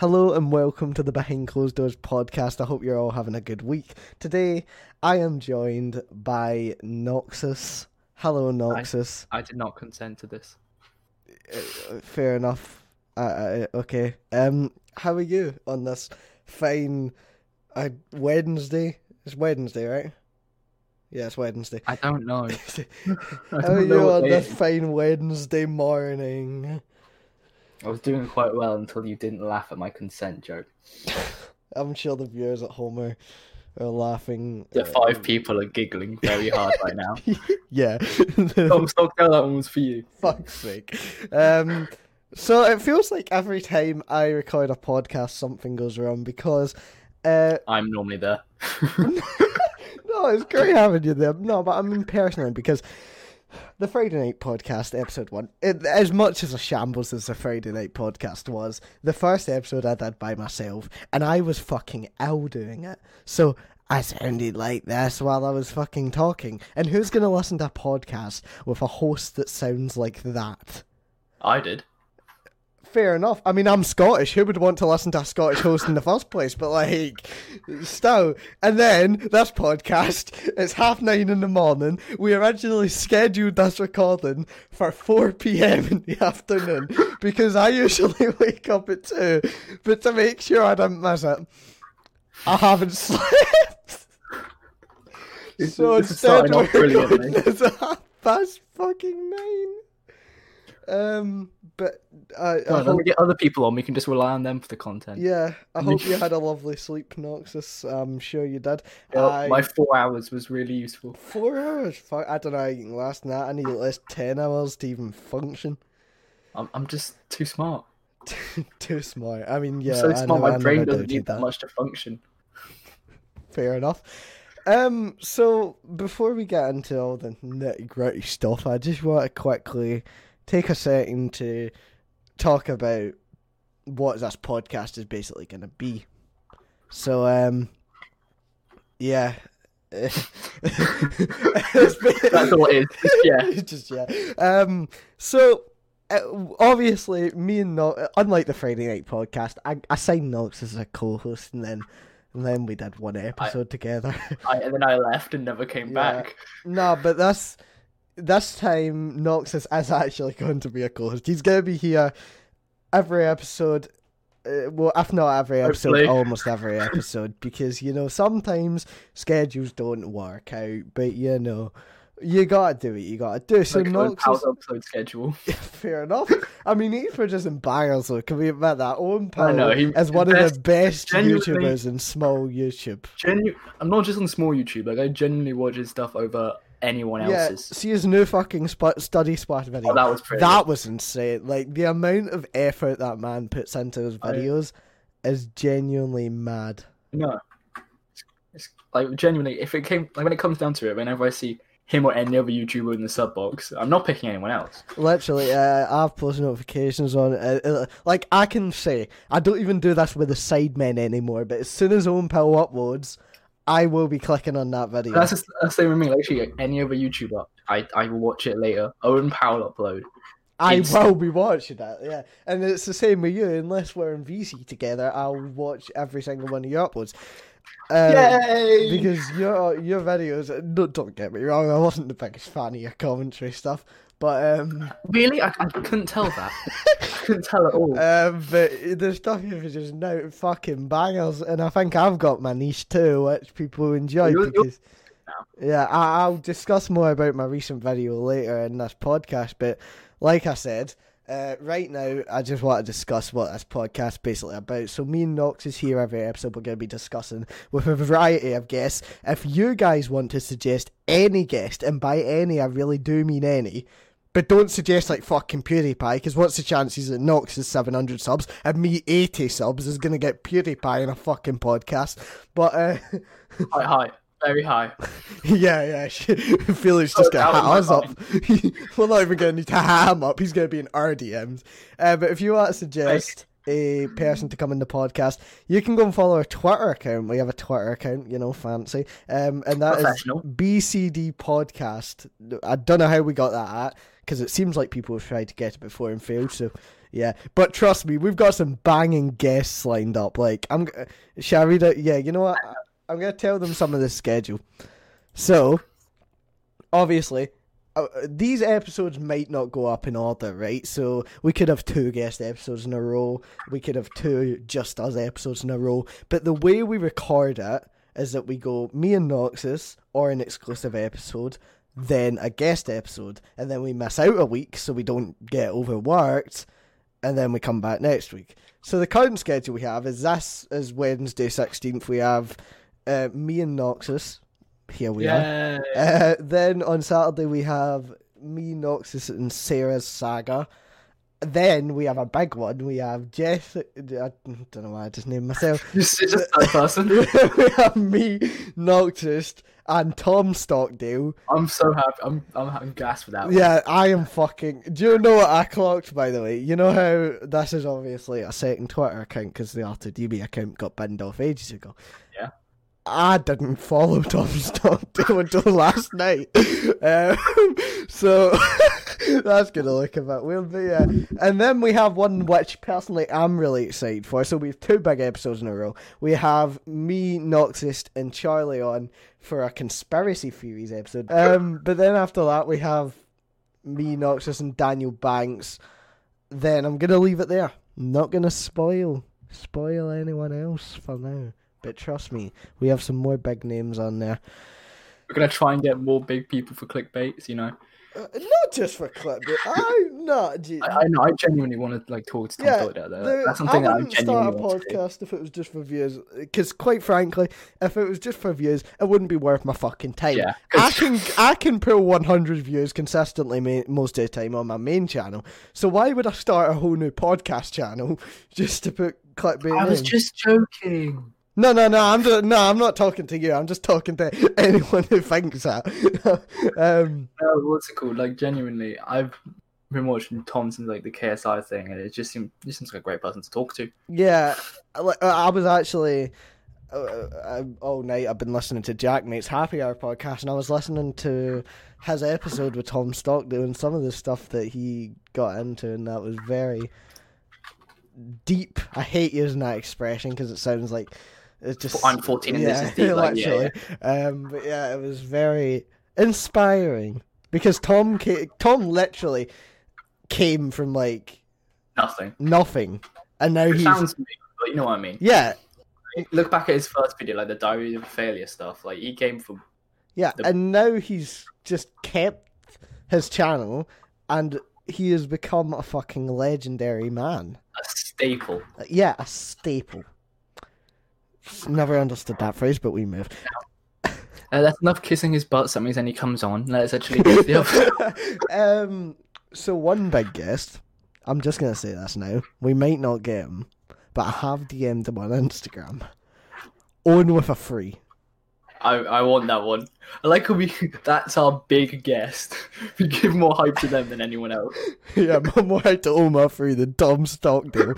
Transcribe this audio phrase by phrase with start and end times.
[0.00, 2.58] Hello and welcome to the Behind Closed Doors podcast.
[2.58, 3.92] I hope you're all having a good week.
[4.18, 4.64] Today,
[5.02, 7.84] I am joined by Noxis.
[8.14, 9.26] Hello, Noxis.
[9.30, 10.56] I did not consent to this.
[11.52, 12.82] Uh, fair enough.
[13.14, 14.14] Uh, uh, okay.
[14.32, 16.08] Um, how are you on this
[16.46, 17.12] fine
[17.76, 18.96] uh, Wednesday?
[19.26, 20.12] It's Wednesday, right?
[21.10, 21.82] Yeah, it's Wednesday.
[21.86, 22.48] I don't know.
[23.06, 23.16] I
[23.50, 26.80] How are don't you know what on this fine Wednesday morning?
[27.84, 30.66] I was doing quite well until you didn't laugh at my consent joke.
[31.76, 33.16] I'm sure the viewers at home are,
[33.78, 34.66] are laughing.
[34.70, 37.16] The five people are giggling very hard right now.
[37.72, 37.98] Yeah.
[38.56, 40.02] Tom Stockdale, that one was for you.
[40.20, 40.98] fuck's sake.
[41.30, 41.86] Um,
[42.34, 46.74] so it feels like every time I record a podcast, something goes wrong because.
[47.24, 48.40] Uh, I'm normally there.
[48.98, 51.34] no, it's great having you there.
[51.34, 52.82] No, but I mean personally because
[53.78, 57.72] the Friday Night Podcast episode one, it, as much as a shambles as the Friday
[57.72, 62.48] Night Podcast was, the first episode I did by myself, and I was fucking ill
[62.48, 63.00] doing it.
[63.24, 63.56] So
[63.88, 66.60] I sounded like this while I was fucking talking.
[66.76, 70.84] And who's gonna listen to a podcast with a host that sounds like that?
[71.42, 71.84] I did.
[72.92, 73.40] Fair enough.
[73.46, 74.32] I mean, I'm Scottish.
[74.32, 76.56] Who would want to listen to a Scottish host in the first place?
[76.56, 77.24] But like,
[77.84, 78.34] still.
[78.64, 82.00] And then this podcast, it's half nine in the morning.
[82.18, 85.86] We originally scheduled this recording for 4 p.m.
[85.86, 86.88] in the afternoon
[87.20, 89.40] because I usually wake up at 2.
[89.84, 91.46] But to make sure I didn't miss it,
[92.44, 94.06] I haven't slept.
[95.58, 97.34] This so is- this is instead, we're going
[97.78, 99.66] half past fucking nine.
[100.88, 101.50] Um,
[101.80, 102.02] but
[102.38, 104.32] I, I Come on, when hope we get other people on, we can just rely
[104.32, 105.18] on them for the content.
[105.18, 107.84] Yeah, I hope you had a lovely sleep, Noxis.
[107.90, 108.82] I'm sure you did.
[109.14, 111.14] Yeah, I- My four hours was really useful.
[111.14, 111.96] Four hours?
[111.96, 113.48] Fuck, I don't know how you can last that.
[113.48, 115.78] I need at least ten hours to even function.
[116.54, 117.84] I'm, I'm just too smart.
[118.78, 119.44] Too smart.
[119.48, 121.68] I mean, yeah, I'm so I smart, know- my brain doesn't need that much to
[121.68, 122.20] function.
[123.50, 124.02] Fair enough.
[124.66, 129.28] Um, so before we get into all the nitty gritty stuff, I just want to
[129.30, 130.02] quickly
[130.50, 131.70] take a second to
[132.36, 133.12] talk about
[133.84, 136.04] what this podcast is basically going to be.
[136.88, 137.68] So, um,
[138.98, 139.34] yeah.
[139.90, 140.26] That's
[142.52, 142.86] all it is.
[143.24, 143.50] Yeah.
[143.64, 144.06] just yeah.
[144.38, 144.88] Um.
[145.18, 145.62] So
[146.10, 146.20] uh,
[146.60, 150.84] obviously, me and no, unlike the Friday night podcast, I I signed Nox as a
[150.84, 151.82] co-host, and then
[152.34, 154.14] and then we did one episode together.
[154.48, 155.94] I, and then I left and never came Yeah.
[155.94, 156.36] back.
[156.64, 157.56] no, but this
[158.16, 161.26] this time Nox is, actually going to be a co-host.
[161.26, 162.12] He's going to be here
[162.92, 163.88] every episode.
[164.46, 166.06] Uh, well, if not every episode, Hopefully.
[166.06, 171.72] almost every episode, because you know sometimes schedules don't work out, but you know
[172.22, 173.64] you gotta do what you gotta do.
[173.64, 175.32] So like an Nox Owen episode schedule.
[175.32, 176.30] Fair enough.
[176.64, 178.22] I mean, he's just embarrassed though.
[178.22, 178.96] Can we admit that?
[178.98, 183.04] Owen Powell know, he- is one of the best- best YouTubers in small YouTube.
[183.16, 184.86] Genu- I'm not just on small YouTube.
[184.86, 187.66] Like I genuinely watch his stuff over anyone Yeah, else's.
[187.76, 189.90] see his new fucking sp- study spot video.
[189.90, 190.40] Oh, that was pretty.
[190.40, 191.46] that was insane.
[191.46, 194.72] Like the amount of effort that man puts into his I- videos
[195.24, 196.84] is genuinely mad.
[197.12, 197.38] No,
[198.14, 198.24] it's,
[198.54, 199.60] it's like genuinely.
[199.60, 202.14] If it came like when it comes down to it, whenever I see him or
[202.14, 204.84] any other YouTuber in the sub box, I'm not picking anyone else.
[204.96, 207.32] Literally, uh, I have post notifications on.
[207.34, 211.44] Uh, uh, like I can say, I don't even do this with the sidemen anymore.
[211.44, 213.18] But as soon as Owen Powell uploads,
[213.70, 215.14] I will be clicking on that video.
[215.14, 216.08] That's just, that's the same with me.
[216.08, 218.92] Like, actually, like, any other YouTuber, I I will watch it later.
[219.02, 220.02] Owen Powell upload.
[220.58, 222.22] I It's- will be watching that, yeah.
[222.46, 223.48] And it's the same with you.
[223.48, 227.14] Unless we're in VC together, I'll watch every single one of your uploads.
[227.90, 228.90] Um, Yay!
[228.90, 232.80] Because your your videos, don't, don't get me wrong, I wasn't the biggest fan of
[232.80, 233.84] your commentary stuff,
[234.20, 236.52] but um, really, I, I couldn't tell that.
[237.02, 237.98] I couldn't tell at all.
[237.98, 242.40] um, but the stuff here is just no fucking bangers, and I think I've got
[242.40, 244.80] my niche too, which people enjoy You're- you're- because.
[245.60, 249.78] Yeah, I, I'll discuss more about my recent video later in this podcast, but
[250.20, 250.94] like I said,
[251.28, 254.88] uh, right now I just want to discuss what this podcast is basically about.
[254.90, 256.56] So me and Knox is here every episode.
[256.56, 259.02] We're going to be discussing with a variety of guests.
[259.24, 263.44] If you guys want to suggest any guest, and by any I really do mean
[263.44, 263.86] any,
[264.32, 268.46] but don't suggest like fucking PewDiePie, because what's the chances that Nox is 700 subs
[268.64, 272.16] and me 80 subs is going to get PewDiePie in a fucking podcast?
[272.54, 272.96] But, uh,
[273.72, 274.10] High, high,
[274.44, 274.92] very high.
[275.44, 276.08] yeah, yeah.
[276.08, 278.96] Felix just Oh, gonna that hat us up.
[278.96, 280.38] We're not even gonna need to hat him up.
[280.38, 281.62] He's gonna be in our DMs.
[281.98, 285.82] Uh, but if you want to suggest a person to come in the podcast, you
[285.82, 287.28] can go and follow our Twitter account.
[287.28, 289.04] We have a Twitter account, you know, fancy.
[289.28, 292.26] Um, and that is BCD Podcast.
[292.62, 293.98] I don't know how we got that at
[294.30, 296.52] because it seems like people have tried to get it before and failed.
[296.52, 296.70] So
[297.10, 300.38] Yeah, but trust me, we've got some banging guests lined up.
[300.38, 300.86] Like, I'm.
[301.40, 301.82] Shall I read?
[301.96, 302.58] Yeah, you know what?
[303.08, 304.60] I'm gonna tell them some of the schedule.
[305.34, 305.80] So,
[306.92, 307.48] obviously,
[307.96, 310.86] uh, these episodes might not go up in order, right?
[310.86, 313.42] So we could have two guest episodes in a row.
[313.68, 316.06] We could have two just us episodes in a row.
[316.28, 317.82] But the way we record it
[318.14, 321.58] is that we go me and Noxis or an exclusive episode,
[322.06, 325.70] then a guest episode, and then we miss out a week so we don't get
[325.70, 326.66] overworked,
[327.22, 328.56] and then we come back next week.
[328.82, 332.08] So the current schedule we have is this is Wednesday sixteenth.
[332.08, 332.56] We have
[333.06, 334.40] uh, me and Noxis.
[334.90, 335.84] Here we are.
[335.94, 340.66] Uh, then on Saturday we have me, Noxis, and Sarah's saga.
[341.40, 342.84] Then we have a big one.
[342.84, 343.74] We have Jess.
[343.76, 344.30] Uh, I
[344.70, 345.82] don't know why I just named myself.
[345.94, 347.08] Just, just that person.
[347.56, 348.38] we have me,
[348.76, 349.54] Noxis,
[349.86, 351.34] and Tom Stockdale.
[351.48, 352.18] I'm so happy.
[352.22, 353.46] I'm I'm having gas for that.
[353.46, 353.56] one.
[353.56, 354.82] Yeah, I am fucking.
[354.92, 356.58] Do you know what I clocked, by the way?
[356.58, 360.94] You know how this is obviously a second Twitter account because the R2DB account got
[360.94, 361.94] binned off ages ago.
[363.06, 366.48] I didn't follow Tom Stockdale until last night.
[367.02, 367.36] Um,
[368.08, 368.50] so
[369.42, 370.70] that's going to look a bit weird.
[370.70, 371.06] But yeah.
[371.40, 374.44] And then we have one which personally I'm really excited for.
[374.44, 375.94] So we have two big episodes in a row.
[376.20, 381.30] We have me, Noxis, and Charlie on for a conspiracy theories episode.
[381.30, 383.14] Um, but then after that, we have
[383.84, 385.78] me, Noxis, and Daniel Banks.
[386.50, 387.72] Then I'm going to leave it there.
[387.96, 391.52] I'm not going to spoil spoil anyone else for now.
[391.82, 394.40] But trust me, we have some more big names on there.
[395.28, 397.48] We're gonna try and get more big people for clickbaits.
[397.48, 397.70] You know,
[398.16, 400.68] Uh, not just for clip, but I'm not.
[400.68, 401.22] I, I know.
[401.22, 403.08] I genuinely want to like talk to Tom Yeah, Stockdale.
[403.08, 403.22] Though.
[403.24, 404.96] The- That's something that I I wouldn't genuinely start a want to do.
[404.96, 406.18] podcast if it was just for views.
[406.36, 407.48] Because quite frankly,
[407.80, 410.36] if it was just for views, it wouldn't be worth my fucking time.
[410.38, 414.56] Yeah, I 'cause- can I can pull 100 views consistently ma- most of the time
[414.56, 415.44] on my main channel.
[415.74, 418.18] So why would I start a whole new podcast channel
[418.52, 419.78] just to put clickbait?
[419.80, 420.06] I was in?
[420.06, 421.32] just joking.
[421.60, 422.00] No, no, no.
[422.00, 422.56] I'm just, no.
[422.56, 423.52] I'm not talking to you.
[423.52, 425.86] I'm just talking to anyone who thinks that.
[426.78, 428.16] um, No, what's it called?
[428.16, 429.38] Like genuinely, I've
[429.92, 433.00] been watching Tom since like the KSI thing, and it just seems just seems like
[433.00, 433.90] a great person to talk to.
[434.08, 434.54] Yeah,
[434.98, 436.32] like uh, I was actually
[436.94, 438.26] uh, uh, all night.
[438.26, 441.62] I've been listening to Jack Mate's Happy Hour podcast, and I was listening to
[442.00, 446.06] his episode with Tom Stockdale and some of the stuff that he got into, and
[446.06, 446.90] that was very
[448.46, 448.80] deep.
[448.94, 451.14] I hate using that expression because it sounds like
[451.62, 453.14] it's just I'm 14 and yeah, this is deep.
[453.16, 453.70] Like, yeah, literally.
[454.02, 455.86] Um, but yeah, it was very
[456.16, 459.48] inspiring because Tom, ca- Tom literally
[460.28, 461.42] came from like
[461.96, 462.34] nothing.
[462.38, 463.00] nothing,
[463.40, 464.26] and now It he's sounds big,
[464.60, 465.18] but you know what I mean.
[465.20, 465.54] yeah.
[466.32, 468.84] Look back at his first video, like the Diary of Failure stuff.
[468.84, 469.62] Like he came from
[470.16, 472.48] Yeah, The- and now he's just kept
[473.08, 473.88] his channel,
[474.28, 477.58] and he has become a fucking legendary man.
[477.78, 478.60] a staple.
[478.78, 480.02] Uh, Yeah, a staple.
[481.68, 483.28] Never understood that phrase, but we move.
[484.52, 485.70] Uh, that's enough kissing his butt.
[485.72, 486.66] That means then he comes on.
[486.66, 488.38] Let's actually get the other.
[488.84, 489.14] um,
[489.54, 490.80] so one big guest.
[491.24, 492.42] I'm just gonna say this now.
[492.60, 493.66] We might not get him,
[494.12, 496.02] but I have DM'd him on Instagram.
[497.06, 498.00] Own with a free.
[498.80, 499.86] I, I want that one.
[500.24, 500.72] I like how we.
[501.04, 502.54] That's our big guest.
[502.98, 504.76] We give more hype to them than anyone else.
[505.14, 507.94] yeah, more out to Omar free than Tom Stockdale.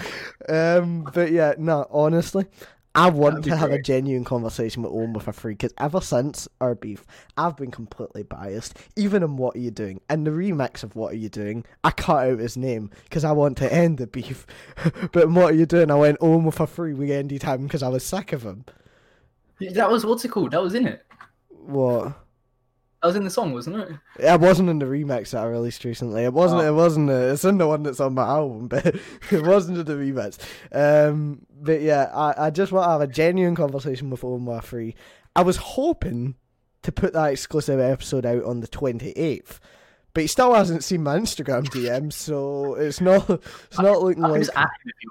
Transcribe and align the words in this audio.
um, 0.49 1.09
but 1.15 1.31
yeah, 1.31 1.55
no, 1.57 1.87
honestly, 1.91 2.47
I 2.95 3.09
want 3.09 3.45
to 3.45 3.57
have 3.57 3.71
a 3.73 3.81
genuine 3.81 4.25
conversation 4.25 4.83
with 4.83 4.93
Omar 4.93 5.23
for 5.23 5.33
free 5.33 5.55
because 5.55 5.73
ever 5.79 6.01
since 6.01 6.47
our 6.61 6.75
beef, 6.75 7.05
I've 7.37 7.57
been 7.57 7.71
completely 7.71 8.23
biased. 8.23 8.79
Even 8.97 9.23
in 9.23 9.37
What 9.37 9.57
Are 9.57 9.61
You 9.61 9.71
Doing? 9.71 10.01
And 10.11 10.27
the 10.27 10.31
remix 10.31 10.83
of 10.83 10.95
What 10.95 11.13
Are 11.13 11.17
You 11.17 11.31
Doing, 11.31 11.65
I 11.85 11.91
cut 11.91 12.27
out 12.29 12.39
his 12.39 12.57
name 12.57 12.91
because 13.05 13.25
I 13.25 13.33
want 13.33 13.57
to 13.59 13.73
end 13.73 13.99
the 13.99 14.07
beef. 14.07 14.47
but 15.13 15.25
in 15.25 15.35
What 15.35 15.53
Are 15.53 15.57
You 15.57 15.67
Doing? 15.67 15.91
I 15.91 15.95
went 15.95 16.19
Omar 16.21 16.53
for 16.53 16.67
free. 16.67 16.93
We 16.93 17.13
ended 17.13 17.43
him 17.43 17.65
because 17.65 17.83
I 17.83 17.89
was 17.89 18.05
sick 18.05 18.33
of 18.33 18.43
him. 18.43 18.67
That 19.61 19.91
was 19.91 20.05
what's 20.05 20.25
it 20.25 20.29
called? 20.31 20.51
That 20.51 20.63
was 20.63 20.75
in 20.75 20.87
it. 20.87 21.07
What? 21.49 22.22
That 23.03 23.09
was 23.09 23.17
in 23.17 23.25
the 23.25 23.31
song, 23.31 23.53
wasn't 23.53 23.77
it? 23.77 23.89
Yeah, 24.21 24.35
it 24.35 24.41
wasn't 24.41 24.69
in 24.71 24.79
the 24.79 24.87
remix 24.87 25.31
that 25.31 25.43
I 25.43 25.47
released 25.47 25.83
recently. 25.85 26.23
It 26.23 26.33
wasn't. 26.33 26.63
Oh. 26.63 26.69
It 26.69 26.75
wasn't. 26.75 27.11
uh 27.11 27.33
it's 27.33 27.45
in 27.45 27.59
the 27.59 27.67
one 27.67 27.83
that's 27.83 27.99
on 27.99 28.15
my 28.15 28.23
album, 28.23 28.69
but 28.69 28.87
it 28.87 29.45
wasn't 29.45 29.79
in 29.79 29.85
the 29.85 29.95
remix. 29.95 30.39
Um, 30.73 31.45
but 31.61 31.81
yeah, 31.81 32.11
I, 32.15 32.47
I 32.47 32.51
just 32.51 32.71
want 32.71 32.87
to 32.87 32.91
have 32.91 33.01
a 33.01 33.09
genuine 33.09 33.57
conversation 33.57 34.09
with 34.09 34.23
Omar 34.23 34.63
Free. 34.63 34.95
I 35.35 35.43
was 35.43 35.57
hoping 35.57 36.37
to 36.83 36.93
put 36.93 37.13
that 37.15 37.33
exclusive 37.33 37.81
episode 37.81 38.25
out 38.25 38.45
on 38.45 38.61
the 38.61 38.69
twenty 38.69 39.11
eighth, 39.13 39.59
but 40.15 40.21
he 40.21 40.27
still 40.29 40.55
hasn't 40.55 40.85
seen 40.85 41.03
my 41.03 41.19
Instagram 41.19 41.65
DM, 41.65 42.13
so 42.13 42.75
it's 42.75 43.01
not. 43.01 43.29
It's 43.31 43.81
not 43.81 44.01
looking 44.01 44.23
I 44.23 44.29
can 44.29 44.33
like. 44.33 44.41
just 44.43 44.57
at 44.57 44.69
if 44.87 44.95
you 45.03 45.11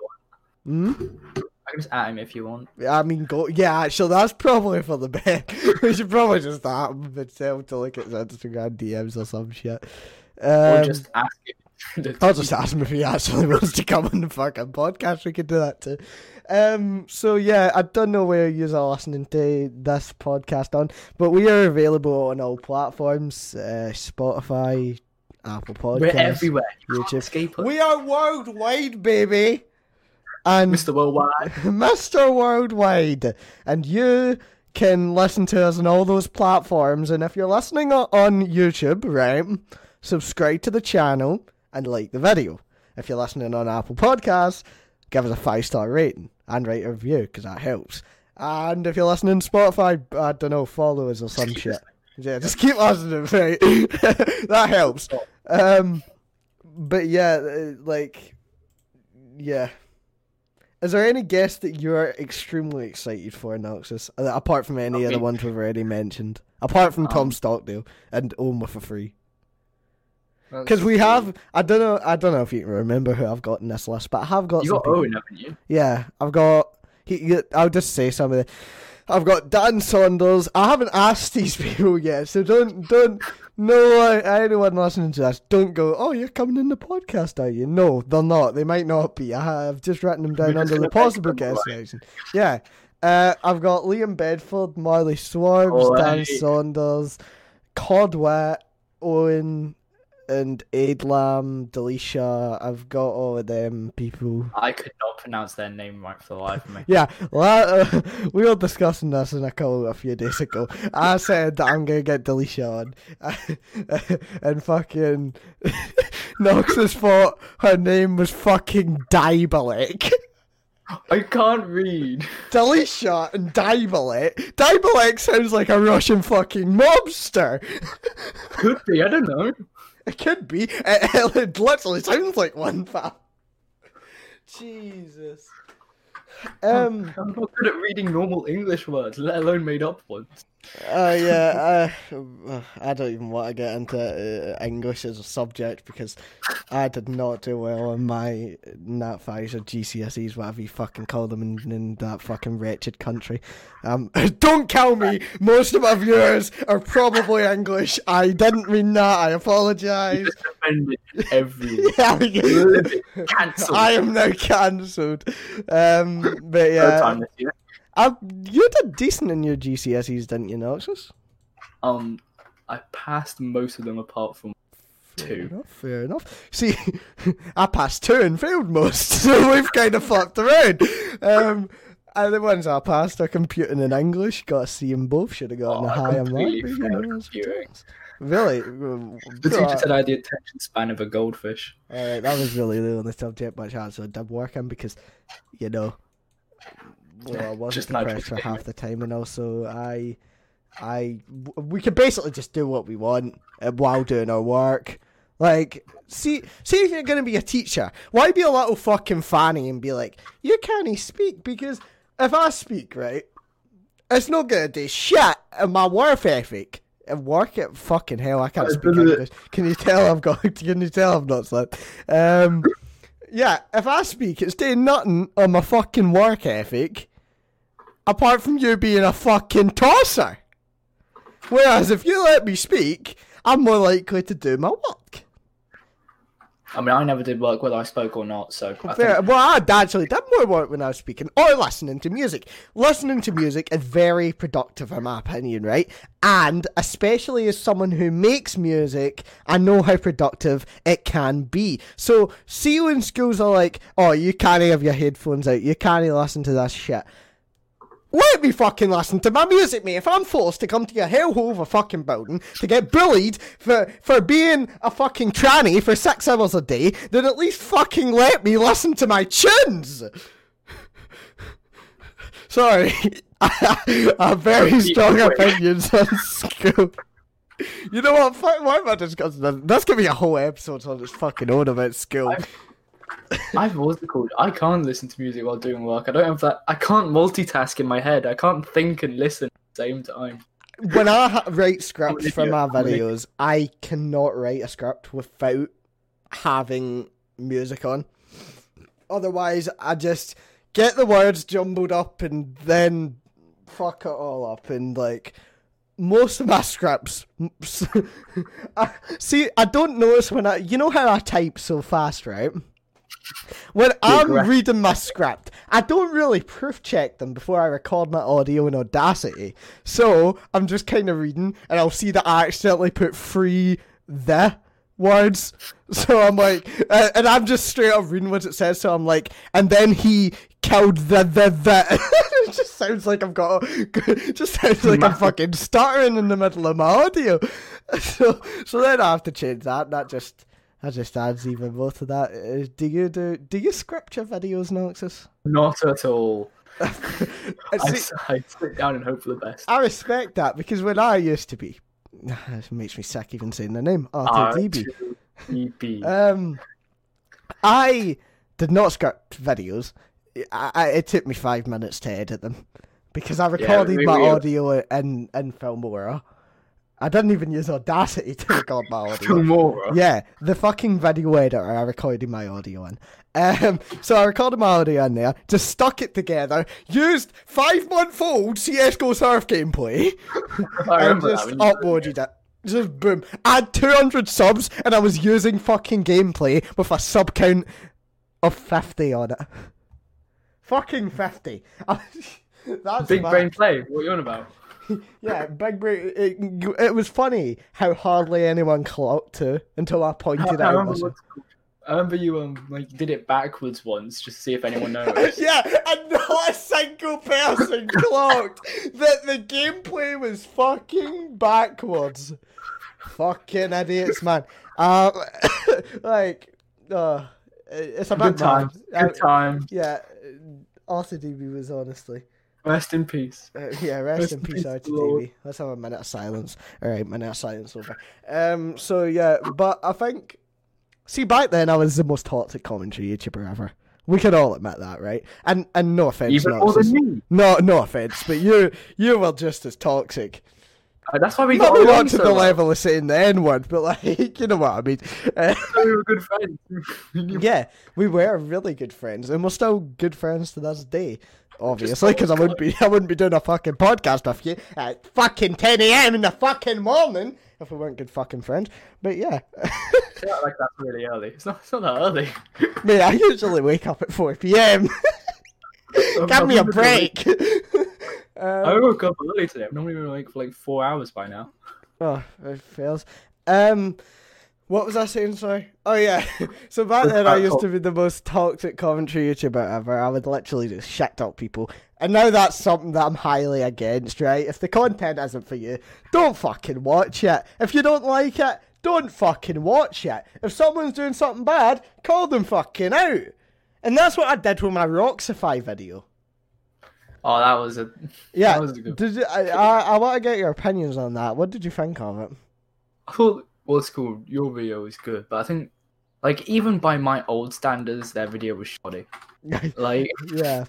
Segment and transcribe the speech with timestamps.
[0.74, 0.98] want.
[0.98, 1.42] Hmm?
[1.76, 2.70] Just at him if you want.
[2.88, 3.48] I mean, go.
[3.48, 5.52] Yeah, actually, that's probably for the best.
[5.82, 9.18] we should probably just at him and tell him to look at his Instagram DMs
[9.18, 9.84] or some shit.
[10.42, 11.56] Or Um, just ask him.
[12.22, 15.26] I'll just ask him if he actually wants to come on the fucking podcast.
[15.26, 15.98] We could do that too.
[16.48, 21.32] Um, so yeah, I don't know where you are listening to this podcast on, but
[21.32, 25.00] we are available on all platforms: uh, Spotify,
[25.44, 26.64] Apple Podcasts, We're everywhere.
[26.90, 27.64] YouTube.
[27.66, 29.64] We are worldwide, baby,
[30.46, 30.94] and Mr.
[30.94, 31.52] Worldwide.
[31.64, 32.34] Mr.
[32.34, 33.36] Worldwide.
[33.66, 34.38] And you
[34.74, 37.12] can listen to us on all those platforms.
[37.12, 39.46] And if you're listening on YouTube, right,
[40.02, 42.60] subscribe to the channel and like the video.
[42.98, 44.64] If you're listening on Apple Podcasts,
[45.10, 48.04] give us a five star rating and write a review because that helps.
[48.38, 51.78] And if you're listening on Spotify, I don't know, follow us or some shit.
[52.18, 53.60] Yeah, just keep listening, right?
[54.50, 55.08] that helps.
[55.48, 56.04] Um,
[56.64, 58.36] but yeah, uh, like,
[59.38, 59.70] yeah.
[60.82, 65.12] Is there any guest that you're extremely excited for, Noxis, uh, apart from any of
[65.12, 66.42] the ones we've already mentioned?
[66.62, 69.14] Apart from Tom Um, Stockdale and Oma for free.
[70.52, 73.42] Because we have, I don't know, I don't know if you can remember who I've
[73.42, 75.58] got in this list, but I have got You got people- Owen, haven't you?
[75.68, 76.68] yeah, I've got.
[77.06, 78.52] He, I'll just say some of the.
[79.12, 80.48] I've got Dan Saunders.
[80.56, 83.22] I haven't asked these people yet, so don't don't
[83.58, 85.42] no anyone listening to this.
[85.50, 85.96] Don't go.
[85.96, 87.68] Oh, you're coming in the podcast, are you?
[87.68, 88.56] No, they're not.
[88.56, 89.34] They might not be.
[89.34, 91.78] I have just written them down under the possible guest right?
[91.78, 92.02] section.
[92.34, 92.60] Yeah.
[93.04, 96.24] Uh, I've got Liam Bedford, Marley Swarms, Dan.
[96.26, 97.18] Saunders,
[97.76, 98.58] Codwet,
[99.02, 99.76] Owen,
[100.32, 102.58] and Aidlam, Delisha.
[102.62, 104.50] I've got all of them people.
[104.56, 106.84] I could not pronounce their name right for the life of me.
[106.88, 108.02] Yeah, well, uh,
[108.34, 110.68] we were discussing this in a call a few days ago.
[110.94, 112.96] I said that I'm gonna get Delisha on,
[114.42, 115.36] and fucking
[116.40, 120.12] Noxis thought her name was fucking Diabolik.
[121.10, 122.28] I can't read.
[122.50, 124.34] Delisha and Diabolik.
[124.56, 127.62] Diabolik sounds like a Russian fucking mobster.
[128.52, 129.54] Could be, I don't know.
[130.06, 130.64] It could be.
[130.86, 133.12] It, it literally sounds like one, fam.
[134.60, 135.48] Jesus.
[136.64, 137.14] Um.
[137.18, 140.46] I'm not good at reading normal English words, let alone made up ones.
[140.88, 145.86] Uh, yeah, uh, I don't even want to get into uh, English as a subject
[145.86, 146.16] because
[146.70, 151.28] I did not do well in my Nat Fives or GCSEs, whatever you fucking call
[151.28, 153.42] them in, in that fucking wretched country.
[153.84, 155.22] Um, don't kill me.
[155.40, 158.00] Most of my viewers are probably English.
[158.08, 159.20] I didn't mean that.
[159.20, 160.30] I apologise.
[161.32, 161.92] Everyone.
[161.98, 163.78] Yeah, Cancelled.
[163.78, 165.24] I am now cancelled.
[165.70, 167.54] Um, but Third yeah, time this year.
[167.98, 168.12] uh,
[168.50, 171.12] you did decent in your GCSEs, didn't you, Noxis?
[171.84, 172.20] Um,
[172.70, 174.54] I passed most of them apart from
[175.18, 175.48] Fair two.
[175.52, 176.48] enough, fair enough.
[176.52, 176.76] See,
[177.56, 180.82] I passed two and failed most, so we've kind of flopped around.
[181.22, 181.70] Um,
[182.16, 184.44] and the ones I passed are computing and English.
[184.46, 185.34] Got a C in both.
[185.34, 186.28] Should have gotten Oh, a I higher mark.
[186.28, 187.68] completely but, you failed know, it's computing.
[187.70, 187.86] just-
[188.20, 188.60] Really?
[188.62, 191.76] The teacher said I had the attention span of a goldfish.
[191.92, 194.96] Alright, that was really the only subject which I also did work in because,
[195.58, 195.96] you know,
[197.26, 200.18] well, I wasn't Just depressed for half the time, and also I,
[200.80, 201.20] I,
[201.56, 205.00] we could basically just do what we want uh, while doing our work.
[205.40, 209.70] Like, see, see if you're gonna be a teacher, why be a little fucking fanny
[209.70, 211.80] and be like, you can't speak because
[212.20, 213.24] if I speak right,
[214.10, 216.84] it's not gonna do shit in my work ethic.
[217.08, 219.30] And work it fucking hell, I can't Uh, speak does it- English.
[219.52, 220.42] Can you tell I've got?
[220.56, 221.78] Can you tell I've not slept?
[222.08, 222.64] Um,
[223.32, 227.10] yeah, if I speak, it's doing nothing on my fucking work ethic,
[228.06, 230.40] apart from you being a fucking tosser.
[231.50, 235.24] Whereas if you let me speak, I'm more likely to do my work.
[236.74, 239.16] I mean, I never did work whether I spoke or not, so I Fair.
[239.16, 242.48] think Well, I'd actually done more work when I was speaking or listening to music.
[242.76, 245.90] Listening to music is very productive, in my opinion, right?
[246.24, 251.80] And especially as someone who makes music, I know how productive it can be.
[251.98, 256.06] So, see when schools are like, oh, you can't have your headphones out, you can't
[256.06, 257.04] listen to this shit.
[258.14, 259.96] Let me fucking listen to my music, mate.
[259.96, 263.38] If I'm forced to come to your hellhole of a fucking building to get bullied
[263.58, 268.12] for, for being a fucking tranny for six hours a day, then at least fucking
[268.12, 270.04] let me listen to my tunes.
[272.50, 272.92] Sorry.
[273.42, 276.92] I have very strong opinions on school.
[277.92, 278.36] You know what?
[278.36, 279.56] Fuck, why am I discussing this?
[279.64, 282.30] That's gonna be a whole episode on its fucking own about school.
[282.30, 282.44] I-
[283.56, 284.32] I've it called?
[284.38, 286.08] I can't listen to music while doing work.
[286.08, 286.62] I don't have that.
[286.68, 288.26] I can't multitask in my head.
[288.26, 290.40] I can't think and listen at the same time.
[290.94, 293.02] when I write scripts for my I'm an idiot.
[293.02, 295.70] videos, I cannot write a script without
[296.32, 298.06] having music on.
[299.10, 300.36] Otherwise, I just
[300.74, 303.18] get the words jumbled up and then
[303.68, 304.70] fuck it all up.
[304.70, 305.34] And like
[305.98, 307.26] most of my scripts,
[308.78, 312.52] I, see, I don't notice when I, you know how I type so fast, right?
[313.74, 318.20] When I'm reading my script, I don't really proof check them before I record my
[318.20, 319.56] audio in Audacity.
[319.84, 324.58] So I'm just kind of reading, and I'll see that I accidentally put three the
[324.98, 325.54] words.
[325.94, 328.80] So I'm like, uh, and I'm just straight up reading what it says.
[328.80, 331.86] So I'm like, and then he killed the the the.
[332.48, 333.92] it just sounds like I've got, it
[334.38, 337.42] just sounds like I'm fucking stuttering in the middle of my audio.
[338.00, 339.92] So so then I have to change that.
[339.92, 340.46] That just
[340.82, 342.32] That just adds even more to that.
[342.32, 345.28] Uh, Do you do do you script your videos, Noxis?
[345.46, 346.52] Not at all.
[346.82, 346.92] I,
[347.74, 349.70] I, I sit down and hope for the best.
[349.70, 351.80] I respect that because when I used to be,
[352.24, 354.86] it makes me sick even saying the name R2DB.
[355.50, 356.06] R2DB.
[356.06, 356.60] Um,
[357.64, 358.18] I
[358.58, 359.94] did not script videos.
[360.52, 362.66] I, I, it took me five minutes to edit them
[363.14, 366.22] because I recorded we- my audio in in Filmora.
[367.02, 369.16] I didn't even use Audacity to record my audio.
[369.30, 369.96] Filmora.
[369.96, 373.00] Yeah, the fucking video editor I recorded my audio in.
[373.34, 378.22] Um, so I recorded my audio in there, just stuck it together, used five month
[378.22, 380.12] old CSGO Surf gameplay,
[380.90, 382.30] I and just uploaded it.
[382.66, 383.24] Just boom.
[383.44, 387.66] I had 200 subs, and I was using fucking gameplay with a sub count
[388.44, 389.40] of 50 on it.
[390.62, 391.64] Fucking 50.
[392.84, 393.32] That's Big mad.
[393.32, 393.82] brain play.
[393.88, 394.52] What are you on about?
[395.22, 395.84] Yeah, big.
[395.84, 396.38] It,
[396.80, 400.72] it was funny how hardly anyone clocked to until I I, pointed I out.
[400.72, 401.14] remember, myself.
[401.88, 405.40] I remember you um like did it backwards once just to see if anyone noticed.
[405.40, 408.62] yeah, and not a single person clocked
[408.94, 412.34] that the gameplay was fucking backwards.
[413.00, 414.44] Fucking idiots, man.
[414.78, 415.12] Um,
[416.04, 416.54] like,
[416.92, 417.26] uh,
[417.72, 418.70] it's a bit time.
[418.92, 419.68] Good Uh, time.
[419.72, 420.00] yeah,
[420.88, 422.24] R2DB was honestly.
[422.66, 423.50] Rest in peace.
[423.56, 425.30] Uh, yeah, rest Rest in peace, peace.
[425.44, 426.58] Let's have a minute of silence.
[426.82, 427.98] All right, minute of silence over.
[428.28, 430.38] Um, so yeah, but I think,
[431.06, 433.72] see, back then I was the most toxic commentary YouTuber ever.
[434.08, 435.24] We can all admit that, right?
[435.46, 437.22] And and no offense, Even more than me.
[437.30, 440.44] no, no offense, but you you were just as toxic.
[441.12, 443.44] Uh, that's why we got Maybe not to so the level of saying the N
[443.44, 444.04] word, but like
[444.40, 445.00] you know what I mean.
[445.38, 446.60] Uh, We were good friends.
[447.44, 447.66] yeah,
[447.96, 451.20] we were really good friends, and we're still good friends to this day.
[451.62, 455.06] Obviously, because I wouldn't be I wouldn't be doing a fucking podcast with you at
[455.14, 456.16] fucking ten a.m.
[456.16, 458.70] in the fucking morning if we weren't good fucking friends.
[459.02, 461.30] But yeah, It's not like that's really early.
[461.30, 461.60] It's not.
[461.62, 462.30] It's not that early.
[462.84, 464.90] mate, I usually wake up at four p.m.
[466.28, 467.26] Give me a break.
[468.38, 469.66] I um, woke up early today.
[469.66, 471.52] I've normally been awake for like four hours by now.
[472.00, 473.06] oh, it fails.
[473.46, 473.98] Um,
[474.72, 475.36] what was I saying?
[475.36, 475.68] Sorry.
[475.86, 476.26] Oh yeah.
[476.70, 480.00] so back then, I used to be the most toxic commentary YouTuber ever.
[480.00, 484.22] I would literally just shit up people, and now that's something that I'm highly against.
[484.22, 484.48] Right?
[484.48, 485.78] If the content isn't for you,
[486.14, 487.44] don't fucking watch it.
[487.60, 490.24] If you don't like it, don't fucking watch it.
[490.42, 493.24] If someone's doing something bad, call them fucking out.
[493.84, 496.06] And that's what I did with my Roxify video.
[497.26, 497.92] Oh, that was a.
[498.34, 498.54] Yeah.
[498.54, 498.96] That was a good.
[498.96, 501.36] Did you, I, I, I want to get your opinions on that.
[501.36, 502.32] What did you think of it?
[503.10, 505.72] I thought what's called your video was good, but I think
[506.24, 509.06] like even by my old standards, their video was shoddy.
[509.76, 510.66] Like, yeah.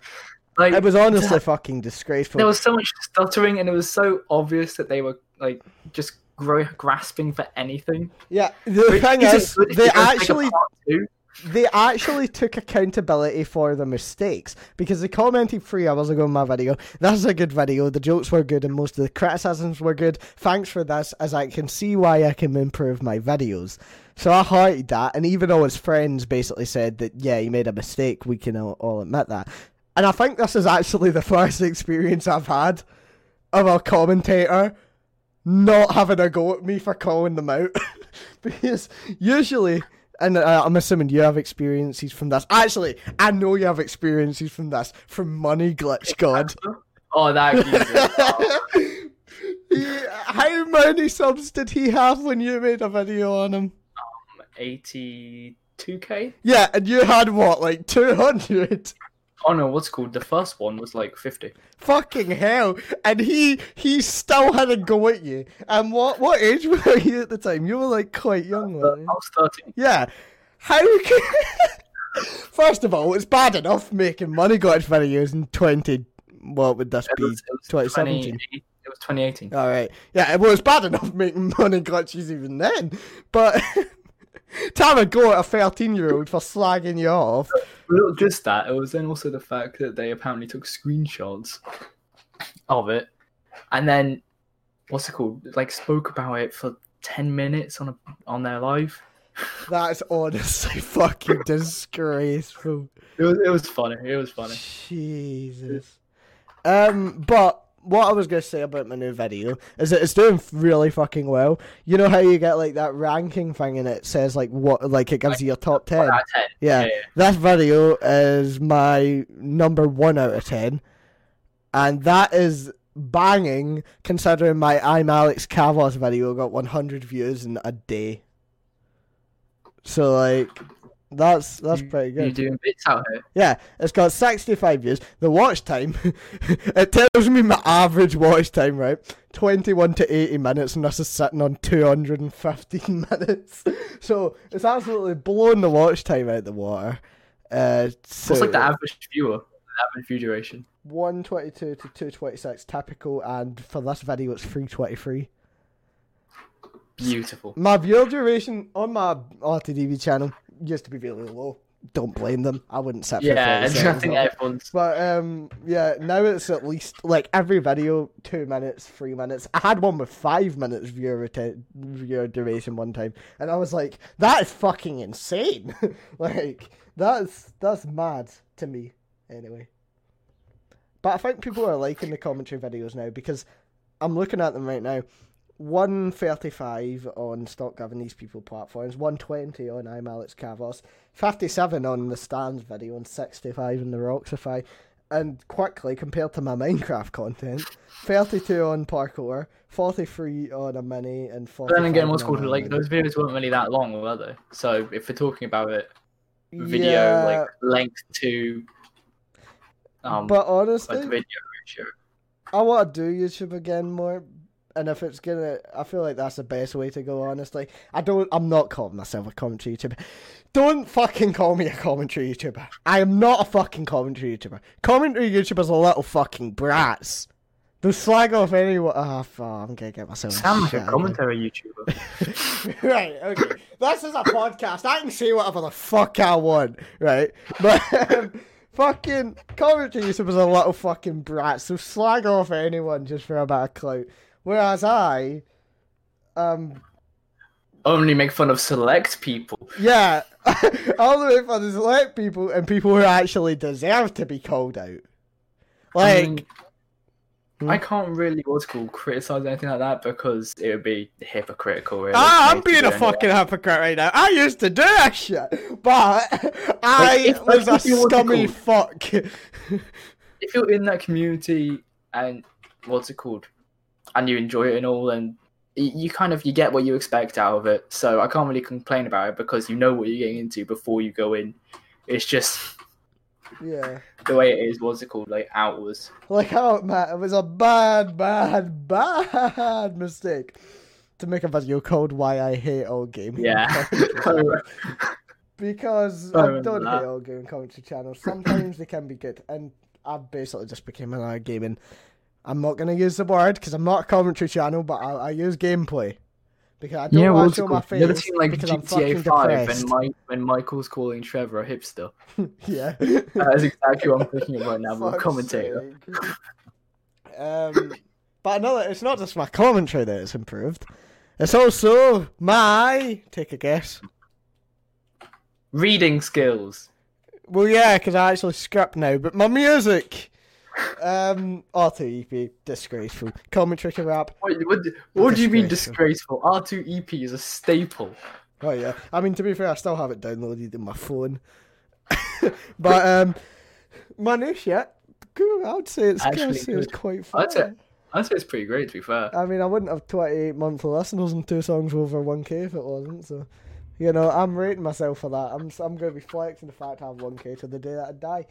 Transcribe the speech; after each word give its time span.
like 0.57 0.73
It 0.73 0.83
was 0.83 0.95
honestly 0.95 1.39
fucking 1.41 1.83
disgraceful. 1.83 2.39
there 2.39 2.47
was 2.47 2.59
so 2.61 2.73
much 2.73 2.91
stuttering, 3.03 3.59
and 3.61 3.69
it 3.69 3.73
was 3.73 3.91
so 3.91 4.23
obvious 4.31 4.75
that 4.77 4.89
they 4.89 5.03
were 5.03 5.19
like 5.41 5.61
just 5.93 6.13
gro- 6.37 6.69
grasping 6.79 7.33
for 7.33 7.47
anything. 7.57 8.11
yeah, 8.31 8.53
the 8.65 8.87
Which 8.89 9.03
thing 9.03 9.21
is, 9.23 9.55
they 9.55 9.63
you're 9.85 9.93
gonna 9.93 9.93
take 9.93 9.95
a 9.95 9.99
actually. 9.99 10.51
They 11.45 11.67
actually 11.73 12.29
took 12.29 12.57
accountability 12.57 13.45
for 13.45 13.75
the 13.75 13.87
mistakes 13.87 14.55
because 14.77 15.01
they 15.01 15.09
commented 15.09 15.63
three 15.63 15.89
hours 15.89 16.11
ago 16.11 16.27
in 16.27 16.31
my 16.31 16.45
video. 16.45 16.77
That's 17.01 17.25
a 17.25 17.35
good 17.35 17.53
video. 17.53 17.91
The 17.91 18.01
jokes 18.01 18.31
were 18.31 18.45
good 18.45 18.65
and 18.65 18.75
most 18.75 18.99
of 18.99 19.05
the 19.05 19.11
criticisms 19.11 19.81
were 19.81 19.95
good. 19.95 20.19
Thanks 20.19 20.69
for 20.69 20.85
this, 20.85 21.13
as 21.15 21.35
I 21.35 21.47
can 21.49 21.69
see 21.69 21.97
why 21.97 22.25
I 22.25 22.33
can 22.33 22.57
improve 22.57 23.03
my 23.03 23.19
videos. 23.19 23.79
So 24.15 24.31
I 24.31 24.43
hearted 24.43 24.89
that, 24.89 25.17
and 25.17 25.25
even 25.25 25.49
though 25.49 25.65
his 25.65 25.77
friends 25.77 26.27
basically 26.27 26.67
said 26.67 26.99
that, 26.99 27.13
yeah, 27.17 27.41
he 27.41 27.49
made 27.49 27.67
a 27.67 27.73
mistake, 27.73 28.27
we 28.27 28.37
can 28.37 28.57
all, 28.57 28.77
all 28.79 29.01
admit 29.01 29.29
that. 29.29 29.49
And 29.97 30.05
I 30.05 30.13
think 30.13 30.37
this 30.37 30.55
is 30.55 30.67
actually 30.67 31.11
the 31.11 31.23
first 31.23 31.61
experience 31.61 32.29
I've 32.29 32.47
had 32.47 32.83
of 33.53 33.67
a 33.67 33.81
commentator 33.81 34.75
not 35.45 35.93
having 35.93 36.21
a 36.21 36.31
go 36.31 36.55
at 36.55 36.63
me 36.63 36.79
for 36.79 36.95
calling 36.95 37.35
them 37.35 37.51
out. 37.51 37.71
because 38.43 38.89
usually, 39.19 39.83
and 40.23 40.39
uh, 40.39 40.63
I'm 40.65 40.77
assuming 40.77 41.11
you 41.11 41.21
have 41.21 41.37
experiences 41.37 42.13
from 42.13 42.31
this. 42.31 42.47
Actually, 42.49 42.97
I 43.19 43.33
know 43.33 43.57
you 43.57 43.67
have 43.67 43.81
experiences 43.81 44.51
from 44.53 44.71
this, 44.71 44.93
from 45.07 45.37
Money 45.37 45.75
Glitch 45.75 46.17
God. 46.17 46.55
Oh, 47.15 47.31
that. 47.31 47.55
How 50.25 50.65
many 50.65 51.11
subs 51.11 51.51
did 51.51 51.69
he 51.69 51.91
have 51.91 52.23
when 52.23 52.41
you 52.41 52.59
made 52.59 52.81
a 52.81 52.89
video 52.89 53.35
on 53.35 53.53
him? 53.53 53.65
Um, 53.65 53.73
Eighty-two 54.57 55.99
k. 55.99 56.33
Yeah, 56.43 56.69
and 56.73 56.89
you 56.89 57.05
had 57.05 57.29
what, 57.29 57.61
like 57.61 57.87
200? 57.87 58.95
Oh 59.47 59.53
no, 59.53 59.67
what's 59.67 59.89
called 59.89 60.13
the 60.13 60.21
first 60.21 60.61
one 60.61 60.77
was 60.77 60.95
like 60.95 61.17
fifty. 61.17 61.53
Fucking 61.79 62.31
hell! 62.31 62.77
And 63.05 63.21
he 63.21 63.61
he 63.75 64.01
still 64.01 64.53
had 64.53 64.71
a 64.71 64.77
go 64.77 65.09
at 65.09 65.23
you. 65.23 65.47
And 65.69 65.93
what 65.93 66.21
what 66.21 66.41
age 66.41 66.67
were 66.67 66.99
you 66.99 67.23
at 67.23 67.29
the 67.29 67.39
time? 67.39 67.67
You 67.67 67.79
were 67.79 67.87
like 67.87 68.13
quite 68.13 68.45
young, 68.45 68.77
uh, 68.77 68.89
weren't 68.89 69.09
I 69.09 69.13
was 69.13 69.31
thirteen. 69.37 69.75
Yeah. 69.77 70.07
How 70.59 70.79
can... 71.05 71.21
First 72.25 72.85
of 72.85 72.95
all, 72.95 73.15
it's 73.15 73.25
bad 73.25 73.57
enough 73.57 73.93
making 73.93 74.33
money 74.33 74.59
glitch 74.59 74.87
videos 74.87 75.33
in 75.33 75.47
20... 75.49 76.05
What 76.41 76.77
would 76.77 76.91
this 76.93 77.09
It 77.09 77.17
be? 77.17 77.25
was, 77.25 77.41
it 77.41 77.53
was 77.53 77.67
2017. 77.69 78.23
20, 78.23 78.45
It 78.53 78.63
was 78.89 78.99
twenty 79.01 79.23
eighteen. 79.23 79.53
Alright. 79.53 79.91
Yeah, 80.15 80.37
well, 80.37 80.53
it's 80.53 80.61
bad 80.61 80.85
enough 80.85 81.13
making 81.15 81.53
money 81.59 81.81
glitches 81.81 82.31
even 82.31 82.59
then. 82.59 82.93
But... 83.33 83.61
to 84.75 84.85
have 84.85 84.99
a 84.99 85.07
go 85.07 85.33
at 85.33 85.39
a 85.39 85.43
13-year-old 85.43 86.29
for 86.29 86.39
slagging 86.39 86.99
you 86.99 87.09
off... 87.09 87.51
Not 87.89 88.19
just 88.19 88.45
that, 88.45 88.69
it 88.69 88.75
was 88.75 88.93
then 88.93 89.07
also 89.07 89.31
the 89.31 89.41
fact 89.41 89.79
that 89.79 89.97
they 89.97 90.11
apparently 90.11 90.47
took 90.47 90.67
screenshots 90.67 91.59
of 92.69 92.89
it, 92.89 93.09
and 93.73 93.89
then 93.89 94.23
what's 94.89 95.09
it 95.09 95.13
called? 95.13 95.47
Like 95.57 95.71
spoke 95.71 96.11
about 96.11 96.35
it 96.35 96.55
for 96.55 96.77
ten 97.03 97.35
minutes 97.35 97.81
on 97.81 97.91
a 97.91 97.97
on 98.27 98.43
their 98.43 98.61
live. 98.61 99.01
That's 99.71 100.03
honestly 100.11 100.81
fucking 100.81 101.43
disgraceful. 101.47 102.89
It 103.19 103.25
was 103.25 103.39
it 103.45 103.51
was 103.51 103.67
funny. 103.67 103.97
It 104.05 104.17
was 104.17 104.31
funny. 104.31 104.57
Jesus. 104.89 105.99
Um, 106.65 107.25
but 107.27 107.62
what 107.83 108.09
I 108.09 108.13
was 108.13 108.27
gonna 108.27 108.43
say 108.43 108.63
about 108.63 108.87
my 108.87 108.95
new 108.95 109.13
video 109.13 109.57
is 109.79 109.91
that 109.91 110.03
it's 110.03 110.15
doing 110.15 110.41
really 110.53 110.91
fucking 110.91 111.27
well. 111.27 111.61
You 111.85 111.99
know 111.99 112.09
how 112.09 112.19
you 112.19 112.39
get 112.39 112.55
like 112.55 112.75
that 112.75 112.95
ranking 112.95 113.53
thing 113.55 113.79
and 113.79 113.89
it 113.89 114.07
says 114.07 114.37
like 114.37 114.51
what, 114.51 114.91
like 114.91 115.13
it 115.13 115.19
gives 115.19 115.41
you 115.41 115.49
your 115.49 115.57
top 115.57 115.87
ten. 115.87 116.01
Out 116.01 116.21
of 116.21 116.27
10. 116.35 116.43
Yeah. 116.61 116.85
yeah. 116.85 116.91
That 117.17 117.35
video 117.35 117.97
is 117.97 118.61
my 118.61 119.27
number 119.29 119.87
one 119.87 120.19
out 120.19 120.33
of 120.33 120.45
ten, 120.45 120.81
and 121.75 122.03
that 122.05 122.33
is 122.33 122.73
banging 122.95 123.83
considering 124.05 124.59
my 124.59 124.81
I'm 124.81 125.09
Alex 125.09 125.47
Cavos 125.47 125.97
video 125.97 126.35
got 126.35 126.53
100 126.53 127.05
views 127.05 127.45
in 127.45 127.59
a 127.65 127.73
day. 127.73 128.23
So 129.85 130.15
like, 130.15 130.49
that's 131.17 131.59
that's 131.59 131.83
pretty 131.83 132.13
good. 132.13 132.25
You're 132.25 132.49
doing 132.49 132.59
bits 132.63 132.87
out 132.87 133.05
here. 133.13 133.23
Yeah, 133.35 133.57
it's 133.79 133.93
got 133.93 134.13
65 134.13 134.83
views. 134.83 135.01
The 135.21 135.31
watch 135.31 135.65
time, 135.65 135.95
it 136.05 136.93
tells 136.93 137.29
me 137.29 137.43
my 137.43 137.61
average 137.65 138.17
watch 138.17 138.51
time, 138.51 138.77
right? 138.77 138.99
21 139.33 139.95
to 139.95 140.15
80 140.15 140.39
minutes, 140.39 140.77
and 140.77 140.85
this 140.85 141.01
is 141.01 141.09
sitting 141.09 141.41
on 141.41 141.57
215 141.63 143.07
minutes. 143.11 143.65
So 144.01 144.37
it's 144.51 144.65
absolutely 144.65 145.15
blown 145.15 145.61
the 145.61 145.71
watch 145.71 146.05
time 146.05 146.29
out 146.29 146.45
the 146.45 146.53
water. 146.53 147.01
Uh, 147.51 147.91
so 148.05 148.33
What's 148.35 148.41
like 148.41 148.53
the 148.53 148.59
average 148.59 148.99
viewer? 149.13 149.39
The 149.39 149.85
average 149.89 150.09
view 150.09 150.19
duration. 150.19 150.67
122 150.85 151.77
to 151.77 151.77
226 151.77 152.65
typical, 152.65 153.23
and 153.23 153.61
for 153.61 153.81
this 153.81 154.03
video, 154.03 154.33
it's 154.33 154.43
323. 154.43 155.29
Beautiful. 156.97 157.55
My 157.57 157.77
viewer 157.77 158.09
duration 158.09 158.69
on 158.75 158.93
my 158.93 159.15
R2DB 159.41 160.01
channel 160.01 160.33
used 160.65 160.85
to 160.85 160.91
be 160.91 160.99
really 160.99 161.25
low. 161.25 161.59
Don't 161.95 162.15
blame 162.15 162.43
them. 162.43 162.63
I 162.71 162.79
wouldn't 162.79 163.05
set 163.05 163.23
for 163.23 163.27
Yeah, 163.27 163.67
30 163.67 163.79
and 163.81 163.89
I 163.89 163.93
think 163.99 164.15
everyone's. 164.15 164.71
But 164.73 165.01
um, 165.01 165.49
yeah, 165.67 165.95
now 166.01 166.25
it's 166.25 166.49
at 166.49 166.67
least 166.67 167.05
like 167.05 167.29
every 167.33 167.59
video 167.59 168.09
two 168.23 168.47
minutes, 168.47 168.87
three 168.87 169.15
minutes. 169.15 169.49
I 169.53 169.59
had 169.59 169.81
one 169.83 169.99
with 169.99 170.09
five 170.09 170.57
minutes 170.57 170.91
viewer 170.91 171.29
reta- 171.29 171.61
viewer 171.75 172.29
duration 172.29 172.77
one 172.77 172.93
time, 172.93 173.15
and 173.41 173.51
I 173.51 173.57
was 173.57 173.73
like, 173.73 173.99
that 174.19 174.43
is 174.43 174.53
fucking 174.53 175.01
insane. 175.01 175.75
like 176.19 176.71
that's 176.97 177.53
that's 177.59 177.85
mad 177.85 178.31
to 178.59 178.69
me. 178.69 178.93
Anyway, 179.29 179.67
but 181.01 181.15
I 181.15 181.17
think 181.17 181.41
people 181.41 181.67
are 181.69 181.77
liking 181.77 182.11
the 182.11 182.17
commentary 182.17 182.61
videos 182.61 182.95
now 182.95 183.11
because 183.11 183.45
I'm 184.01 184.15
looking 184.15 184.41
at 184.41 184.53
them 184.53 184.67
right 184.67 184.83
now. 184.83 185.03
135 185.63 187.09
on 187.15 187.47
Stock 187.47 187.77
Gavin 187.77 187.99
these 187.99 188.15
people 188.15 188.41
platforms, 188.41 188.97
120 188.97 189.71
on 189.71 189.87
I'm 189.87 190.09
Alex 190.09 190.35
Cavos, 190.35 190.83
57 191.13 191.87
on 191.87 192.09
the 192.09 192.17
Stands 192.17 192.63
video, 192.63 192.97
and 192.97 193.07
65 193.07 193.81
on 193.81 193.91
the 193.91 193.99
Roxify. 193.99 194.65
And 195.11 195.47
quickly, 195.49 195.95
compared 195.95 196.33
to 196.35 196.41
my 196.41 196.55
Minecraft 196.57 197.13
content, 197.13 197.63
32 198.05 198.65
on 198.65 198.87
Parkour, 198.87 199.47
43 199.69 200.51
on 200.53 200.77
a 200.77 200.83
mini, 200.83 201.29
and 201.29 201.49
40. 201.49 201.75
Then 201.75 201.85
again, 201.85 202.09
what's 202.09 202.23
called 202.23 202.45
like 202.45 202.69
those 202.69 202.89
videos 202.89 203.17
weren't 203.17 203.33
really 203.33 203.51
that 203.51 203.71
long, 203.71 203.93
were 203.93 204.17
they? 204.17 204.35
So 204.53 204.89
if 204.91 205.09
we're 205.09 205.15
talking 205.15 205.47
about 205.47 205.71
it, 205.71 205.91
video 206.51 206.93
yeah, 206.93 207.25
like 207.25 207.49
length 207.61 208.03
to 208.15 208.65
um, 210.05 210.27
but 210.27 210.41
like 210.41 210.49
honestly, 210.49 210.97
the 210.97 211.03
video 211.03 211.23
ratio. 211.61 211.85
I 212.53 212.63
want 212.63 212.93
to 212.95 213.01
do 213.01 213.25
YouTube 213.25 213.53
again 213.53 213.91
more, 213.93 214.25
and 214.77 214.89
if 214.89 215.03
it's 215.03 215.21
gonna, 215.21 215.59
I 215.75 215.85
feel 215.85 216.03
like 216.03 216.17
that's 216.17 216.37
the 216.37 216.45
best 216.45 216.75
way 216.75 216.91
to 216.91 217.03
go. 217.03 217.23
Honestly, 217.23 217.69
I 217.93 218.01
don't. 218.01 218.29
I'm 218.33 218.49
not 218.49 218.71
calling 218.71 218.97
myself 218.97 219.27
a 219.27 219.33
commentary 219.33 219.77
YouTuber. 219.77 219.99
Don't 220.53 220.89
fucking 220.89 221.33
call 221.33 221.57
me 221.57 221.67
a 221.67 221.75
commentary 221.75 222.33
YouTuber. 222.35 222.67
I 222.85 223.01
am 223.01 223.19
not 223.19 223.41
a 223.41 223.45
fucking 223.51 223.87
commentary 223.87 224.37
YouTuber. 224.37 224.61
Commentary 224.83 225.31
YouTubers 225.31 225.71
are 225.71 225.77
little 225.77 226.03
fucking 226.03 226.53
brats. 226.53 227.29
They'll 227.83 227.93
slag 227.93 228.33
off 228.33 228.53
anyone. 228.53 228.93
Ah, 228.95 229.23
fuck, 229.23 229.69
I'm 229.69 229.75
gonna 229.75 229.91
get 229.91 230.09
myself. 230.09 230.35
Sam's 230.35 230.73
a 230.73 230.85
commentary 230.85 231.37
YouTuber. 231.39 232.83
right, 232.83 233.17
okay. 233.23 233.61
This 233.81 234.05
is 234.05 234.15
a 234.15 234.23
podcast. 234.23 234.85
I 234.85 235.01
can 235.01 235.11
say 235.11 235.33
whatever 235.33 235.61
the 235.63 235.71
fuck 235.71 236.21
I 236.21 236.37
want, 236.37 236.79
right? 237.01 237.33
But 237.61 237.83
um, 238.13 238.41
fucking 238.75 239.37
commentary 239.57 240.05
YouTubers 240.05 240.37
are 240.37 240.47
little 240.47 240.73
fucking 240.73 241.23
brats. 241.23 241.65
So 241.65 241.77
slag 241.77 242.25
off 242.25 242.53
anyone 242.53 243.05
just 243.05 243.25
for 243.25 243.39
a 243.39 243.47
bit 243.47 243.57
of 243.57 243.75
clout. 243.75 244.05
Whereas 244.45 244.83
I, 244.85 245.43
um, 246.37 246.81
Only 247.85 248.15
make 248.15 248.33
fun 248.33 248.51
of 248.51 248.61
select 248.61 249.21
people. 249.21 249.69
yeah, 249.79 250.23
the 250.45 250.57
way 250.99 251.47
for 251.47 251.59
the 251.59 251.71
select 251.73 252.17
people 252.17 252.51
and 252.51 252.67
people 252.67 252.95
who 252.97 253.03
actually 253.03 253.55
deserve 253.57 254.15
to 254.15 254.27
be 254.27 254.39
called 254.39 254.77
out. 254.79 254.99
Like, 255.95 256.25
I, 256.25 257.65
mean, 257.65 257.71
I 257.71 257.79
can't 257.79 258.09
really 258.09 258.43
what's 258.47 258.67
called 258.67 258.91
criticize 258.93 259.45
anything 259.47 259.69
like 259.69 259.79
that 259.79 260.03
because 260.03 260.55
it 260.61 260.71
would 260.71 260.83
be 260.83 261.11
hypocritical. 261.21 262.01
Really, 262.01 262.15
Ah, 262.17 262.51
I'm 262.51 262.61
being 262.63 262.83
a 262.83 262.87
anyway. 262.89 262.99
fucking 262.99 263.31
hypocrite 263.31 263.79
right 263.79 263.97
now. 263.97 264.11
I 264.13 264.31
used 264.31 264.59
to 264.61 264.71
do 264.71 264.83
that 264.83 265.15
shit, 265.15 265.83
but 265.83 266.25
I 266.83 267.19
if- 267.29 267.43
was 267.47 267.69
a 267.69 267.75
if 267.75 267.85
you 267.85 267.99
want 267.99 268.11
to 268.11 268.17
scummy 268.17 268.47
fuck. 268.49 269.05
If 270.45 270.55
you're 270.57 270.73
in 270.73 270.83
that 270.87 270.99
community 270.99 271.85
and 272.15 272.45
what's 272.87 273.11
it 273.11 273.15
called, 273.15 273.47
and 274.15 274.29
you 274.29 274.37
enjoy 274.37 274.69
it 274.69 274.77
and 274.77 274.87
all, 274.87 275.11
and 275.11 275.37
you 275.75 276.11
kind 276.11 276.33
of 276.33 276.45
you 276.45 276.53
get 276.53 276.73
what 276.73 276.85
you 276.85 276.95
expect 276.95 277.39
out 277.39 277.57
of 277.57 277.67
it. 277.67 277.85
So 277.93 278.21
I 278.21 278.27
can't 278.27 278.49
really 278.49 278.61
complain 278.61 279.07
about 279.07 279.31
it 279.31 279.37
because 279.37 279.71
you 279.71 279.77
know 279.77 279.95
what 279.95 280.09
you're 280.09 280.19
getting 280.19 280.39
into 280.39 280.65
before 280.65 281.01
you 281.01 281.13
go 281.13 281.35
in. 281.35 281.55
It's 282.07 282.27
just 282.27 282.77
yeah. 283.63 284.01
the 284.27 284.35
way 284.35 284.53
it 284.53 284.69
is. 284.69 284.81
What's 284.81 285.03
it 285.03 285.07
called? 285.07 285.29
Like 285.29 285.49
outwards. 285.55 286.11
Like 286.29 286.49
how 286.49 286.81
man, 286.81 287.11
it 287.11 287.19
was 287.19 287.33
a 287.33 287.43
bad, 287.43 288.17
bad, 288.17 288.89
bad 288.89 289.97
mistake 289.97 290.57
to 291.19 291.27
make 291.27 291.45
a 291.45 291.49
video 291.49 291.81
called 291.81 292.13
"Why 292.13 292.41
I 292.41 292.55
Hate 292.55 292.85
All 292.85 293.07
Gaming." 293.07 293.45
Yeah. 293.45 293.87
because 295.57 296.35
I 296.35 296.41
I, 296.41 296.61
don't 296.61 296.85
that. 296.85 296.99
hate 296.99 297.07
all 297.07 297.21
gaming 297.21 297.47
commentary 297.47 297.83
channels. 297.83 298.21
Sometimes 298.21 298.77
they 298.79 298.87
can 298.87 299.07
be 299.07 299.15
good, 299.15 299.43
and 299.49 299.71
I 300.05 300.19
basically 300.19 300.67
just 300.67 300.85
became 300.85 301.15
another 301.15 301.39
gaming. 301.39 301.79
I'm 302.45 302.61
not 302.61 302.77
gonna 302.77 302.95
use 302.95 303.17
the 303.17 303.25
word 303.25 303.57
because 303.57 303.75
I'm 303.75 303.85
not 303.85 304.01
a 304.01 304.05
commentary 304.05 304.49
channel, 304.49 304.83
but 304.83 304.97
I, 304.97 305.13
I 305.13 305.31
use 305.31 305.57
gameplay 305.57 306.17
because 306.83 306.99
I 306.99 307.09
don't 307.09 307.23
yeah, 307.23 307.31
want 307.31 307.55
to 307.55 307.61
show 307.61 307.69
my 307.69 307.81
called? 307.81 308.01
You 308.01 308.05
ever 308.05 308.15
face 308.15 308.25
seen 308.25 308.35
like 308.37 308.51
because 308.51 308.71
I'm 308.71 308.83
fucking 308.83 309.17
GTA 309.17 309.25
Five 309.25 309.49
depressed. 309.49 309.81
and 309.83 309.91
Mike 309.91 310.15
when 310.27 310.43
Michael's 310.43 310.89
calling 310.89 311.23
Trevor 311.23 311.61
a 311.61 311.67
hipster? 311.67 312.11
yeah, 312.67 312.97
That's 312.99 313.63
exactly 313.63 314.11
what 314.11 314.23
I'm 314.23 314.27
thinking 314.29 314.61
right 314.61 314.81
now. 314.81 314.97
But 314.97 315.13
Fuck's 315.13 315.23
commentator. 315.23 315.97
Um, 317.39 317.95
but 318.43 318.61
another, 318.61 318.91
it's 318.91 319.03
not 319.03 319.19
just 319.19 319.37
my 319.37 319.47
commentary 319.47 320.05
that 320.05 320.21
it's 320.21 320.35
improved. 320.35 320.85
It's 321.39 321.55
also 321.55 322.29
my 322.41 323.23
take 323.31 323.53
a 323.53 323.57
guess. 323.57 324.01
Reading 325.71 326.21
skills. 326.21 326.91
Well, 327.47 327.69
yeah, 327.69 327.99
because 327.99 328.15
I 328.15 328.33
actually 328.33 328.53
script 328.55 328.97
now, 328.97 329.17
but 329.19 329.35
my 329.35 329.49
music. 329.49 330.32
Um, 331.03 331.65
R2 331.75 332.33
EP, 332.33 332.51
disgraceful. 332.65 333.31
Commentary 333.51 333.93
to 333.95 334.05
rap. 334.05 334.31
What, 334.41 334.53
what, 334.67 334.79
what 335.13 335.35
do 335.37 335.43
you 335.43 335.49
mean 335.51 335.69
Disgraceful. 335.69 336.41
disgraceful? 336.41 336.85
R2 336.85 336.99
EP 336.99 337.15
is 337.15 337.33
a 337.33 337.39
staple. 337.39 338.15
Oh 338.63 338.71
yeah, 338.71 338.93
I 339.13 339.21
mean 339.21 339.35
to 339.35 339.43
be 339.43 339.55
fair, 339.55 339.69
I 339.69 339.75
still 339.75 339.97
have 339.97 340.11
it 340.13 340.21
downloaded 340.21 340.75
in 340.75 340.81
my 340.83 340.93
phone. 340.93 341.41
but 342.79 343.07
um, 343.07 343.35
my 344.19 344.37
new 344.37 344.55
shit, 344.55 344.89
good, 345.35 345.65
I 345.65 345.75
would 345.75 345.89
say 345.89 346.05
it's, 346.11 346.23
I'd 346.25 346.35
Actually 346.35 346.59
say 346.59 346.73
it's 346.75 346.93
quite 346.93 347.27
fun. 347.27 347.43
I'd 347.43 347.53
say- 347.53 347.73
I'd 348.15 348.27
say 348.27 348.35
it's 348.35 348.45
pretty 348.45 348.67
great, 348.67 348.89
to 348.89 348.93
be 348.93 349.01
fair. 349.01 349.35
I 349.35 349.47
mean, 349.47 349.63
I 349.63 349.65
wouldn't 349.65 349.91
have 349.91 350.07
28 350.07 350.55
monthly 350.55 350.91
listeners 350.91 351.33
and 351.33 351.49
two 351.49 351.63
songs 351.63 351.95
over 351.95 352.23
1k 352.23 352.67
if 352.67 352.75
it 352.75 352.85
wasn't. 352.85 353.25
So, 353.25 353.47
you 353.99 354.13
know, 354.13 354.31
I'm 354.31 354.55
rating 354.55 354.83
myself 354.83 355.21
for 355.21 355.31
that. 355.31 355.37
I'm 355.51 355.71
I'm 355.83 355.97
going 355.97 356.13
to 356.13 356.21
be 356.21 356.21
flexing 356.21 356.69
the 356.69 356.75
fact 356.75 357.01
I 357.01 357.07
have 357.07 357.17
1k 357.17 357.59
to 357.61 357.67
the 357.67 357.79
day 357.79 357.95
that 357.95 358.09
I 358.09 358.13
die. 358.13 358.47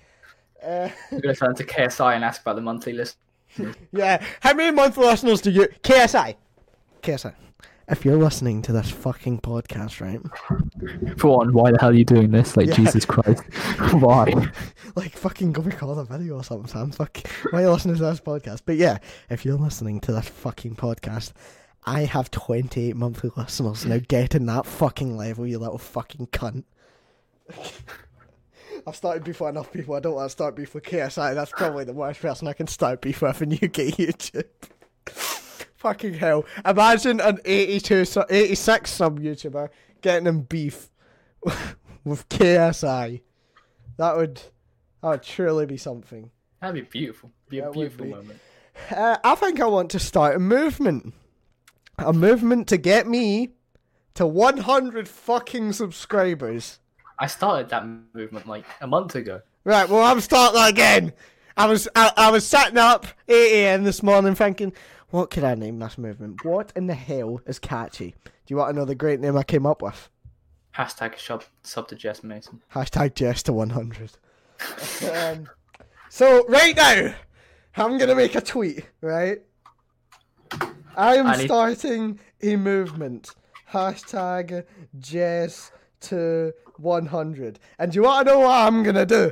Uh, 0.63 0.89
I'm 1.11 1.19
going 1.19 1.33
to 1.33 1.39
turn 1.39 1.55
to 1.55 1.63
KSI 1.63 2.15
and 2.15 2.23
ask 2.23 2.41
about 2.41 2.55
the 2.55 2.61
monthly 2.61 2.93
list. 2.93 3.17
yeah, 3.91 4.23
how 4.41 4.53
many 4.53 4.71
monthly 4.71 5.05
listeners 5.05 5.41
do 5.41 5.51
you? 5.51 5.67
KSI, 5.83 6.35
KSI. 7.01 7.33
If 7.89 8.05
you're 8.05 8.15
listening 8.15 8.61
to 8.61 8.71
this 8.71 8.89
fucking 8.89 9.41
podcast, 9.41 9.99
right? 9.99 11.19
For 11.19 11.37
one, 11.39 11.51
why 11.51 11.71
the 11.71 11.77
hell 11.79 11.89
are 11.89 11.93
you 11.93 12.05
doing 12.05 12.31
this? 12.31 12.55
Like, 12.55 12.67
Yeah. 12.67 12.75
Jesus 12.75 13.03
Christ. 13.05 13.43
why? 13.93 14.33
Like 14.95 15.13
fucking 15.13 15.53
go 15.53 15.61
record 15.61 15.97
a 15.97 16.03
video 16.03 16.35
or 16.35 16.43
something, 16.43 16.67
Sam. 16.67 16.91
Fuck. 16.91 17.19
Why 17.51 17.59
are 17.59 17.61
you 17.63 17.71
listening 17.71 17.95
to 17.95 18.01
this 18.03 18.19
podcast? 18.19 18.63
But 18.65 18.75
yeah, 18.75 18.97
if 19.29 19.45
you're 19.45 19.55
listening 19.55 20.01
to 20.01 20.11
this 20.11 20.27
fucking 20.27 20.75
podcast, 20.75 21.31
I 21.85 22.01
have 22.01 22.29
28 22.29 22.97
monthly 22.97 23.31
listeners. 23.37 23.85
Now 23.85 23.99
get 24.05 24.35
in 24.35 24.45
that 24.47 24.65
fucking 24.65 25.15
level, 25.15 25.47
you 25.47 25.59
little 25.59 25.77
fucking 25.77 26.27
cunt. 26.27 26.65
I've 28.87 28.95
started 28.95 29.23
beef 29.23 29.39
with 29.39 29.49
enough 29.49 29.71
people. 29.71 29.95
I 29.95 29.99
don't 29.99 30.15
want 30.15 30.25
to 30.25 30.31
start 30.31 30.55
beef 30.55 30.73
with 30.73 30.83
KSI. 30.83 31.35
That's 31.35 31.51
probably 31.51 31.83
the 31.83 31.93
worst 31.93 32.21
person 32.21 32.47
I 32.47 32.53
can 32.53 32.67
start 32.67 33.01
beef 33.01 33.21
with 33.21 33.41
in 33.41 33.53
UK 33.53 33.95
YouTube. 33.97 34.45
fucking 35.81 36.13
hell. 36.13 36.45
Imagine 36.65 37.19
an 37.19 37.39
82, 37.43 38.05
86 38.29 38.89
sub 38.89 39.19
YouTuber 39.19 39.69
getting 40.01 40.27
in 40.27 40.41
beef 40.43 40.89
with 42.03 42.29
KSI. 42.29 43.21
That 43.97 44.15
would, 44.15 44.35
that 45.01 45.09
would 45.09 45.23
truly 45.23 45.65
be 45.65 45.77
something. 45.77 46.29
That'd 46.61 46.75
be 46.75 46.81
beautiful. 46.81 47.31
Be 47.49 47.59
a 47.59 47.71
beautiful 47.71 48.05
be. 48.05 48.11
moment. 48.11 48.39
Uh, 48.89 49.17
I 49.23 49.35
think 49.35 49.59
I 49.59 49.65
want 49.65 49.89
to 49.91 49.99
start 49.99 50.35
a 50.35 50.39
movement. 50.39 51.13
A 51.97 52.13
movement 52.13 52.67
to 52.69 52.77
get 52.77 53.07
me 53.07 53.49
to 54.13 54.27
100 54.27 55.07
fucking 55.07 55.73
subscribers. 55.73 56.79
I 57.21 57.27
started 57.27 57.69
that 57.69 57.85
movement 58.15 58.47
like 58.47 58.65
a 58.81 58.87
month 58.87 59.13
ago. 59.13 59.41
Right, 59.63 59.87
well, 59.87 60.01
I'm 60.03 60.19
starting 60.21 60.59
that 60.59 60.71
again. 60.71 61.13
I 61.55 61.67
was 61.67 61.87
I, 61.95 62.11
I 62.17 62.31
was 62.31 62.47
sitting 62.47 62.79
up 62.79 63.05
8 63.27 63.63
a.m. 63.63 63.83
this 63.83 64.01
morning 64.01 64.33
thinking, 64.33 64.73
what 65.11 65.29
could 65.29 65.43
I 65.43 65.53
name 65.53 65.77
this 65.77 65.99
movement? 65.99 66.43
What 66.43 66.73
in 66.75 66.87
the 66.87 66.95
hell 66.95 67.39
is 67.45 67.59
catchy? 67.59 68.15
Do 68.25 68.31
you 68.47 68.57
want 68.57 68.71
to 68.71 68.75
know 68.75 68.85
the 68.85 68.95
great 68.95 69.19
name 69.19 69.37
I 69.37 69.43
came 69.43 69.67
up 69.67 69.83
with? 69.83 70.09
Hashtag 70.75 71.19
sub, 71.19 71.43
sub 71.61 71.87
to 71.89 71.95
Jess 71.95 72.23
Mason. 72.23 72.63
Hashtag 72.73 73.13
Jess 73.13 73.43
to 73.43 73.53
100. 73.53 74.11
um, 75.13 75.47
so, 76.09 76.43
right 76.47 76.75
now, 76.75 77.13
I'm 77.75 77.99
going 77.99 78.09
to 78.09 78.15
make 78.15 78.33
a 78.33 78.41
tweet, 78.41 78.87
right? 79.01 79.43
I 80.95 81.17
am 81.17 81.27
I 81.27 81.37
need- 81.37 81.45
starting 81.45 82.19
a 82.41 82.55
movement. 82.55 83.29
Hashtag 83.71 84.65
Jess 84.97 85.71
to 86.01 86.53
100. 86.77 87.59
And 87.79 87.91
do 87.91 87.95
you 87.97 88.03
want 88.03 88.27
to 88.27 88.33
know 88.33 88.39
what 88.39 88.51
I'm 88.51 88.83
going 88.83 88.95
to 88.95 89.05
do? 89.05 89.31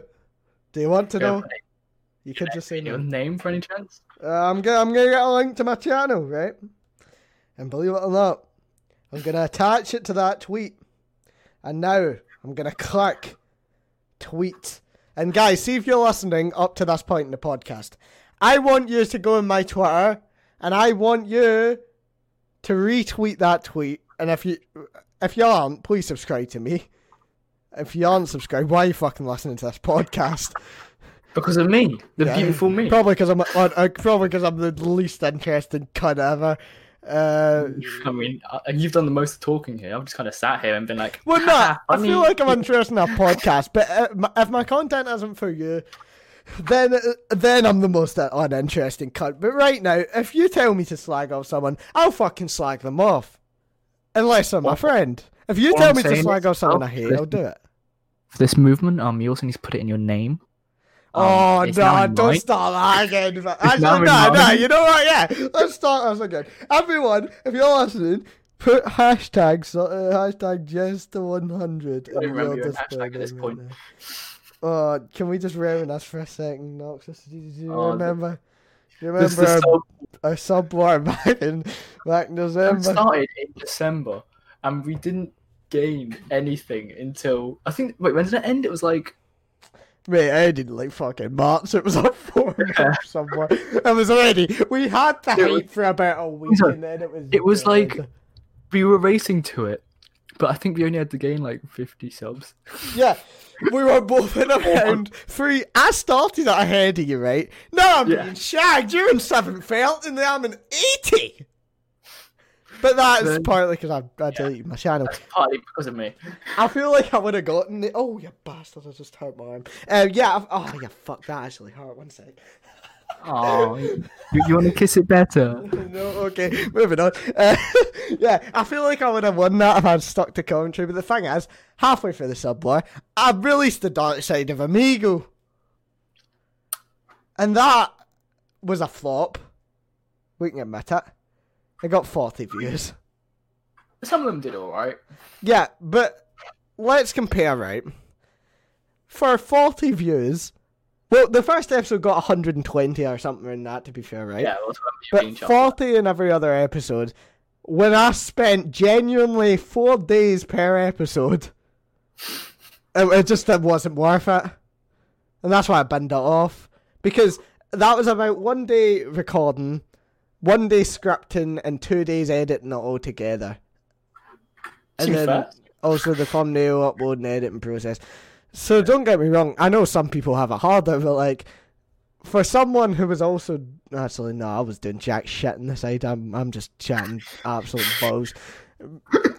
Do 0.71 0.81
you 0.81 0.89
want 0.89 1.09
to 1.11 1.19
know? 1.19 1.43
You 2.23 2.33
could 2.33 2.49
just 2.53 2.67
say 2.67 2.79
Your 2.79 2.97
no. 2.97 3.03
name 3.17 3.37
for 3.39 3.49
any 3.49 3.61
chance? 3.61 4.01
Uh, 4.23 4.27
I'm 4.29 4.61
gonna 4.61 4.79
I'm 4.79 4.93
gonna 4.93 5.09
get 5.09 5.21
a 5.21 5.31
link 5.31 5.55
to 5.57 5.63
my 5.63 5.75
channel, 5.75 6.23
right? 6.23 6.53
And 7.57 7.69
believe 7.69 7.91
it 7.91 8.03
or 8.03 8.11
not, 8.11 8.43
I'm 9.11 9.21
gonna 9.21 9.45
attach 9.45 9.93
it 9.93 10.03
to 10.05 10.13
that 10.13 10.41
tweet. 10.41 10.75
And 11.63 11.81
now 11.81 12.15
I'm 12.43 12.53
gonna 12.53 12.75
click 12.75 13.35
tweet. 14.19 14.81
And 15.15 15.33
guys, 15.33 15.63
see 15.63 15.75
if 15.75 15.87
you're 15.87 16.05
listening 16.05 16.51
up 16.55 16.75
to 16.75 16.85
this 16.85 17.01
point 17.01 17.25
in 17.25 17.31
the 17.31 17.37
podcast. 17.37 17.93
I 18.41 18.59
want 18.59 18.89
you 18.89 19.03
to 19.05 19.19
go 19.19 19.37
on 19.37 19.47
my 19.47 19.63
Twitter, 19.63 20.21
and 20.59 20.75
I 20.75 20.91
want 20.91 21.27
you 21.27 21.79
to 22.61 22.73
retweet 22.73 23.39
that 23.39 23.63
tweet. 23.63 24.01
And 24.19 24.29
if 24.29 24.45
you 24.45 24.57
if 25.21 25.37
you 25.37 25.45
aren't, 25.45 25.83
please 25.83 26.05
subscribe 26.05 26.49
to 26.49 26.59
me. 26.59 26.83
If 27.77 27.95
you 27.95 28.07
aren't 28.07 28.29
subscribed, 28.29 28.69
why 28.69 28.83
are 28.85 28.87
you 28.87 28.93
fucking 28.93 29.25
listening 29.25 29.57
to 29.57 29.65
this 29.65 29.79
podcast? 29.79 30.53
Because 31.35 31.57
of 31.57 31.69
me, 31.69 31.95
the 32.17 32.25
Yeah. 32.25 32.37
beautiful 32.37 32.71
me. 32.71 32.89
Probably 32.89 33.13
because 33.13 33.29
I'm 33.29 33.39
uh, 33.41 33.45
uh, 33.53 33.87
probably 33.89 34.29
because 34.29 34.43
I'm 34.43 34.57
the 34.57 34.71
least 34.71 35.21
interesting 35.21 35.87
cunt 35.93 36.17
ever. 36.17 36.57
Uh, 37.07 37.67
I 38.03 38.11
mean, 38.11 38.41
uh, 38.51 38.59
you've 38.73 38.93
done 38.93 39.05
the 39.05 39.11
most 39.11 39.39
talking 39.39 39.77
here. 39.77 39.95
I've 39.95 40.05
just 40.05 40.17
kind 40.17 40.27
of 40.27 40.33
sat 40.33 40.61
here 40.65 40.73
and 40.75 40.87
been 40.87 40.97
like, 40.97 41.21
well, 41.25 41.39
no, 41.45 41.75
I 41.87 41.97
feel 41.97 42.19
like 42.19 42.41
I'm 42.41 42.49
interested 42.49 42.93
in 42.93 42.97
a 42.97 43.05
podcast, 43.07 43.69
but 43.73 43.87
uh, 43.91 44.07
if 44.37 44.49
my 44.49 44.63
content 44.63 45.07
isn't 45.07 45.35
for 45.35 45.51
you, 45.51 45.83
then 46.61 46.95
then 47.29 47.65
I'm 47.67 47.81
the 47.81 47.89
most 47.89 48.17
uninteresting 48.17 49.11
cunt. 49.11 49.39
But 49.39 49.51
right 49.53 49.81
now, 49.83 50.03
if 50.15 50.33
you 50.33 50.49
tell 50.49 50.73
me 50.73 50.83
to 50.85 50.97
slag 50.97 51.31
off 51.31 51.45
someone, 51.45 51.77
I'll 51.93 52.11
fucking 52.11 52.47
slag 52.49 52.79
them 52.79 52.99
off, 52.99 53.39
unless 54.19 54.53
I'm 54.53 54.63
my 54.63 54.75
friend. 54.75 55.23
If 55.47 55.57
you 55.57 55.73
tell 55.75 55.89
I'm 55.89 55.95
me 55.95 56.03
to 56.03 56.15
slag 56.21 56.45
off 56.45 56.57
someone 56.57 56.83
I 56.83 56.87
hate, 56.87 57.11
I'll 57.13 57.25
do 57.25 57.37
it. 57.39 57.57
For 58.27 58.37
this 58.37 58.55
movement, 58.57 58.99
um, 59.01 59.19
you 59.21 59.29
also 59.29 59.45
need 59.47 59.53
to 59.53 59.59
put 59.59 59.73
it 59.75 59.79
in 59.81 59.87
your 59.87 59.97
name. 59.97 60.39
Um, 61.15 61.23
oh 61.25 61.65
no! 61.75 62.07
Don't 62.13 62.35
start 62.39 62.73
that 62.73 63.07
again. 63.07 63.47
Actually, 63.59 63.81
no, 64.05 64.31
no. 64.31 64.51
You 64.51 64.67
know 64.67 64.81
what? 64.83 65.05
Yeah, 65.05 65.47
let's 65.55 65.73
start 65.73 66.13
this 66.13 66.23
again. 66.23 66.45
Everyone, 66.69 67.29
if 67.45 67.53
you're 67.55 67.79
listening, 67.79 68.27
put 68.59 68.83
hashtags 68.85 69.73
uh, 69.75 70.15
hashtag 70.15 70.65
Jess 70.65 71.07
to 71.07 71.21
one 71.21 71.49
hundred. 71.49 72.03
don't 72.05 72.23
remember 72.29 72.57
your 72.57 72.71
hashtag 72.73 73.07
at 73.15 73.21
this 73.21 73.31
point. 73.31 73.59
Oh, 74.61 74.99
can 75.15 75.29
we 75.29 75.39
just 75.39 75.55
reminisce 75.55 76.03
for 76.03 76.19
a 76.19 76.27
second, 76.27 76.79
Noxis? 76.79 77.27
Do 77.27 77.37
you, 77.37 77.73
Oh, 77.73 77.85
the- 77.87 78.03
remember? 78.03 78.39
Do 78.99 79.05
you 79.05 79.11
remember 79.11 79.29
this 79.35 79.39
our, 79.39 79.59
sub- 79.61 79.81
our 80.23 80.37
sub 80.37 80.73
war 80.73 80.99
back 80.99 81.27
in 81.41 81.63
back 82.05 82.29
in 82.29 82.37
it 82.37 82.47
December? 82.47 82.83
started 82.83 83.29
in 83.37 83.53
December, 83.57 84.23
and 84.63 84.85
we 84.85 84.95
didn't 84.95 85.31
gain 85.69 86.17
anything 86.31 86.91
until 86.91 87.59
I 87.65 87.71
think. 87.71 87.95
Wait, 87.99 88.13
when 88.13 88.25
did 88.25 88.33
it 88.35 88.43
end? 88.45 88.65
It 88.65 88.71
was 88.71 88.83
like 88.83 89.15
Mate, 90.07 90.31
I 90.31 90.49
didn't 90.51 90.75
like 90.75 90.91
fucking 90.91 91.35
March. 91.35 91.75
It 91.75 91.83
was 91.83 91.95
up 91.95 92.15
four 92.15 92.55
Yeah. 92.79 92.95
somewhere. 93.03 93.47
It 93.51 93.95
was 93.95 94.09
already. 94.09 94.47
We 94.71 94.87
had 94.87 95.21
the 95.23 95.31
It 95.37 95.51
was- 95.51 95.61
hype 95.61 95.69
for 95.69 95.83
about 95.83 96.23
a 96.23 96.27
week, 96.27 96.57
Sorry. 96.57 96.73
and 96.73 96.83
then 96.83 97.01
it 97.03 97.11
was. 97.11 97.29
It 97.31 97.43
was 97.45 97.59
dead. 97.63 97.67
like- 97.69 97.99
we 98.71 98.83
were 98.83 98.97
racing 98.97 99.41
to 99.43 99.65
it, 99.65 99.83
but 100.39 100.49
I 100.49 100.53
think 100.55 100.77
we 100.77 100.85
only 100.85 100.97
had 100.97 101.11
to 101.11 101.17
gain 101.17 101.41
like 101.41 101.61
fifty 101.69 102.09
subs. 102.09 102.53
Yeah, 102.95 103.17
we 103.71 103.83
were 103.83 104.01
both 104.01 104.35
in 104.37 104.51
around 104.51 105.13
three. 105.13 105.63
I 105.75 105.91
started 105.91 106.47
at 106.47 106.59
ahead 106.61 106.99
of 106.99 107.07
you, 107.07 107.17
right? 107.19 107.49
Now 107.71 108.01
I'm 108.01 108.09
Yeah. 108.11 108.23
being 108.23 108.35
shagged. 108.35 108.93
You're 108.93 109.09
in 109.11 109.19
seventh 109.19 109.63
felt, 109.65 110.05
and 110.05 110.19
I'm 110.19 110.45
in 110.45 110.55
eighty. 110.71 111.45
But 112.81 112.95
that's 112.95 113.23
Then- 113.25 113.43
partly 113.43 113.75
because 113.75 113.89
I, 113.89 114.03
I 114.23 114.29
deleted 114.31 114.65
my 114.65 114.77
channel. 114.77 115.05
That's 115.05 115.19
partly 115.29 115.57
because 115.57 115.87
of 115.87 115.95
me. 115.97 116.15
I 116.57 116.69
feel 116.69 116.91
like 116.91 117.13
I 117.13 117.17
would 117.17 117.33
have 117.33 117.43
gotten 117.43 117.83
it. 117.83 117.91
Oh, 117.93 118.17
you 118.19 118.29
bastard! 118.45 118.83
I 118.87 118.91
just 118.91 119.17
hurt 119.17 119.35
my 119.37 119.43
arm. 119.45 119.63
Uh, 119.89 120.07
yeah. 120.13 120.37
I've, 120.37 120.47
oh, 120.49 120.79
yeah. 120.81 120.87
Fuck 121.03 121.25
that. 121.25 121.43
Actually, 121.43 121.73
hurt. 121.73 121.97
One 121.97 122.09
sec. 122.09 122.27
Oh, 123.25 123.75
you, 123.77 124.03
you 124.47 124.55
want 124.55 124.67
to 124.67 124.71
kiss 124.71 124.97
it 124.97 125.07
better? 125.07 125.61
no, 125.89 125.99
okay, 126.27 126.67
moving 126.73 126.99
on. 126.99 127.11
Uh, 127.35 127.55
yeah, 128.19 128.49
I 128.53 128.63
feel 128.63 128.83
like 128.83 129.01
I 129.01 129.11
would 129.11 129.23
have 129.23 129.35
won 129.35 129.57
that 129.57 129.77
if 129.77 129.85
I'd 129.85 130.03
stuck 130.03 130.33
to 130.35 130.43
commentary, 130.43 130.85
but 130.85 130.95
the 130.95 131.01
thing 131.01 131.25
is, 131.25 131.47
halfway 131.77 132.11
through 132.11 132.27
the 132.27 132.35
sub 132.35 132.63
war, 132.63 132.83
I 133.17 133.31
released 133.31 133.81
the 133.81 133.89
dark 133.89 134.21
side 134.21 134.49
of 134.49 134.59
Amigo. 134.59 135.27
And 137.37 137.55
that 137.55 137.93
was 138.61 138.81
a 138.81 138.87
flop. 138.87 139.37
We 140.39 140.51
can 140.51 140.59
admit 140.59 140.91
it. 140.91 141.03
It 141.83 141.87
got 141.89 142.05
40 142.05 142.45
views. 142.45 142.93
Some 144.03 144.21
of 144.21 144.27
them 144.27 144.41
did 144.41 144.55
all 144.55 144.71
right. 144.71 144.97
Yeah, 145.41 145.67
but 145.81 146.29
let's 146.77 147.13
compare, 147.13 147.55
right? 147.55 147.83
For 149.07 149.37
40 149.37 149.91
views, 149.91 150.51
well, 151.11 151.27
the 151.27 151.41
first 151.41 151.71
episode 151.71 152.01
got 152.01 152.15
120 152.15 153.05
or 153.05 153.17
something 153.17 153.51
in 153.51 153.63
that, 153.63 153.85
to 153.85 153.91
be 153.91 154.01
fair, 154.01 154.27
right? 154.27 154.43
Yeah, 154.43 154.55
well, 154.59 154.67
that's 154.67 154.79
what 155.11 155.21
I'm 155.21 155.25
being 155.25 155.37
But 155.39 155.47
40 155.47 155.95
in 155.95 156.07
every 156.07 156.31
other 156.31 156.53
episode. 156.53 157.13
When 157.63 157.93
I 157.93 158.11
spent 158.11 158.71
genuinely 158.71 159.57
four 159.57 159.97
days 159.97 160.43
per 160.43 160.77
episode, 160.77 161.49
it, 162.95 163.07
it 163.07 163.27
just 163.27 163.49
it 163.49 163.61
wasn't 163.61 163.95
worth 163.95 164.27
it. 164.27 164.43
And 165.41 165.51
that's 165.51 165.69
why 165.69 165.79
I 165.79 165.83
binned 165.83 166.11
it 166.11 166.15
off. 166.15 166.69
Because 167.01 167.39
that 167.71 167.97
was 167.97 168.07
about 168.07 168.39
one 168.39 168.65
day 168.65 169.03
recording, 169.05 169.81
one 170.41 170.67
day 170.67 170.81
scripting, 170.81 171.59
and 171.63 171.81
two 171.81 172.03
days 172.03 172.29
editing 172.29 172.71
it 172.71 172.75
all 172.75 172.99
together. 172.99 173.57
And 174.97 175.15
then 175.15 175.27
fast. 175.27 175.61
also 175.81 176.13
the 176.13 176.25
thumbnail 176.25 176.93
upload 176.93 177.13
and 177.13 177.25
editing 177.25 177.61
process. 177.61 177.99
So 178.51 178.81
don't 178.81 179.03
get 179.03 179.19
me 179.19 179.27
wrong, 179.27 179.55
I 179.57 179.69
know 179.69 179.85
some 179.85 180.09
people 180.09 180.35
have 180.35 180.51
it 180.51 180.57
harder, 180.57 180.99
but 180.99 181.13
like 181.13 181.45
for 182.23 182.43
someone 182.43 182.93
who 182.93 183.07
was 183.07 183.21
also 183.21 183.65
actually 183.95 184.33
no, 184.33 184.47
I 184.47 184.59
was 184.61 184.79
doing 184.79 184.99
jack 184.99 185.27
shit 185.27 185.55
in 185.55 185.67
the 185.67 185.75
side. 185.75 186.03
I'm 186.03 186.33
I'm 186.35 186.51
just 186.51 186.77
chatting 186.79 187.21
absolute 187.45 187.87
balls. 188.01 188.33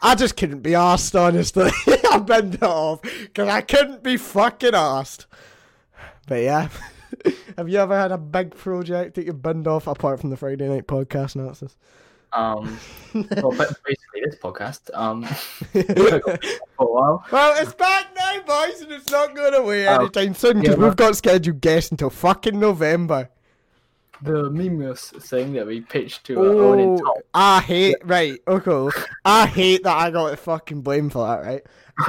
I 0.03 0.15
just 0.17 0.37
couldn't 0.37 0.61
be 0.61 0.75
asked, 0.75 1.17
honestly. 1.17 1.71
I 2.11 2.19
bent 2.19 2.55
it 2.57 2.63
off 2.63 3.01
because 3.03 3.49
I 3.49 3.63
couldn't 3.63 4.03
be 4.03 4.17
fucking 4.17 4.75
asked. 4.75 5.27
But 6.27 6.43
yeah, 6.43 6.69
have 7.57 7.69
you 7.69 7.79
ever 7.79 7.99
had 7.99 8.13
a 8.13 8.19
big 8.19 8.55
project 8.55 9.15
that 9.15 9.27
you 9.27 9.33
binned 9.33 9.67
off 9.67 9.87
apart 9.87 10.21
from 10.21 10.31
the 10.31 10.37
Friday 10.37 10.69
night 10.69 10.87
podcast 10.87 11.37
nonsense? 11.37 11.77
Um, 12.33 12.79
well, 13.15 13.51
ba- 13.53 13.75
basically 13.85 14.23
this 14.25 14.37
podcast. 14.37 14.91
Um, 14.95 15.25
for 15.75 16.21
a 16.79 16.85
while. 16.85 17.25
Well, 17.33 17.61
it's 17.63 17.75
back 17.75 18.07
now, 18.17 18.41
boys, 18.43 18.81
and 18.83 18.93
it's 18.93 19.11
not 19.11 19.35
going 19.35 19.55
away 19.55 19.89
Oh, 19.89 19.97
anytime 19.97 20.35
soon 20.35 20.61
because 20.61 20.77
yeah, 20.77 20.85
we've 20.85 20.97
got 20.97 21.17
scheduled 21.17 21.61
guests 21.61 21.91
until 21.91 22.11
fucking 22.11 22.59
November. 22.59 23.31
The 24.23 24.51
memeless 24.51 25.11
thing 25.11 25.55
that 25.55 25.67
we 25.67 25.81
pitched 25.81 26.25
to 26.27 26.39
Owen 26.39 26.79
and 26.81 26.99
Tom. 26.99 27.07
Oh, 27.09 27.23
I 27.33 27.61
hate 27.61 27.97
right. 28.05 28.39
Okay, 28.47 28.99
I 29.25 29.47
hate 29.47 29.83
that 29.85 29.97
I 29.97 30.11
got 30.11 30.31
the 30.31 30.37
fucking 30.37 30.83
blame 30.83 31.09
for 31.09 31.27
that. 31.27 31.43
Right. 31.47 31.63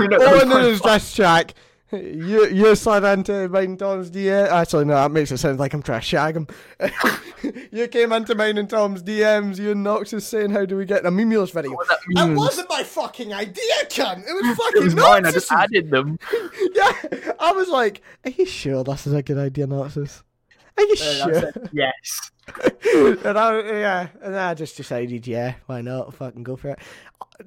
No, 0.10 0.20
that 0.20 0.34
was 0.34 0.42
Owen 0.44 0.50
quite 0.52 0.66
is 0.66 0.80
fun. 0.82 0.94
this 0.94 1.16
track. 1.16 1.54
You 1.92 2.48
you 2.48 2.76
slid 2.76 3.04
into 3.04 3.50
mine 3.50 3.72
and 3.72 3.80
Tom's 3.80 4.10
DM. 4.10 4.48
Actually, 4.50 4.86
no, 4.86 4.96
that 4.96 5.12
makes 5.12 5.32
it 5.32 5.38
sound 5.40 5.60
like 5.60 5.74
I'm 5.74 5.82
trying 5.82 6.00
to 6.00 6.06
shag 6.06 6.36
him. 6.38 6.48
you 7.72 7.88
came 7.90 8.14
into 8.14 8.34
mine 8.34 8.58
and 8.58 8.70
Tom's 8.70 9.04
DMs. 9.04 9.58
You 9.60 9.72
and 9.72 9.84
Nox 9.84 10.14
is 10.14 10.26
saying, 10.26 10.52
"How 10.52 10.66
do 10.66 10.78
we 10.78 10.86
get 10.86 11.06
a 11.06 11.12
Mimulus 11.12 11.52
video?" 11.52 11.72
What 11.72 11.88
that 11.90 12.00
means- 12.08 12.38
wasn't 12.38 12.70
my 12.70 12.84
fucking 12.84 13.34
idea, 13.34 13.74
cunt. 13.90 14.20
It 14.20 14.34
was 14.34 14.58
fucking 14.58 14.82
It 14.82 14.86
was 14.86 14.96
mine. 14.96 15.26
I 15.26 15.32
just 15.32 15.52
added 15.52 15.90
them. 15.90 16.18
Yeah, 16.74 16.92
I 17.40 17.52
was 17.52 17.68
like, 17.68 18.02
"Are 18.26 18.32
you 18.32 18.46
sure 18.46 18.84
this 18.84 19.06
is 19.06 19.14
a 19.14 19.22
good 19.22 19.38
idea, 19.38 19.68
Noxis? 19.68 20.24
Are 20.78 20.84
you 20.84 20.96
uh, 21.00 21.04
I 21.04 21.32
sure?" 21.32 21.52
yes. 21.74 22.32
and 23.26 23.38
I, 23.38 23.60
yeah, 23.80 24.08
and 24.22 24.36
I 24.36 24.54
just 24.54 24.78
decided, 24.78 25.28
yeah, 25.28 25.56
why 25.66 25.82
not? 25.82 26.14
Fucking 26.14 26.44
go 26.44 26.56
for 26.56 26.70
it. 26.70 26.80
Uh, 27.22 27.44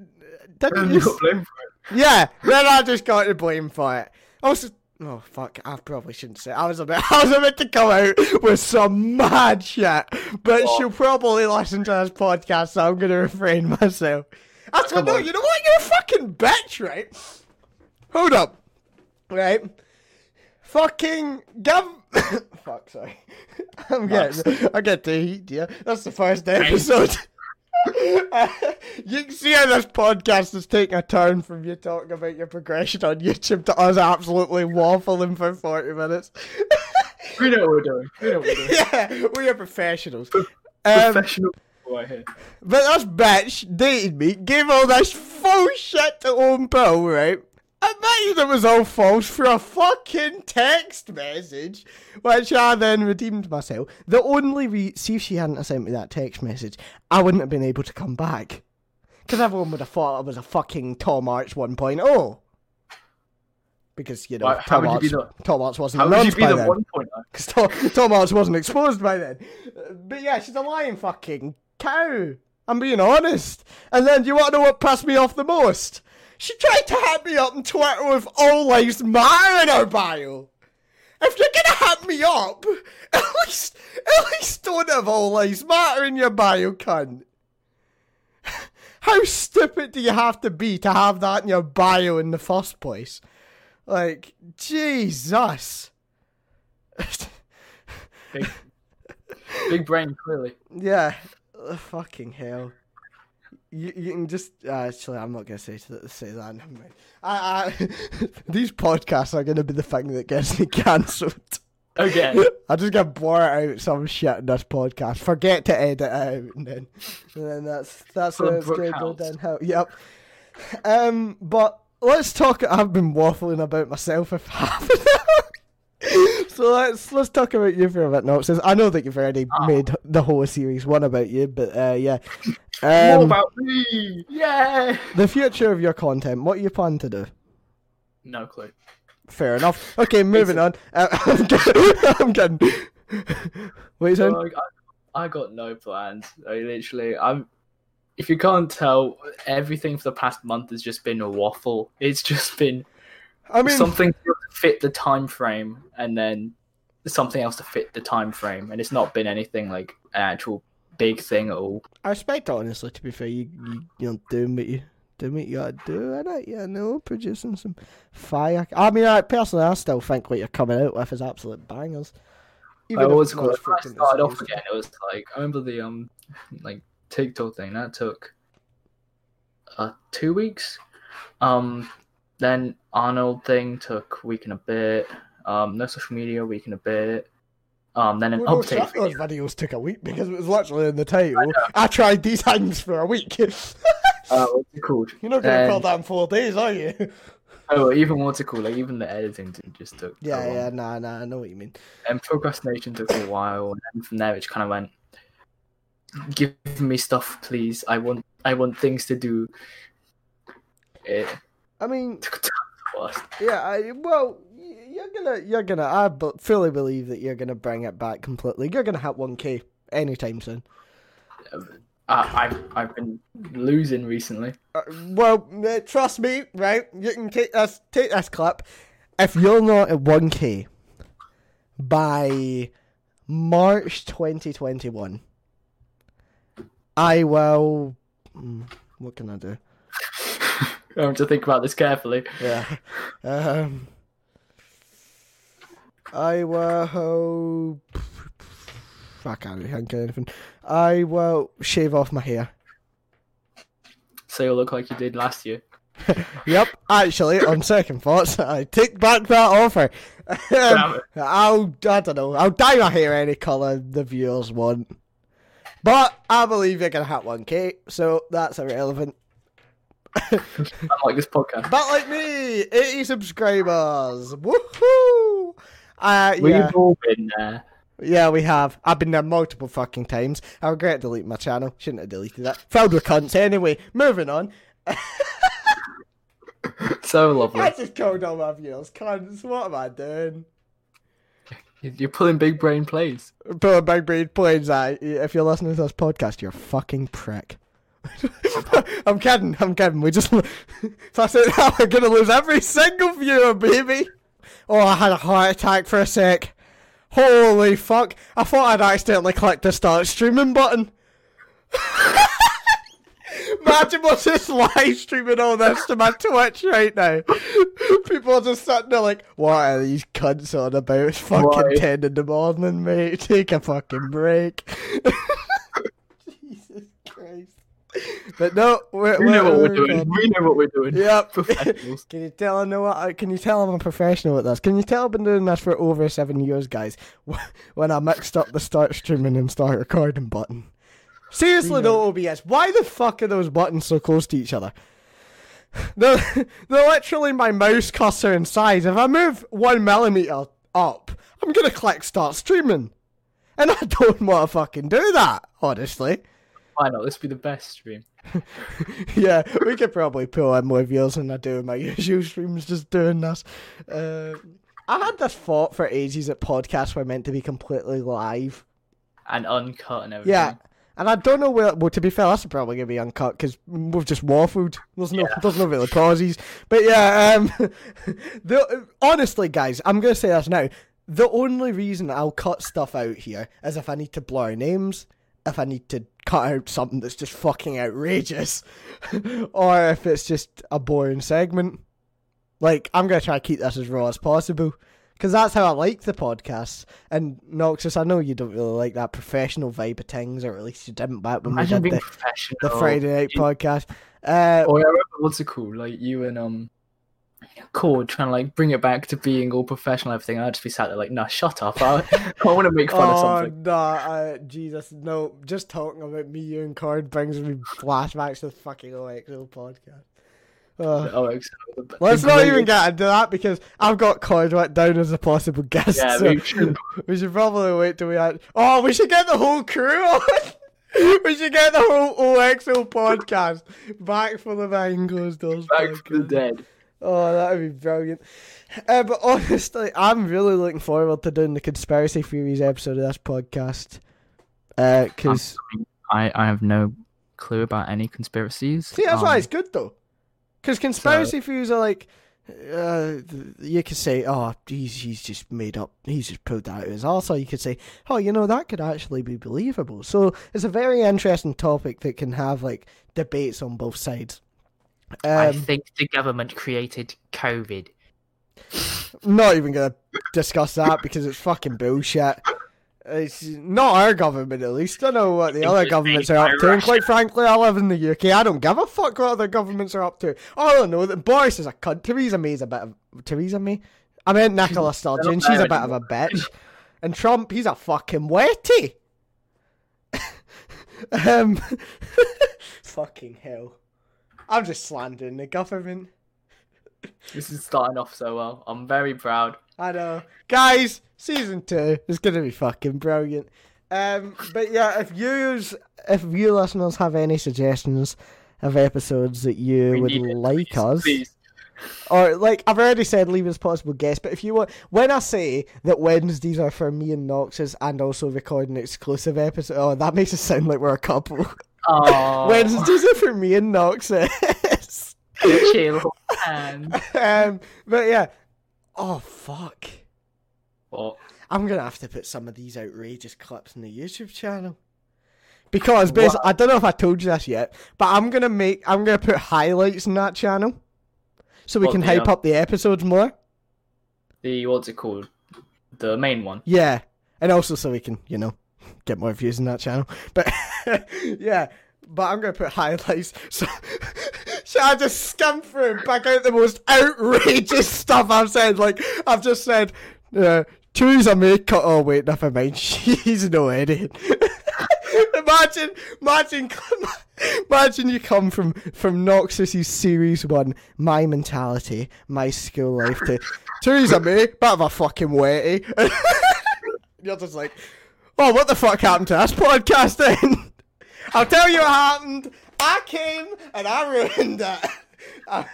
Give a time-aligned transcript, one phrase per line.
[0.59, 0.95] Didn't you?
[0.95, 1.47] you for it.
[1.95, 4.11] Yeah, then I just got to blame for it.
[4.45, 4.69] Also,
[5.03, 6.53] oh fuck, I probably shouldn't say.
[6.53, 10.05] I was a bit, I was about to come out with some mad shit,
[10.43, 10.77] but Oh.
[10.79, 14.27] she'll probably listen to this podcast, so I'm gonna refrain myself.
[14.73, 15.61] Actually, Come no, you know what?
[15.65, 17.43] You're a fucking bitch, right?
[18.13, 18.63] Hold up,
[19.31, 19.63] right?
[20.61, 21.85] Fucking give.
[22.65, 23.19] Fuck, sorry.
[23.91, 25.67] I'm getting, I get to heat, yeah.
[25.85, 27.17] That's the first episode.
[29.07, 32.47] you can see how this podcast is taking a turn from you talking about your
[32.47, 36.31] progression on YouTube to us absolutely waffling for 40 minutes.
[37.41, 38.09] We know what we're doing.
[38.21, 38.69] We know what we're doing.
[38.93, 40.29] yeah, we are professionals.
[40.35, 40.45] Um,
[40.85, 41.53] Professional
[42.07, 42.25] here.
[42.63, 47.43] but this bitch dated me, gave all this full shit to Owen Bill, right?
[47.87, 51.85] I bet you it was all false for a fucking text message,
[52.23, 53.89] which I then redeemed myself.
[54.09, 56.79] The only re- see if she hadn't sent me that text message,
[57.11, 58.63] I wouldn't have been able to come back.
[59.21, 62.39] Because everyone would have thought I was a fucking Tom Arch 1.0.
[63.97, 66.57] Because, you know, Tom, be Arch, Tom Arch wasn't How would you be by the
[66.57, 66.69] then.
[66.69, 66.85] one?
[67.31, 67.67] Because oh?
[67.67, 69.39] Tom, Tom Arch wasn't exposed by then.
[69.93, 72.33] But yeah, she's a lying fucking cow.
[72.67, 73.63] I'm being honest.
[73.93, 76.01] And then, do you want to know what pissed me off the most?
[76.45, 80.51] She tried to hit me up on Twitter with All Lives Matter in her bio.
[81.23, 82.67] If you're gonna hit me up,
[83.15, 87.23] at least, at least don't have All Lives Matter in your bio, cunt.
[89.01, 92.37] How stupid do you have to be to have that in your bio in the
[92.37, 93.23] first place?
[93.87, 95.93] Like, Jesus.
[98.35, 98.51] Big,
[99.71, 100.53] big brain, clearly.
[100.77, 101.15] Yeah,
[101.75, 102.73] fucking hell.
[103.75, 105.19] You, you can just uh, actually.
[105.19, 106.55] I'm not gonna say to, say that.
[106.55, 106.95] Never mind.
[107.25, 107.89] I, I,
[108.49, 111.35] these podcasts are gonna be the thing that gets me cancelled.
[111.99, 112.45] Okay.
[112.69, 115.19] I just get blurt out some shit in this podcast.
[115.19, 116.87] Forget to edit it out, and then,
[117.35, 119.59] and then that's that's where it's gonna go downhill.
[119.61, 119.91] Yep.
[120.85, 122.63] Um, but let's talk.
[122.63, 126.29] I've been waffling about myself for half an hour.
[126.55, 128.61] So let's let's talk about you for a bit.
[128.65, 129.67] I know that you've already Ah.
[129.67, 132.19] made the whole series one about you, but uh, yeah.
[132.83, 134.25] More Um, about me!
[134.29, 134.97] Yeah!
[135.17, 136.43] the future of your content.
[136.43, 137.27] What do you plan to do?
[138.25, 138.71] No clue.
[139.29, 139.99] Fair enough.
[139.99, 140.75] Okay, moving on.
[140.93, 141.93] Uh, I'm kidding.
[142.21, 143.71] I'm kidding.
[143.99, 144.33] Wait, So, son.
[144.43, 144.53] like,
[145.15, 146.27] I, I got no plans.
[146.49, 147.47] I literally, I'm.
[148.17, 151.91] If you can't tell, everything for the past month has just been a waffle.
[151.99, 152.85] It's just been
[153.51, 156.53] I mean, something to fit the time frame, and then
[157.07, 160.63] something else to fit the time frame, and it's not been anything like an actual
[160.99, 161.83] big thing at all.
[162.03, 162.91] I respect it, honestly.
[162.91, 164.83] To be fair, you you you know doing what you
[165.19, 166.49] doing what you gotta do, innit?
[166.49, 167.77] You know, producing some
[168.13, 168.67] fire.
[168.75, 172.13] I mean, I personally, I still think what you're coming out with is absolute bangers.
[172.91, 173.51] I if was cool.
[173.51, 176.11] I started it off again, it was like I remember the um
[176.63, 178.35] like TikTok thing that took
[179.79, 180.79] uh two weeks.
[181.41, 181.89] Um,
[182.39, 185.09] then Arnold thing took week and a bit.
[185.47, 187.31] Um, no social media week and a bit.
[187.97, 188.93] Um, then an Well, update.
[188.93, 189.19] those video.
[189.47, 191.53] videos took a week because it was literally in the title.
[191.75, 193.39] I, tried these things for a week.
[193.39, 193.49] You're
[194.31, 195.13] Uh, what's it called?
[195.23, 196.93] not gonna call Um, that in four days, are you?
[197.71, 198.65] Oh, even what's it called?
[198.65, 200.17] Like even the editing just took.
[200.21, 200.55] Yeah, long.
[200.55, 201.73] yeah, nah, nah, I know what you mean.
[202.09, 204.91] And procrastination took a while, and then from there it just kind of went.
[206.35, 207.83] Give me stuff, please.
[207.89, 208.25] I want.
[208.45, 209.49] I want things to do.
[211.07, 211.27] It
[211.85, 212.51] I mean, took time
[212.95, 213.21] to last.
[213.41, 217.85] yeah, I, well, you're gonna, you're gonna, I b- fully believe that you're gonna bring
[217.85, 218.71] it back completely.
[218.73, 220.63] You're gonna hit 1k anytime soon.
[222.09, 223.19] I, I've I've been
[223.53, 224.55] losing recently.
[224.75, 226.85] Uh, well, uh, trust me, right?
[226.99, 228.63] You can take this, take this clip.
[229.19, 230.67] If you're not at 1k
[231.79, 232.71] by
[233.27, 235.21] March 2021,
[236.97, 237.97] I will.
[238.37, 239.57] mm, What can I do?
[240.97, 242.25] I have to think about this carefully.
[242.41, 242.65] Yeah.
[243.23, 243.89] Um.
[246.13, 247.81] I will.
[249.25, 250.29] I can't of anything.
[250.63, 252.51] I will shave off my hair.
[254.29, 255.63] So you'll look like you did last year.
[256.47, 259.91] Yep, actually, on second thoughts, I take back that offer.
[260.27, 261.01] Um.
[261.17, 264.95] I'll, I don't know, I'll dye my hair any colour the viewers want.
[265.83, 269.15] But I believe you're going to have 1k, so that's irrelevant.
[270.31, 271.71] Unlike this podcast.
[271.71, 274.35] But like me, 80 subscribers.
[274.35, 275.55] Woohoo!
[275.99, 276.71] Uh, We've yeah.
[276.75, 277.65] all been there.
[278.03, 278.79] Yeah, we have.
[278.85, 280.43] I've been there multiple fucking times.
[280.61, 281.75] I regret deleting my channel.
[281.79, 282.57] Shouldn't have deleted that.
[282.71, 283.35] Filled with cunts.
[283.35, 284.53] Anyway, moving on.
[287.15, 287.61] So lovely.
[287.61, 289.45] I just called all my viewers cunts.
[289.45, 290.45] What am I doing?
[291.83, 293.33] You're pulling big brain plays.
[293.49, 294.71] A big brain planes.
[294.71, 294.99] I.
[295.01, 297.59] If you're listening to this podcast, you're a fucking prick.
[299.07, 299.57] I'm kidding.
[299.61, 300.01] I'm kidding.
[300.01, 300.33] We just.
[300.33, 304.09] if I say that, we're gonna lose every single viewer, baby.
[304.69, 306.53] Oh, I had a heart attack for a sec.
[307.11, 308.17] Holy fuck!
[308.37, 310.91] I thought I'd accidentally clicked the start streaming button.
[313.61, 317.21] Imagine what's just live streaming all this to my Twitch right now.
[318.09, 321.09] People are just sitting there like, what are these cunts on about?
[321.09, 321.75] It's fucking Why?
[321.75, 323.21] 10 in the morning, mate.
[323.21, 324.69] Take a fucking break.
[327.95, 328.35] Jesus Christ.
[328.39, 329.99] but no, we're, We know what we're we're doing.
[329.99, 330.09] good.
[330.09, 330.97] We know what we're doing.
[330.97, 331.33] Yep.
[331.35, 332.05] Professionals.
[332.11, 332.97] Can you tell I know what?
[332.97, 334.61] Uh, can you tell I'm a professional at this?
[334.61, 336.97] Can you tell I've been doing this for over seven years, guys?
[337.75, 340.65] When I mixed up the start streaming and start recording button.
[341.31, 344.73] Seriously, though, OBS, why the fuck are those buttons so close to each other?
[345.97, 346.17] They're,
[346.69, 348.85] they're literally my mouse cursor in size.
[348.87, 351.11] If I move one millimeter up,
[351.43, 352.93] I'm gonna click start streaming,
[353.59, 355.45] and I don't want to fucking do that.
[355.61, 356.23] Honestly.
[356.77, 357.05] Why not?
[357.05, 358.05] This would be the best stream.
[359.17, 362.67] yeah, we could probably pull in more views than I do in my usual streams
[362.67, 363.45] just doing this.
[363.91, 364.35] Uh,
[364.89, 368.65] I had this thought for ages that podcasts were meant to be completely live.
[369.29, 370.33] And uncut and everything.
[370.33, 370.55] Yeah.
[370.97, 371.75] And I don't know where.
[371.75, 374.79] Well, to be fair, that's probably gonna be uncut because we've just waffled.
[374.97, 375.39] There's no, Yeah.
[375.43, 376.37] there's no really pauses.
[376.69, 377.51] But yeah, um,
[378.45, 380.69] the honestly, guys, I'm gonna say this now.
[381.09, 385.07] The only reason I'll cut stuff out here is if I need to blur names,
[385.45, 388.63] if I need to cut out something that's just fucking outrageous,
[389.53, 391.81] or if it's just a boring segment.
[392.61, 394.73] Like, I'm gonna try to keep this as raw as possible.
[395.13, 396.87] Because that's how I like the podcast.
[397.09, 400.65] And Noxis, I know you don't really like that professional vibe of things, or at
[400.65, 402.01] least you didn't back when we did the,
[402.61, 403.87] the Friday night You- podcast.
[404.27, 405.77] Uh, Or I remember what's it called?
[405.77, 406.71] Like you and um
[407.73, 410.41] Cord trying to like bring it back to being all professional and everything.
[410.41, 411.81] I'd just be sat there like, nah, shut up.
[411.81, 412.05] I,
[412.45, 413.63] I want to make fun of oh, something.
[413.63, 415.35] no, uh, Jesus, no.
[415.45, 420.03] Just talking about me, you, and Card brings me flashbacks to the fucking OXO podcast.
[420.79, 421.85] Uh, Oh, exactly.
[422.01, 425.99] Let's not even get into that because I've got Card down as a possible guest.
[425.99, 426.77] Yeah, so we should.
[427.07, 428.41] we should probably wait till we had.
[428.55, 430.21] Oh, we should get the whole crew on.
[431.25, 433.63] we should get the whole OXO podcast
[434.01, 435.67] back for the behind closed doors.
[435.67, 436.67] Back from the dead.
[437.05, 438.23] Oh, that would be brilliant.
[438.89, 443.19] Uh, but honestly, I'm really looking forward to doing the conspiracy theories episode of this
[443.19, 444.01] podcast.
[444.77, 445.57] Because
[446.11, 446.95] I, I have no
[447.37, 448.87] clue about any conspiracies.
[448.89, 449.93] see, that's why Um, it's good though.
[450.61, 452.09] Because conspiracy theories are like,
[452.73, 453.17] uh,
[453.61, 456.91] you could say, oh, he's he's just made up, he's just pulled that out of
[456.91, 457.31] his arse.
[457.31, 457.77] Or you could say,
[458.09, 460.03] oh, you know, that could actually be believable.
[460.03, 464.41] So it's a very interesting topic that can have like debates on both sides.
[465.23, 467.89] I Um, think the government created COVID.
[469.25, 469.95] not even gonna
[470.33, 472.41] discuss that because it's fucking bullshit.
[473.07, 475.05] It's not our government, at least.
[475.05, 477.55] I know what the It's other governments are by up to, and quite frankly, I
[477.57, 478.27] live in the UK.
[478.33, 480.35] I don't give a fuck what other governments are up to.
[480.57, 482.03] All I know that Boris is a cunt.
[482.03, 482.95] Theresa May's a bit of
[483.27, 483.83] Theresa May.
[484.27, 485.41] I meant Nicola Sturgeon.
[485.41, 486.49] She's a bit of a bitch,
[487.03, 488.95] and Trump, he's a fucking wetty.
[491.27, 491.61] um,
[492.83, 493.77] fucking hell.
[494.49, 496.09] I'm just slandering the government.
[497.33, 498.65] This is starting off so well.
[498.67, 499.57] I'm very proud.
[499.79, 500.23] I know.
[500.49, 503.49] Guys, season two is gonna be fucking brilliant.
[503.91, 505.61] Um but yeah, if you
[506.09, 508.17] if you listeners have any suggestions
[508.63, 511.31] of episodes that you We would it, like please, us Please.
[512.11, 515.19] or like I've already said leave as possible guests, but if you want when I
[515.19, 520.15] say that Wednesdays are for me and Noxis and also recording exclusive episodes oh that
[520.15, 521.47] makes it sound like we're a couple.
[521.89, 525.15] Oh, Wednesdays are for me and Noxis.
[525.73, 526.13] chill.
[526.47, 528.27] Um but yeah.
[528.97, 529.87] Oh fuck.
[530.91, 531.17] what?
[531.51, 534.77] I'm gonna have to put some of these outrageous clips in the YouTube channel.
[535.71, 538.89] Because basically, I don't know if I told you this yet, but I'm gonna make
[538.89, 540.81] I'm gonna put highlights in that channel,
[541.67, 543.33] so we What, can the, hype um, up the episodes more.
[544.43, 545.29] The what's it called?
[545.99, 546.63] The main one.
[546.65, 547.01] Yeah,
[547.41, 548.55] and also so we can you know
[549.05, 550.09] get more views in that channel.
[550.33, 550.53] But
[551.23, 551.69] yeah,
[552.09, 553.33] but I'm gonna put highlights.
[553.51, 553.67] So
[554.65, 558.79] so I just skim through back out the most outrageous stuff I've said.
[558.79, 559.93] Like I've just said,
[560.37, 561.83] uh, Theresa May cut.
[561.85, 562.77] Oh wait, never mind.
[562.77, 564.17] She's no idiot.
[565.35, 566.71] imagine, imagine,
[567.71, 573.39] imagine you come from from Noxis's series one, my mentality, my school life to
[573.83, 575.85] Theresa May, bit of a fucking wetty.
[577.23, 577.73] You're just like,
[578.39, 580.73] oh, what the fuck happened to this podcast then?
[581.35, 582.51] I'll tell you what happened.
[582.81, 584.79] I came and I ruined it.
[585.49, 585.67] I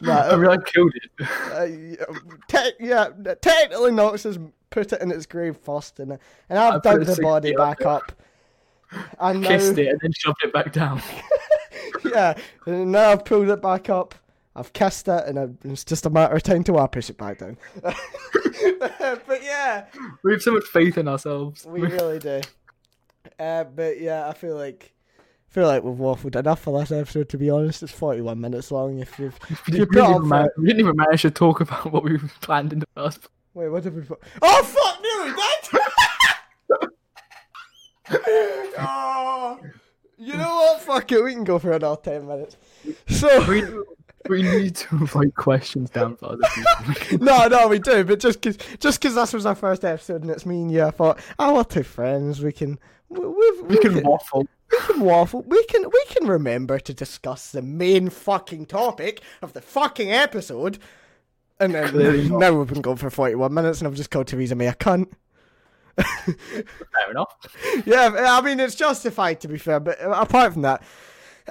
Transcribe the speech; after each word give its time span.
no, 0.00 0.36
really 0.36 0.58
killed 0.64 0.92
it. 0.94 1.28
uh, 1.52 1.66
te- 2.48 2.84
yeah, 2.84 3.08
technically 3.40 3.92
Nox 3.92 4.24
has 4.24 4.38
put 4.70 4.92
it 4.92 5.00
in 5.00 5.10
its 5.10 5.26
grave 5.26 5.56
first, 5.56 6.00
and 6.00 6.18
and 6.48 6.58
I've 6.58 6.74
I 6.74 6.78
dug 6.78 7.04
the 7.04 7.20
body 7.20 7.52
back 7.54 7.84
up. 7.84 8.12
And 9.20 9.42
now, 9.42 9.48
Kissed 9.48 9.78
it 9.78 9.88
and 9.88 10.00
then 10.00 10.12
shoved 10.12 10.42
it 10.42 10.52
back 10.52 10.72
down. 10.72 11.00
yeah, 12.04 12.34
and 12.66 12.92
now 12.92 13.10
I've 13.10 13.24
pulled 13.24 13.48
it 13.48 13.62
back 13.62 13.88
up. 13.88 14.14
I've 14.56 14.72
kissed 14.72 15.06
it, 15.08 15.24
and 15.26 15.56
it's 15.64 15.84
just 15.84 16.06
a 16.06 16.10
matter 16.10 16.34
of 16.34 16.42
time 16.42 16.64
till 16.64 16.78
I 16.78 16.86
push 16.88 17.08
it 17.08 17.16
back 17.16 17.38
down. 17.38 17.56
but 17.82 17.94
yeah, 19.42 19.84
We 20.24 20.32
have 20.32 20.42
so 20.42 20.52
much 20.52 20.64
faith 20.64 20.98
in 20.98 21.06
ourselves. 21.08 21.64
we 21.64 21.80
really 21.82 22.18
do. 22.18 22.40
Uh, 23.38 23.64
but 23.64 24.00
yeah, 24.00 24.28
I 24.28 24.32
feel 24.34 24.56
like 24.56 24.92
I 25.48 25.52
feel 25.52 25.66
like 25.66 25.82
we've 25.84 25.94
waffled 25.96 26.36
enough 26.36 26.60
for 26.60 26.78
this 26.80 26.90
episode. 26.92 27.28
To 27.30 27.38
be 27.38 27.48
honest, 27.50 27.82
it's 27.82 27.92
forty-one 27.92 28.40
minutes 28.40 28.70
long. 28.72 28.98
If 28.98 29.18
you've 29.18 29.38
We 29.68 29.78
you 29.78 29.86
didn't, 29.86 29.92
put 29.92 30.10
even 30.10 30.26
ma- 30.28 30.42
for- 30.44 30.52
we 30.58 30.66
didn't 30.66 30.80
even 30.80 30.96
manage 30.96 31.22
to 31.22 31.30
talk 31.30 31.60
about 31.60 31.92
what 31.92 32.02
we 32.02 32.18
planned 32.40 32.72
in 32.72 32.80
the 32.80 32.86
first. 32.96 33.28
wait, 33.54 33.68
what 33.68 33.82
did 33.84 33.94
we 33.94 34.02
put? 34.02 34.20
Oh 34.42 34.62
fuck, 34.64 35.00
nearly 35.02 35.36
dead. 36.80 36.90
oh, 38.78 39.58
You 40.18 40.36
know 40.36 40.54
what? 40.56 40.80
Fuck 40.82 41.12
it. 41.12 41.22
We 41.22 41.32
can 41.34 41.44
go 41.44 41.58
for 41.58 41.72
another 41.72 42.00
ten 42.02 42.26
minutes. 42.26 42.56
So 43.08 43.28
We, 44.28 44.42
need 44.42 44.76
to 44.76 44.96
write 45.14 45.34
questions 45.34 45.90
down 45.90 46.16
for 46.16 46.32
other 46.32 46.42
people. 46.54 47.18
no, 47.24 47.48
no, 47.48 47.68
we 47.68 47.78
do. 47.78 48.04
But 48.04 48.20
just 48.20 48.40
because 48.40 48.58
just 48.78 49.00
cause 49.00 49.14
this 49.14 49.32
was 49.32 49.46
our 49.46 49.54
first 49.54 49.84
episode 49.84 50.22
and 50.22 50.30
it's 50.30 50.44
me 50.44 50.62
and 50.62 50.70
you, 50.70 50.82
I 50.82 50.90
thought, 50.90 51.18
oh, 51.38 51.54
we're 51.54 51.64
two 51.64 51.82
friends. 51.82 52.42
We 52.42 52.52
can 52.52 52.78
we, 53.08 53.26
we, 53.26 53.62
we 53.62 53.78
can 53.78 54.02
waffle. 54.02 54.46
we 54.70 54.78
can 54.78 55.00
waffle. 55.00 55.42
We 55.42 55.64
can 55.64 55.84
we 55.84 56.04
can 56.06 56.26
remember 56.26 56.78
to 56.78 56.92
discuss 56.92 57.50
the 57.50 57.62
main 57.62 58.10
fucking 58.10 58.66
topic 58.66 59.22
of 59.40 59.54
the 59.54 59.62
fucking 59.62 60.12
episode. 60.12 60.78
And 61.58 61.74
then 61.74 61.88
Clearly 61.88 62.28
not. 62.28 62.38
now 62.38 62.58
we've 62.58 62.68
been 62.68 62.82
going 62.82 62.98
for 62.98 63.10
forty 63.10 63.34
one 63.34 63.54
minutes 63.54 63.80
and 63.80 63.88
I've 63.88 63.94
just 63.94 64.10
called 64.10 64.26
Theresa 64.26 64.54
May 64.54 64.68
a 64.68 64.74
cunt. 64.74 65.12
Fair 65.96 67.10
enough. 67.10 67.34
yeah, 67.86 68.10
I 68.16 68.40
mean 68.42 68.60
it's 68.60 68.74
justified 68.74 69.40
to 69.40 69.48
be 69.48 69.58
fair, 69.58 69.80
but 69.80 69.98
apart 70.00 70.52
from 70.52 70.62
that, 70.62 70.82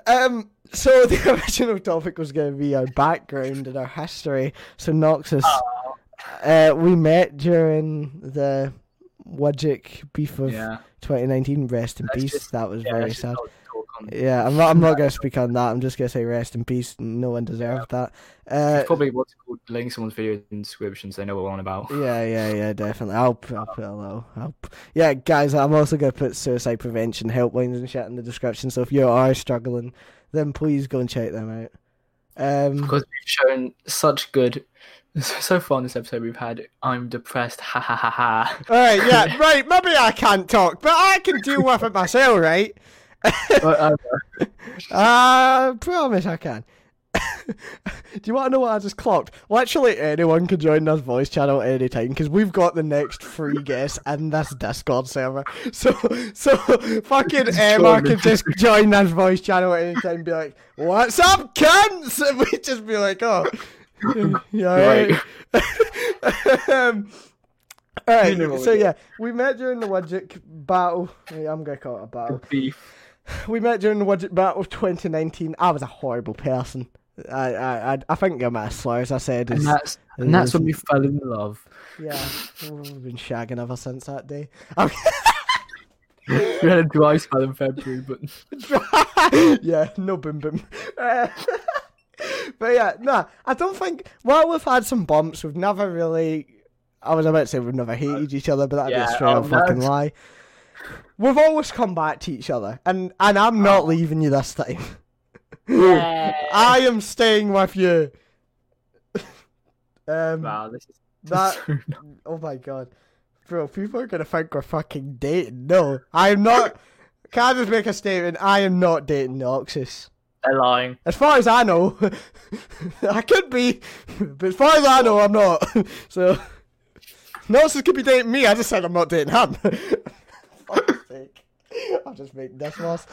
um, 0.08 0.50
so 0.72 1.06
the 1.08 1.34
original 1.34 1.80
topic 1.80 2.18
was 2.18 2.32
going 2.32 2.52
to 2.52 2.58
be 2.58 2.76
our 2.76 2.88
background 2.88 3.68
and 3.68 3.76
our 3.78 3.88
history. 3.88 4.54
So 4.78 4.92
Noxis, 4.92 5.44
uh, 6.44 6.74
we 6.76 6.96
met 6.96 7.38
during 7.38 8.20
the 8.22 8.74
Wajik 9.28 10.12
beef 10.14 10.40
of 10.40 10.52
Yeah. 10.54 10.78
2019. 11.02 11.68
Rest 11.68 12.00
in 12.00 12.08
Let's 12.14 12.22
peace. 12.24 12.32
just- 12.32 12.52
that 12.52 12.70
was 12.70 12.84
Yeah, 12.84 12.92
very 12.94 13.14
sad. 13.14 13.36
Talk 14.06 14.14
Yeah, 14.14 14.46
I'm 14.46 14.56
not. 14.58 14.70
I'm 14.70 14.80
not 14.80 14.98
going 14.98 15.10
to 15.10 15.16
speak 15.16 15.38
on 15.38 15.54
that. 15.54 15.70
I'm 15.72 15.82
just 15.82 15.98
going 15.98 16.08
to 16.08 16.12
say 16.12 16.24
rest 16.26 16.56
in 16.56 16.66
peace. 16.66 16.96
No 17.00 17.32
one 17.32 17.46
deserved 17.46 17.92
that. 17.92 18.12
Uh, 18.50 18.78
It's 18.80 18.88
probably 18.88 19.12
what's 19.12 19.34
called 19.36 19.60
link 19.70 19.92
someone's 19.92 20.14
video 20.14 20.34
in 20.52 20.60
the 20.60 20.64
description 20.64 21.12
so 21.12 21.22
they 21.22 21.26
know 21.26 21.36
what 21.36 21.46
we're 21.46 21.52
on 21.52 21.60
about. 21.60 21.88
Yeah, 21.92 22.24
yeah, 22.24 22.54
yeah, 22.54 22.74
definitely. 22.74 23.16
I'll 23.16 23.40
I'll 23.56 23.66
put 23.66 23.84
a 23.84 23.94
little. 23.94 24.26
I'll, 24.36 24.56
yeah, 24.94 25.14
guys, 25.14 25.54
I'm 25.54 25.74
also 25.74 25.98
going 25.98 26.12
to 26.12 26.18
put 26.18 26.36
suicide 26.36 26.80
prevention 26.80 27.30
helplines 27.30 27.76
and 27.76 27.90
shit 27.90 28.06
in 28.08 28.16
the 28.16 28.24
description. 28.24 28.72
So 28.72 28.82
if 28.82 28.92
you 28.92 29.08
are 29.08 29.34
struggling, 29.34 29.94
then 30.32 30.54
please 30.54 30.88
go 30.88 31.00
and 31.00 31.10
check 31.10 31.32
them 31.32 31.64
out. 31.64 31.72
Um, 32.38 32.78
Because 32.78 33.02
we've 33.04 33.26
shown 33.26 33.74
such 33.86 34.32
good. 34.32 34.64
So 35.22 35.60
far 35.60 35.80
in 35.80 35.84
this 35.84 35.96
episode, 35.96 36.22
we've 36.22 36.38
had 36.38 36.68
I'm 36.84 37.10
depressed, 37.10 37.60
ha 37.60 37.80
ha 37.80 37.96
ha 37.96 38.10
ha. 38.12 38.58
all 38.70 38.76
right, 38.76 39.02
yeah, 39.06 39.36
right. 39.38 39.68
Maybe 39.68 39.90
I 39.98 40.12
can't 40.12 40.48
talk, 40.48 40.82
but 40.84 40.92
I 40.94 41.20
can 41.24 41.42
deal 41.42 41.64
with 41.64 41.82
it 41.82 41.94
myself, 41.94 42.40
right? 42.40 42.78
But, 43.22 43.64
uh, 43.64 43.98
I 44.92 45.74
promise 45.80 46.26
I 46.26 46.38
can. 46.38 46.64
Do 47.16 48.22
you 48.26 48.34
want 48.34 48.48
to 48.48 48.50
know 48.52 48.60
what 48.60 48.72
I 48.72 48.80
just 48.80 48.98
clocked? 48.98 49.34
Literally 49.50 49.98
anyone 49.98 50.46
can 50.46 50.60
join 50.60 50.84
this 50.86 51.02
voice 51.02 51.30
channel 51.30 51.62
anytime 51.62 52.10
because 52.10 52.30
we've 52.30 52.52
got 52.52 52.76
the 52.76 52.84
next 52.84 53.24
free 53.24 53.62
guest 53.64 53.98
in 54.06 54.30
this 54.30 54.54
Discord 54.56 55.08
server. 55.08 55.44
So, 55.72 55.92
so 56.34 56.56
fucking 57.02 57.50
Emma 57.58 58.02
can 58.02 58.20
just 58.20 58.44
join 58.58 58.92
this 58.92 59.10
voice 59.10 59.42
channel 59.42 59.74
at 59.74 59.84
any 59.84 60.02
time 60.02 60.16
and 60.18 60.26
be 60.26 60.32
like, 60.32 60.56
"What's 60.76 61.20
up, 61.20 61.56
cunts?" 61.56 62.22
And 62.28 62.40
we 62.40 62.58
just 62.60 62.86
be 62.86 62.98
like, 62.98 63.22
"Oh, 63.24 63.46
yeah, 64.52 64.76
right." 64.76 66.70
um, 66.70 67.12
all 68.08 68.16
right, 68.16 68.32
You 68.32 68.36
know 68.38 68.50
what 68.54 68.62
so 68.62 68.72
yeah, 68.74 68.94
we 69.20 69.32
met 69.32 69.58
during 69.58 69.80
the 69.80 69.88
Wajik 69.88 70.42
battle. 70.46 71.10
I'm 71.32 71.64
gonna 71.64 71.78
call 71.78 71.98
it 71.98 72.04
a 72.04 72.08
battle. 72.08 72.42
beef. 72.50 72.99
We 73.48 73.60
met 73.60 73.80
during 73.80 74.00
the 74.00 74.06
Widget 74.06 74.34
Battle 74.34 74.62
of 74.62 74.70
2019. 74.70 75.56
I 75.60 75.72
was 75.72 75.82
a 75.82 75.88
horrible 75.88 76.34
person. 76.34 76.88
I 77.32 77.54
I 77.54 77.94
I, 77.94 77.98
I 78.10 78.16
think 78.16 78.42
I'm 78.42 78.56
a 78.56 78.72
slow 78.72 78.96
as 78.96 79.12
I 79.12 79.18
said. 79.18 79.52
And 79.52 79.66
that's, 79.66 79.98
and 80.18 80.34
that's 80.34 80.54
when 80.54 80.64
we 80.64 80.74
fell 80.74 81.04
in 81.04 81.20
love. 81.24 81.66
yeah, 82.00 82.28
we've 82.72 83.04
been 83.04 83.18
shagging 83.18 83.60
ever 83.60 83.76
since 83.76 84.06
that 84.06 84.28
day. 84.28 84.50
We 86.30 86.70
had 86.70 86.78
a 86.78 86.84
dry 86.84 87.18
spell 87.18 87.42
in 87.42 87.56
February, 87.56 88.02
but 88.02 88.20
yeah, 89.64 89.90
no 89.98 90.16
boom 90.16 90.38
boom. 90.38 90.64
Uh, 90.96 91.28
but 92.60 92.74
yeah, 92.74 92.94
no, 93.00 93.26
I 93.46 93.56
don't 93.56 93.76
think. 93.76 94.08
While 94.22 94.50
we've 94.50 94.64
had 94.64 94.86
some 94.86 95.06
bumps, 95.06 95.44
we've 95.44 95.56
never 95.56 95.92
really. 95.92 96.46
I 97.02 97.16
was 97.16 97.26
about 97.26 97.40
to 97.40 97.48
say 97.48 97.60
we've 97.60 97.74
never 97.74 97.96
hated 97.96 98.32
each 98.34 98.48
other, 98.48 98.68
but 98.68 98.76
that'd 98.76 98.96
be 98.96 99.02
a 99.02 99.08
straight 99.08 99.32
up 99.32 99.46
oh, 99.46 99.48
fucking 99.48 99.80
lie. 99.80 100.12
We've 101.18 101.38
always 101.38 101.72
come 101.72 101.94
back 101.94 102.20
to 102.22 102.32
each 102.32 102.50
other, 102.50 102.80
and 102.86 103.14
and 103.20 103.38
I'm 103.38 103.62
not 103.62 103.86
leaving 103.86 104.22
you 104.22 104.30
this 104.30 104.54
time. 104.54 104.80
yeah. 105.68 106.34
I 106.54 106.80
am 106.80 107.02
staying 107.02 107.52
with 107.52 107.76
you. 107.76 108.12
um, 110.08 110.42
wow, 110.42 110.70
this 110.70 110.88
is 110.90 111.00
that 111.24 111.58
so 111.66 111.78
oh 112.26 112.38
my 112.38 112.56
god, 112.56 112.90
bro, 113.48 113.68
people 113.68 114.00
are 114.00 114.08
gonna 114.08 114.26
think 114.26 114.54
we're 114.54 114.62
fucking 114.62 115.16
dating. 115.20 115.68
No, 115.68 116.00
I 116.14 116.30
am 116.30 116.44
not. 116.44 116.78
Can 117.32 117.44
I 117.44 117.54
just 117.54 117.70
make 117.70 117.86
a 117.86 117.94
statement? 117.94 118.38
I 118.42 118.60
am 118.62 118.80
not 118.80 119.06
dating 119.06 119.38
Noxis. 119.38 120.10
they're 120.44 120.58
lying. 120.58 120.98
As 121.06 121.16
far 121.16 121.38
as 121.38 121.48
I 121.48 121.64
know, 121.64 121.98
I 123.10 123.22
could 123.22 123.50
be, 123.50 123.82
but 124.20 124.50
as 124.50 124.56
far 124.56 124.78
as 124.78 124.86
I 124.86 125.02
know, 125.02 125.20
I'm 125.20 125.32
not. 125.32 125.64
So, 126.10 126.40
Noxis 127.48 127.86
could 127.86 127.96
be 127.96 128.04
dating 128.04 128.32
me. 128.32 128.46
I 128.46 128.56
just 128.56 128.70
said 128.70 128.86
I'm 128.86 128.94
not 128.94 129.10
dating 129.10 129.34
him. 129.34 129.58
Fuck's 130.76 131.08
sake. 131.08 131.46
I'll 132.06 132.14
just 132.14 132.34
make 132.34 132.58
this 132.58 132.78
was. 132.80 133.06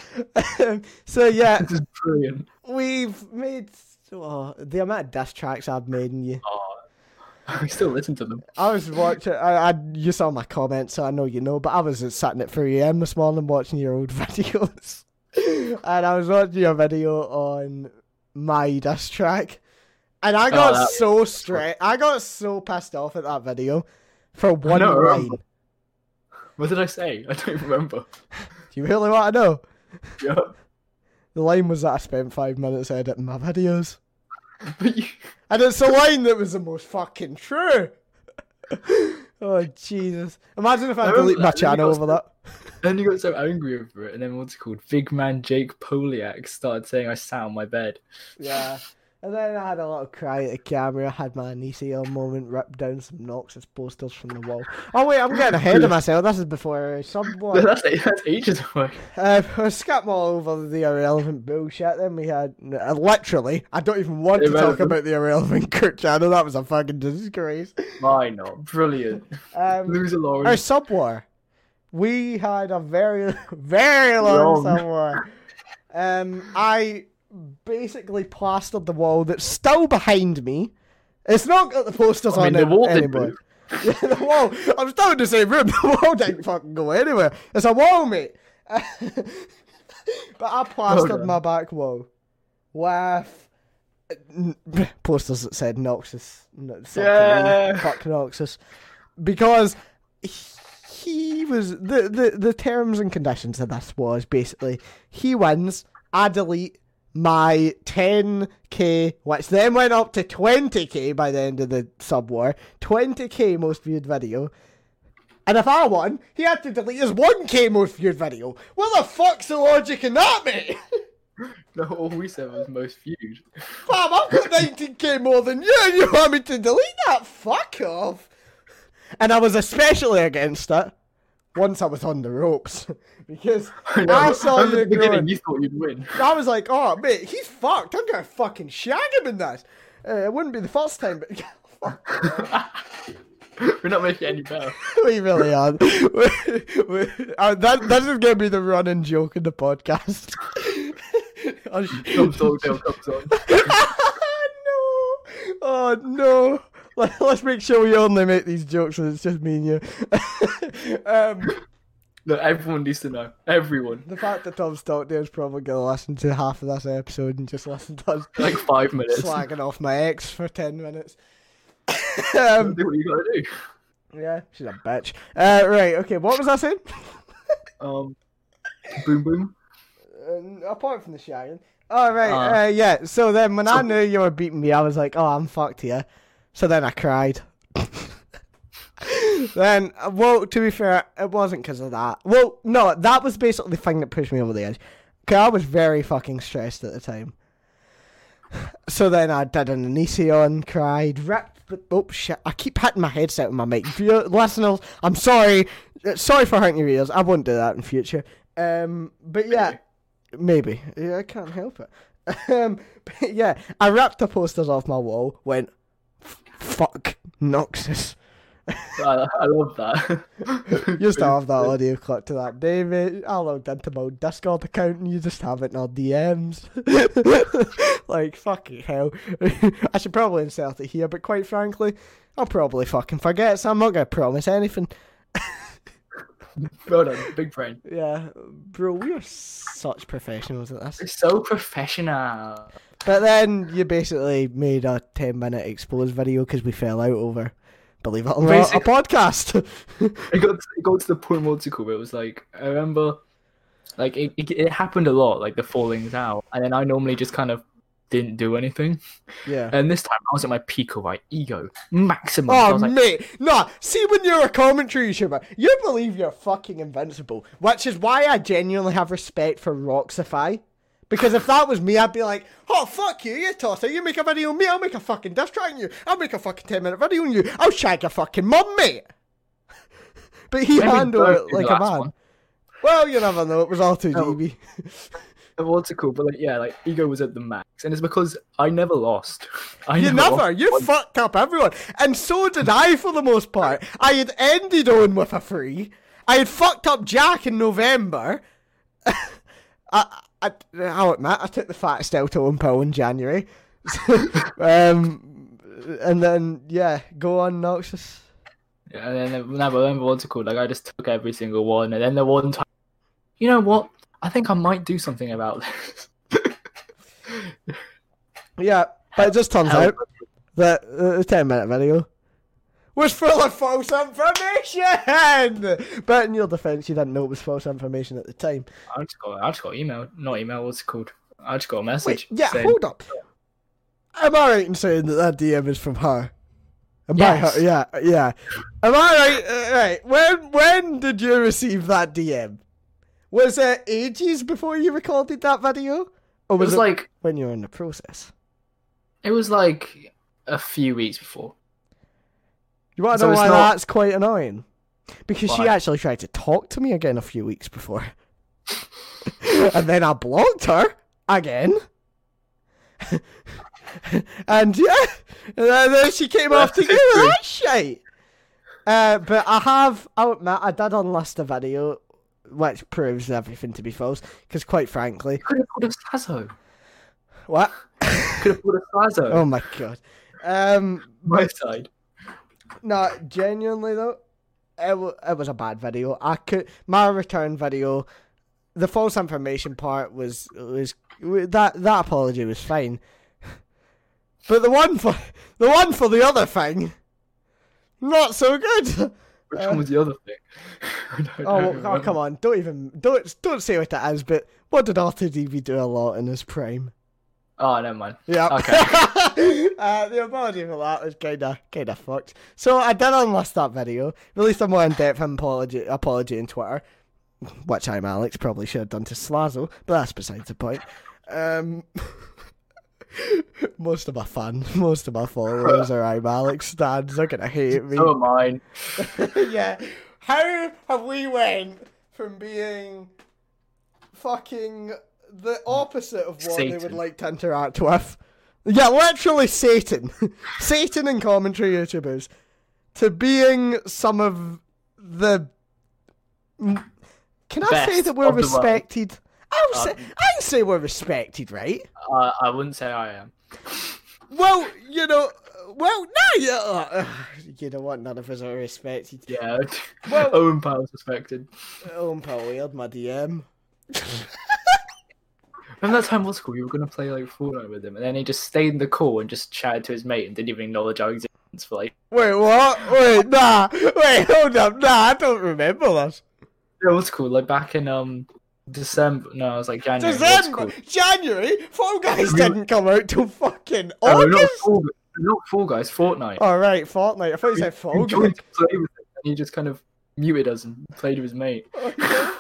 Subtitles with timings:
[0.61, 2.49] Um, so yeah, This is brilliant.
[2.67, 3.71] we've made
[4.13, 6.41] oh, the amount of diss tracks I've made in you.
[6.47, 6.77] Oh,
[7.49, 8.43] I still listen to them.
[8.57, 9.35] I was watching.
[9.35, 11.61] I, I you saw my comments, so I know you know.
[11.61, 12.99] But I was sitting at 3 a.m.
[13.01, 15.05] this morning watching your old videos,
[15.37, 17.91] and I was watching your video on
[18.35, 19.61] my diss track,
[20.23, 21.77] and I oh, got Oh, that so straight.
[21.81, 23.85] I got so pissed off at that video
[24.33, 25.29] for one know, I line.
[26.57, 27.25] What did I say?
[27.29, 28.05] I don't remember.
[28.31, 29.61] Do you really want to know?
[30.23, 30.53] Yeah.
[31.35, 33.99] The line was that I spent five minutes editing my videos,
[34.79, 35.05] But you,
[35.51, 37.91] and it's a line that was the most fucking true.
[39.43, 40.39] oh Jesus!
[40.57, 42.25] Imagine if I, I delete my that, and then you channel over that.
[42.83, 44.81] then you got so angry over it, and then what's it called?
[44.89, 47.99] Big man Jake Poliak started saying I sat on my bed.
[48.39, 48.79] Yeah.
[49.27, 52.47] And then I had a little cry at the camera, I had my Anicio moment,
[52.47, 54.63] ripped down some Noxis posters from the wall.
[54.95, 56.23] Oh wait, I'm getting ahead of myself.
[56.23, 57.65] This is before someone.
[57.65, 58.93] That's that's ages away.
[59.17, 61.99] Uh, I skipped all over the irrelevant bullshit.
[61.99, 63.65] Then we had uh, literally.
[63.73, 66.31] I don't even want to talk about the irrelevant Kurt channel.
[66.31, 67.75] That was a fucking disgrace.
[67.99, 68.65] Why not?
[68.65, 69.25] Brilliant.
[69.57, 70.63] Um, Loser our Lawrence.
[70.63, 71.27] sub war.
[71.91, 74.79] We had a very, very long, Long.
[74.79, 75.29] sub war.
[75.93, 77.07] Um, I
[77.65, 80.73] basically plastered the wall that's still behind me.
[81.29, 83.35] It's not got the posters I mean, on the it anymore.
[83.85, 84.53] Yeah, the wall.
[84.79, 85.67] I'm still in the same room.
[85.83, 87.33] The wall didn't fucking go anywhere.
[87.53, 88.37] It's a wall, mate.
[88.69, 89.27] but
[90.41, 91.27] I plastered on.
[91.27, 92.07] my back wall
[92.73, 93.49] with
[95.03, 96.43] posters that said Noxis.
[96.97, 97.77] Yeah.
[97.79, 98.59] Fuck Noxis.
[99.23, 99.75] Because
[100.23, 104.81] he was the, the the terms and conditions of this was basically
[105.11, 106.79] he wins, I delete
[107.17, 112.55] my 10k, which then went up to 20k by the end of the sub war,
[112.81, 114.51] 20k most viewed video.
[115.47, 118.57] And if I won, he had to delete his 1k most viewed video.
[118.75, 120.77] What the fuck's the logic in that, mate?
[121.75, 123.43] No, all we said was most viewed.
[123.59, 127.27] Fam, I've got 19k more than you, and you want me to delete that?
[127.27, 128.31] Fuck off.
[129.21, 130.91] And I was especially against it
[131.57, 132.87] once I was on the ropes
[133.27, 134.15] because I, know.
[134.15, 136.07] I saw you the beginning, you thought you'd win.
[136.23, 137.95] I was like, oh mate, he's fucked.
[137.95, 139.65] I'm gonna fucking shag him in this.
[140.07, 141.23] Uh, it wouldn't be the first time,
[141.81, 142.01] but
[143.83, 144.73] We're not making any better.
[145.05, 145.69] we really are.
[145.69, 150.31] Uh, that that is gonna be the running joke in the podcast.
[151.51, 153.25] Sh- Tom Stockdale comes on.
[153.31, 155.17] no!
[155.63, 156.63] Oh no!
[156.97, 159.81] Let, let's make sure we only make these jokes when it's just me and you.
[161.07, 161.43] um,
[162.25, 163.33] Look, everyone needs to know.
[163.47, 164.03] Everyone.
[164.07, 167.67] the fact that Tom Stockdale's probably gonna listen to half of this episode and just
[167.69, 169.23] listen to us Like five minutes.
[169.23, 171.17] slagging off my ex for ten minutes.
[172.39, 174.21] um, Do what you gotta do.
[174.21, 175.13] yeah, she's a bitch.
[175.37, 176.17] Uh, right, okay.
[176.17, 176.79] What was I saying?
[177.81, 178.17] Um,
[179.05, 179.55] boom boom.
[180.29, 181.61] Uh, apart from the shagging.
[181.91, 182.33] Oh, right.
[182.33, 183.05] Uh, uh, yeah.
[183.05, 185.83] So then when I knew you were beating me, I was like, oh, I'm fucked
[185.83, 186.05] here.
[186.57, 187.43] So then I cried.
[189.55, 192.19] then, well, to be fair, it wasn't because of that.
[192.25, 194.81] Well, no, that was basically the thing that pushed me over the edge.
[195.21, 197.35] Because I was very fucking stressed at the time.
[198.89, 203.51] So then I did an Anision, cried, ripped, oh shit, I keep hitting my headset
[203.51, 203.99] with my mic.
[203.99, 205.69] Listeners, I'm sorry.
[206.15, 207.11] Sorry for hurting your ears.
[207.11, 208.25] I won't do that in future.
[208.57, 209.77] Um, but yeah,
[210.39, 210.81] maybe.
[210.97, 211.91] Yeah, I can't help it.
[212.49, 215.75] Um, but yeah, I ripped the posters off my wall, went, "F-
[216.59, 218.15] fuck, Noxis.
[218.69, 220.25] I, I love that.
[221.01, 223.25] You still have that audio clip to that, David.
[223.25, 226.69] I logged into my own Discord account and you just have it in our DMs.
[228.09, 229.13] like, fucking hell.
[229.95, 231.95] I should probably insert it here, but quite frankly,
[232.37, 234.89] I'll probably fucking forget, so I'm not going to promise anything.
[236.89, 237.81] Well done, big brain.
[237.91, 241.01] Yeah, bro, we are such professionals at this.
[241.01, 242.71] It's so professional.
[243.07, 247.53] But then you basically made a 10 minute exposed video because we fell out over,
[248.03, 249.65] believe it or not, a podcast.
[250.01, 253.19] It got it got to the point called, where it was like I remember,
[253.97, 257.17] like it, it it happened a lot, like the fallings out, and then I normally
[257.17, 257.63] just kind of
[258.11, 259.01] didn't do anything,
[259.49, 259.69] yeah.
[259.73, 262.51] and this time I was at my peak of my ego maximum.
[262.51, 263.69] I Oh, was like, mate, no.
[263.81, 268.39] See, when you're a commentary YouTuber, you believe you're fucking invincible, which is why I
[268.39, 270.61] genuinely have respect for Roxify.
[271.09, 274.17] Because if that was me, I'd be like, oh, fuck you, you tosser, you make
[274.17, 276.39] a video on me, I'll make a fucking diss track on you, I'll make a
[276.39, 279.05] fucking 10 minute video on you, I'll shag your fucking mum, mate.
[280.51, 281.99] but he Maybe handled it like a man.
[281.99, 282.13] one.
[282.83, 284.35] Well, you never know, it was all too No.
[284.35, 284.57] DB.
[285.59, 286.17] what's it called?
[286.17, 289.47] But like, yeah, like ego was at the max, and it's because I never lost.
[289.89, 290.37] I You never.
[290.37, 290.51] never.
[290.51, 291.71] You fucked up everyone.
[292.01, 293.85] And so did I for the most part.
[294.01, 295.91] I had ended on with a free.
[296.27, 298.43] I had fucked up Jack in November.
[299.93, 303.47] I, I, I'll admit, I took the fattest Elton pill in January.
[304.59, 305.59] um,
[306.01, 308.21] and then, yeah, go on, Noxis.
[308.93, 310.47] Yeah, and then no, but remember what's it called?
[310.47, 312.65] Like I just took every single one, and then the one time,
[313.39, 313.91] you know what?
[314.23, 316.09] I think I might do something about this.
[318.59, 318.85] Yeah,
[319.17, 319.85] but it just turns Help.
[319.85, 320.09] out
[320.57, 322.07] that uh, the 10 minute video
[322.97, 324.83] was full of false information!
[326.05, 328.65] But in your defense, you didn't know it was false information at the time.
[328.97, 330.65] I just got, I just got email, not email.
[330.65, 331.13] What's it called?
[331.39, 332.27] I just got a Wait, message.
[332.31, 333.05] yeah, saying, hold up.
[334.21, 336.33] Am I right in saying that that DM is from her?
[337.09, 337.55] Am I Yes.
[337.55, 337.61] her?
[337.63, 338.33] Yeah, yeah.
[338.83, 339.45] Am I right?
[339.47, 340.05] Uh, right.
[340.07, 342.59] When when did you receive that DM?
[343.31, 346.07] Was it ages before you recorded that video,
[346.49, 348.33] or It was, was it like when you were in the process?
[349.23, 350.15] it was like
[350.47, 351.55] a few weeks before.
[352.97, 354.65] You want to So know why not- that's quite annoying?
[355.29, 358.05] Because she actually tried to talk to me again a few weeks before,
[359.75, 360.95] and then I blocked her
[361.29, 361.75] again.
[364.49, 364.95] and yeah,
[365.57, 367.27] and then, she came Well, after that's me with true.
[367.29, 368.03] that shit.
[368.87, 372.01] Uh, but I have, I'll admit, I did unlist a video,
[372.51, 374.23] which proves everything to be false.
[374.49, 376.51] Because quite frankly, You could have pulled a Sazo.
[377.47, 377.73] what?
[378.01, 379.31] Could have pulled a Sazo.
[379.33, 379.99] oh my god.
[380.45, 381.89] Um, My side.
[382.87, 384.19] No, genuinely though,
[384.79, 386.17] it, w- it was a bad video.
[386.21, 388.07] I could my return video,
[388.75, 393.01] the false information part was was that that apology was fine,
[394.49, 395.17] but the one for
[395.59, 396.93] the one for the other thing,
[398.01, 399.13] not so good.
[399.49, 401.29] Which Uh, one was the other thing?
[401.47, 402.39] Oh, well, oh come on!
[402.41, 404.23] Don't even don't don't say what it is.
[404.23, 406.93] But what did R2DB do a lot in his prime?
[407.59, 408.17] Oh, never mind.
[408.27, 408.49] Yeah.
[408.49, 408.79] Okay.
[409.79, 412.35] uh, the apology for that was kinda kinda fucked.
[412.55, 416.83] So I did unlist that video, released a more in depth apology apology on Twitter,
[417.65, 420.83] which I'm Alex probably should have done to Slazo, but that's besides the point.
[421.29, 421.85] Um,
[423.79, 427.17] most of my fans, most of my followers are I'm Alex stands.
[427.17, 427.97] They're gonna hate me.
[427.97, 428.61] So am mine.
[429.35, 429.81] yeah.
[430.19, 433.09] how have we went from being
[434.13, 434.93] fucking
[435.33, 438.17] the opposite of what they would like to interact with?
[438.65, 440.11] Yeah, literally Satan.
[440.59, 442.29] Satan and commentary YouTubers
[442.95, 444.59] to being some of
[444.99, 445.49] the.
[446.59, 448.65] Can I say that we're of the world.
[448.65, 449.17] respected?
[449.53, 451.81] I would say Um, I'd say we're respected, right?
[452.11, 453.33] Uh, I wouldn't say I am.
[454.31, 455.31] Well, you know,
[455.69, 457.07] well, no, you, uh,
[457.59, 458.01] you know what?
[458.01, 459.21] None of us are respected.
[459.29, 459.59] Yeah.
[460.11, 461.47] Well- Owen Powell's suspected.
[461.95, 463.45] Oh, Paul weird, my DM.
[465.83, 466.57] Remember that time was cool?
[466.57, 468.87] You were gonna play like Fortnite with him, and then he just stayed in the
[468.87, 471.95] call and just chatted to his mate and didn't even acknowledge our existence for like.
[472.11, 472.79] Wait, what?
[472.91, 473.69] Wait, nah.
[473.73, 474.79] Wait, hold up.
[474.79, 476.21] Nah, I don't remember that.
[476.83, 477.29] It was cool.
[477.29, 478.27] Like back in um
[478.71, 479.31] December.
[479.35, 480.17] No, it was like January.
[480.19, 480.83] What's December, cool?
[480.89, 481.57] January.
[481.71, 484.59] Fall Guys We- didn't come out till fucking No, not August.
[484.61, 484.85] Fall,
[485.19, 485.91] not Fall Guys.
[485.91, 486.39] Fortnite.
[486.41, 487.33] All right, Fortnite.
[487.35, 488.35] I thought you said we Fall Guys.
[488.55, 489.83] play with him, and he just kind of
[490.17, 491.67] muted us and played with his mate.
[491.77, 492.33] Oh,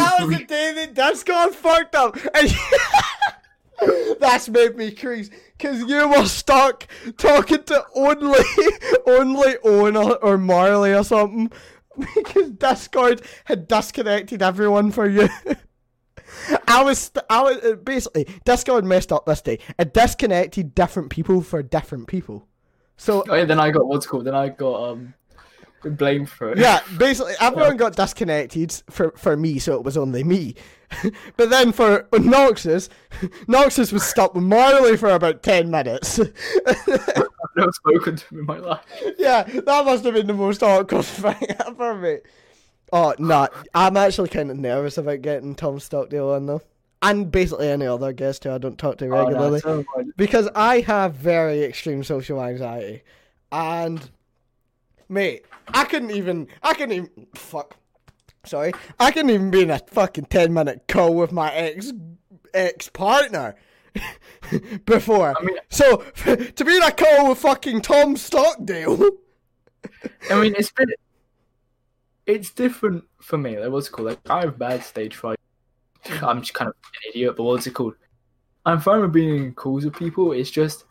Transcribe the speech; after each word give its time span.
that 0.00 0.26
was 0.26 0.38
the 0.38 0.44
day 0.44 0.72
that 0.74 0.94
Discord 0.94 1.54
fucked 1.54 1.94
up. 1.94 2.16
And 2.34 2.54
That's 4.20 4.48
made 4.48 4.76
me 4.76 4.92
crease. 4.92 5.30
Because 5.56 5.80
you 5.80 6.08
were 6.08 6.26
stuck 6.26 6.86
talking 7.18 7.62
to 7.64 7.84
only, 7.94 8.38
only 9.06 9.56
Owen 9.64 9.96
or, 9.96 10.16
or 10.18 10.38
Marley 10.38 10.92
or 10.92 11.04
something. 11.04 11.50
Because 12.14 12.50
Discord 12.52 13.20
had 13.44 13.68
disconnected 13.68 14.40
everyone 14.40 14.90
for 14.90 15.06
you. 15.06 15.28
I 16.66 16.82
was, 16.82 17.10
I 17.28 17.42
was 17.42 17.56
uh, 17.58 17.74
basically 17.74 18.26
Discord 18.44 18.84
messed 18.84 19.12
up 19.12 19.26
this 19.26 19.42
day. 19.42 19.58
It 19.78 19.92
disconnected 19.92 20.74
different 20.74 21.10
people 21.10 21.42
for 21.42 21.62
different 21.62 22.06
people. 22.06 22.46
So 22.96 23.24
Oh 23.28 23.34
yeah, 23.34 23.44
then 23.44 23.60
I 23.60 23.70
got 23.70 23.86
what's 23.86 24.06
called. 24.06 24.24
Then 24.24 24.34
I 24.34 24.48
got 24.48 24.92
um 24.92 25.14
blamed 25.96 26.28
for 26.28 26.52
it. 26.52 26.58
yeah, 26.58 26.80
basically 26.96 27.34
everyone 27.40 27.76
got 27.76 27.96
disconnected 27.96 28.72
for, 28.90 29.12
for 29.12 29.36
me, 29.36 29.58
so 29.58 29.74
it 29.74 29.84
was 29.84 29.96
only 29.96 30.24
me. 30.24 30.54
but 31.36 31.50
then 31.50 31.72
for 31.72 32.02
Noxis, 32.12 32.88
Noxis 33.46 33.92
was 33.92 34.02
stuck 34.02 34.34
with 34.34 34.44
Marley 34.44 34.96
for 34.96 35.10
about 35.10 35.42
ten 35.42 35.70
minutes. 35.70 36.18
I've 36.18 37.56
never 37.56 37.72
spoken 37.72 38.16
to 38.16 38.28
him 38.28 38.40
in 38.40 38.46
my 38.46 38.58
life. 38.58 38.80
yeah, 39.18 39.44
that 39.44 39.84
must 39.84 40.04
have 40.04 40.14
been 40.14 40.26
the 40.26 40.34
most 40.34 40.62
awkward 40.62 41.04
thing 41.04 41.46
ever, 41.66 41.94
mate. 41.94 42.22
Oh 42.92 43.14
no, 43.18 43.48
I'm 43.74 43.96
actually 43.96 44.30
kind 44.30 44.50
of 44.50 44.56
nervous 44.56 44.98
about 44.98 45.22
getting 45.22 45.54
Tom 45.54 45.78
Stockdale 45.78 46.30
on 46.30 46.46
though, 46.46 46.62
and 47.02 47.30
basically 47.30 47.68
any 47.68 47.86
other 47.86 48.12
guest 48.12 48.44
who 48.44 48.50
I 48.50 48.58
don't 48.58 48.78
talk 48.78 48.98
to 48.98 49.06
Oh, 49.06 49.08
no, 49.08 49.24
regularly 49.26 49.60
so 49.60 49.84
because 50.16 50.48
I 50.54 50.80
have 50.80 51.14
very 51.14 51.62
extreme 51.62 52.02
social 52.02 52.42
anxiety, 52.42 53.02
and 53.52 54.10
mate, 55.10 55.44
I 55.68 55.84
couldn't 55.84 56.10
even, 56.12 56.48
I 56.62 56.74
couldn't 56.74 56.92
even, 56.92 57.26
fuck, 57.34 57.76
sorry, 58.44 58.72
I 58.98 59.10
couldn't 59.10 59.30
even 59.30 59.50
be 59.50 59.62
in 59.62 59.70
a 59.70 59.78
fucking 59.78 60.26
ten 60.26 60.52
minute 60.54 60.84
call 60.88 61.14
with 61.14 61.32
my 61.32 61.52
ex 61.52 61.92
ex 62.54 62.88
partner 62.88 63.56
before. 64.86 65.34
I 65.38 65.42
mean- 65.42 65.58
so 65.68 65.96
to 66.24 66.64
be 66.64 66.76
in 66.76 66.82
a 66.82 66.92
call 66.92 67.28
with 67.28 67.38
fucking 67.38 67.82
Tom 67.82 68.16
Stockdale, 68.16 69.10
I 70.30 70.40
mean, 70.40 70.54
it's 70.56 70.70
been. 70.72 70.88
It's 72.26 72.50
different 72.50 73.04
for 73.20 73.38
me. 73.38 73.58
Like, 73.58 73.70
what's 73.70 73.88
it 73.88 73.92
called? 73.92 74.08
Like, 74.08 74.20
I 74.30 74.42
have 74.42 74.56
bad 74.58 74.84
stage 74.84 75.16
fright. 75.16 75.38
I'm 76.22 76.40
just 76.42 76.54
kind 76.54 76.68
of 76.68 76.74
an 76.76 77.10
idiot, 77.10 77.34
but 77.36 77.42
what's 77.42 77.66
it 77.66 77.72
called? 77.74 77.94
I'm 78.64 78.78
fine 78.78 79.00
with 79.00 79.12
being 79.12 79.36
in 79.44 79.54
calls 79.54 79.84
with 79.84 79.96
people. 79.96 80.32
It's 80.32 80.50
just 80.50 80.84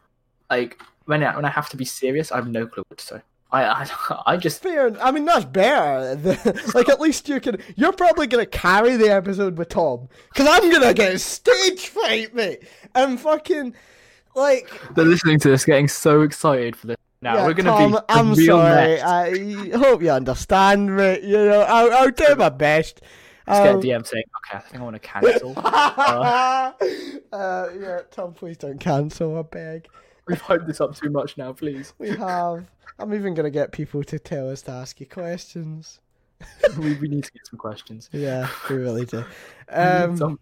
like 0.49 0.81
when 1.05 1.23
I, 1.23 1.33
when 1.35 1.45
I 1.45 1.49
have 1.49 1.69
to 1.69 1.77
be 1.77 1.85
serious, 1.85 2.31
I 2.31 2.37
have 2.37 2.49
no 2.49 2.67
clue 2.67 2.83
what 2.89 2.97
to 2.99 3.05
say. 3.05 3.21
I 3.51 3.63
I, 3.63 4.21
I 4.33 4.37
just 4.37 4.61
fair. 4.61 4.95
I 5.03 5.11
mean, 5.11 5.25
that's 5.25 5.45
better. 5.45 6.15
Like 6.75 6.89
at 6.89 6.99
least 7.01 7.27
you 7.29 7.39
can. 7.39 7.57
You're 7.75 7.93
probably 7.93 8.27
gonna 8.27 8.45
carry 8.45 8.95
the 8.95 9.09
episode 9.09 9.57
with 9.57 9.69
Tom, 9.69 10.07
because 10.33 10.47
I'm 10.47 10.71
gonna 10.71 10.93
get 10.93 11.19
stage 11.19 11.87
fright, 11.87 12.33
mate. 12.35 12.63
And 12.95 13.19
fucking 13.19 13.73
like 14.35 14.69
they're 14.95 15.05
listening 15.05 15.39
to 15.39 15.49
this, 15.49 15.65
getting 15.65 15.87
so 15.87 16.21
excited 16.21 16.75
for 16.75 16.87
this. 16.87 16.97
Now 17.21 17.35
Yeah, 17.35 17.47
we're 17.47 17.53
gonna 17.53 17.69
Tom, 17.71 17.91
be. 17.93 17.97
I'm 18.09 18.35
sorry. 18.35 18.95
mess. 18.95 19.01
I 19.03 19.77
hope 19.77 20.01
you 20.01 20.11
understand 20.11 20.95
me. 20.95 21.19
You 21.21 21.37
know, 21.45 21.61
I'll, 21.61 21.91
I'll 21.93 22.11
do 22.11 22.35
my 22.35 22.49
best. 22.49 23.01
Just 23.47 23.63
get 23.63 23.67
a 23.67 23.77
Um, 23.77 23.81
DM 23.81 24.07
saying, 24.07 24.23
"Okay, 24.47 24.57
I 24.57 24.59
think 24.61 24.79
I 24.81 24.83
want 24.83 24.95
to 24.95 24.99
cancel." 24.99 25.53
uh, 27.33 27.69
yeah, 27.79 27.99
Tom, 28.11 28.33
please 28.33 28.57
don't 28.57 28.79
cancel. 28.79 29.37
I 29.37 29.41
beg. 29.41 29.87
We've 30.27 30.41
hyped 30.41 30.67
this 30.67 30.79
up 30.79 30.95
too 30.95 31.09
much 31.09 31.35
now, 31.37 31.51
please. 31.53 31.93
We 31.97 32.09
have. 32.09 32.65
I'm 32.99 33.13
even 33.13 33.33
gonna 33.33 33.49
get 33.49 33.71
people 33.71 34.03
to 34.03 34.19
tell 34.19 34.49
us 34.49 34.61
to 34.63 34.71
ask 34.71 34.99
you 34.99 35.05
questions. 35.05 35.99
we, 36.77 36.93
we 36.95 37.07
need 37.07 37.23
to 37.23 37.31
get 37.31 37.47
some 37.47 37.59
questions. 37.59 38.09
Yeah, 38.11 38.49
we 38.69 38.75
really 38.75 39.05
do. 39.05 39.23
Um, 39.71 40.39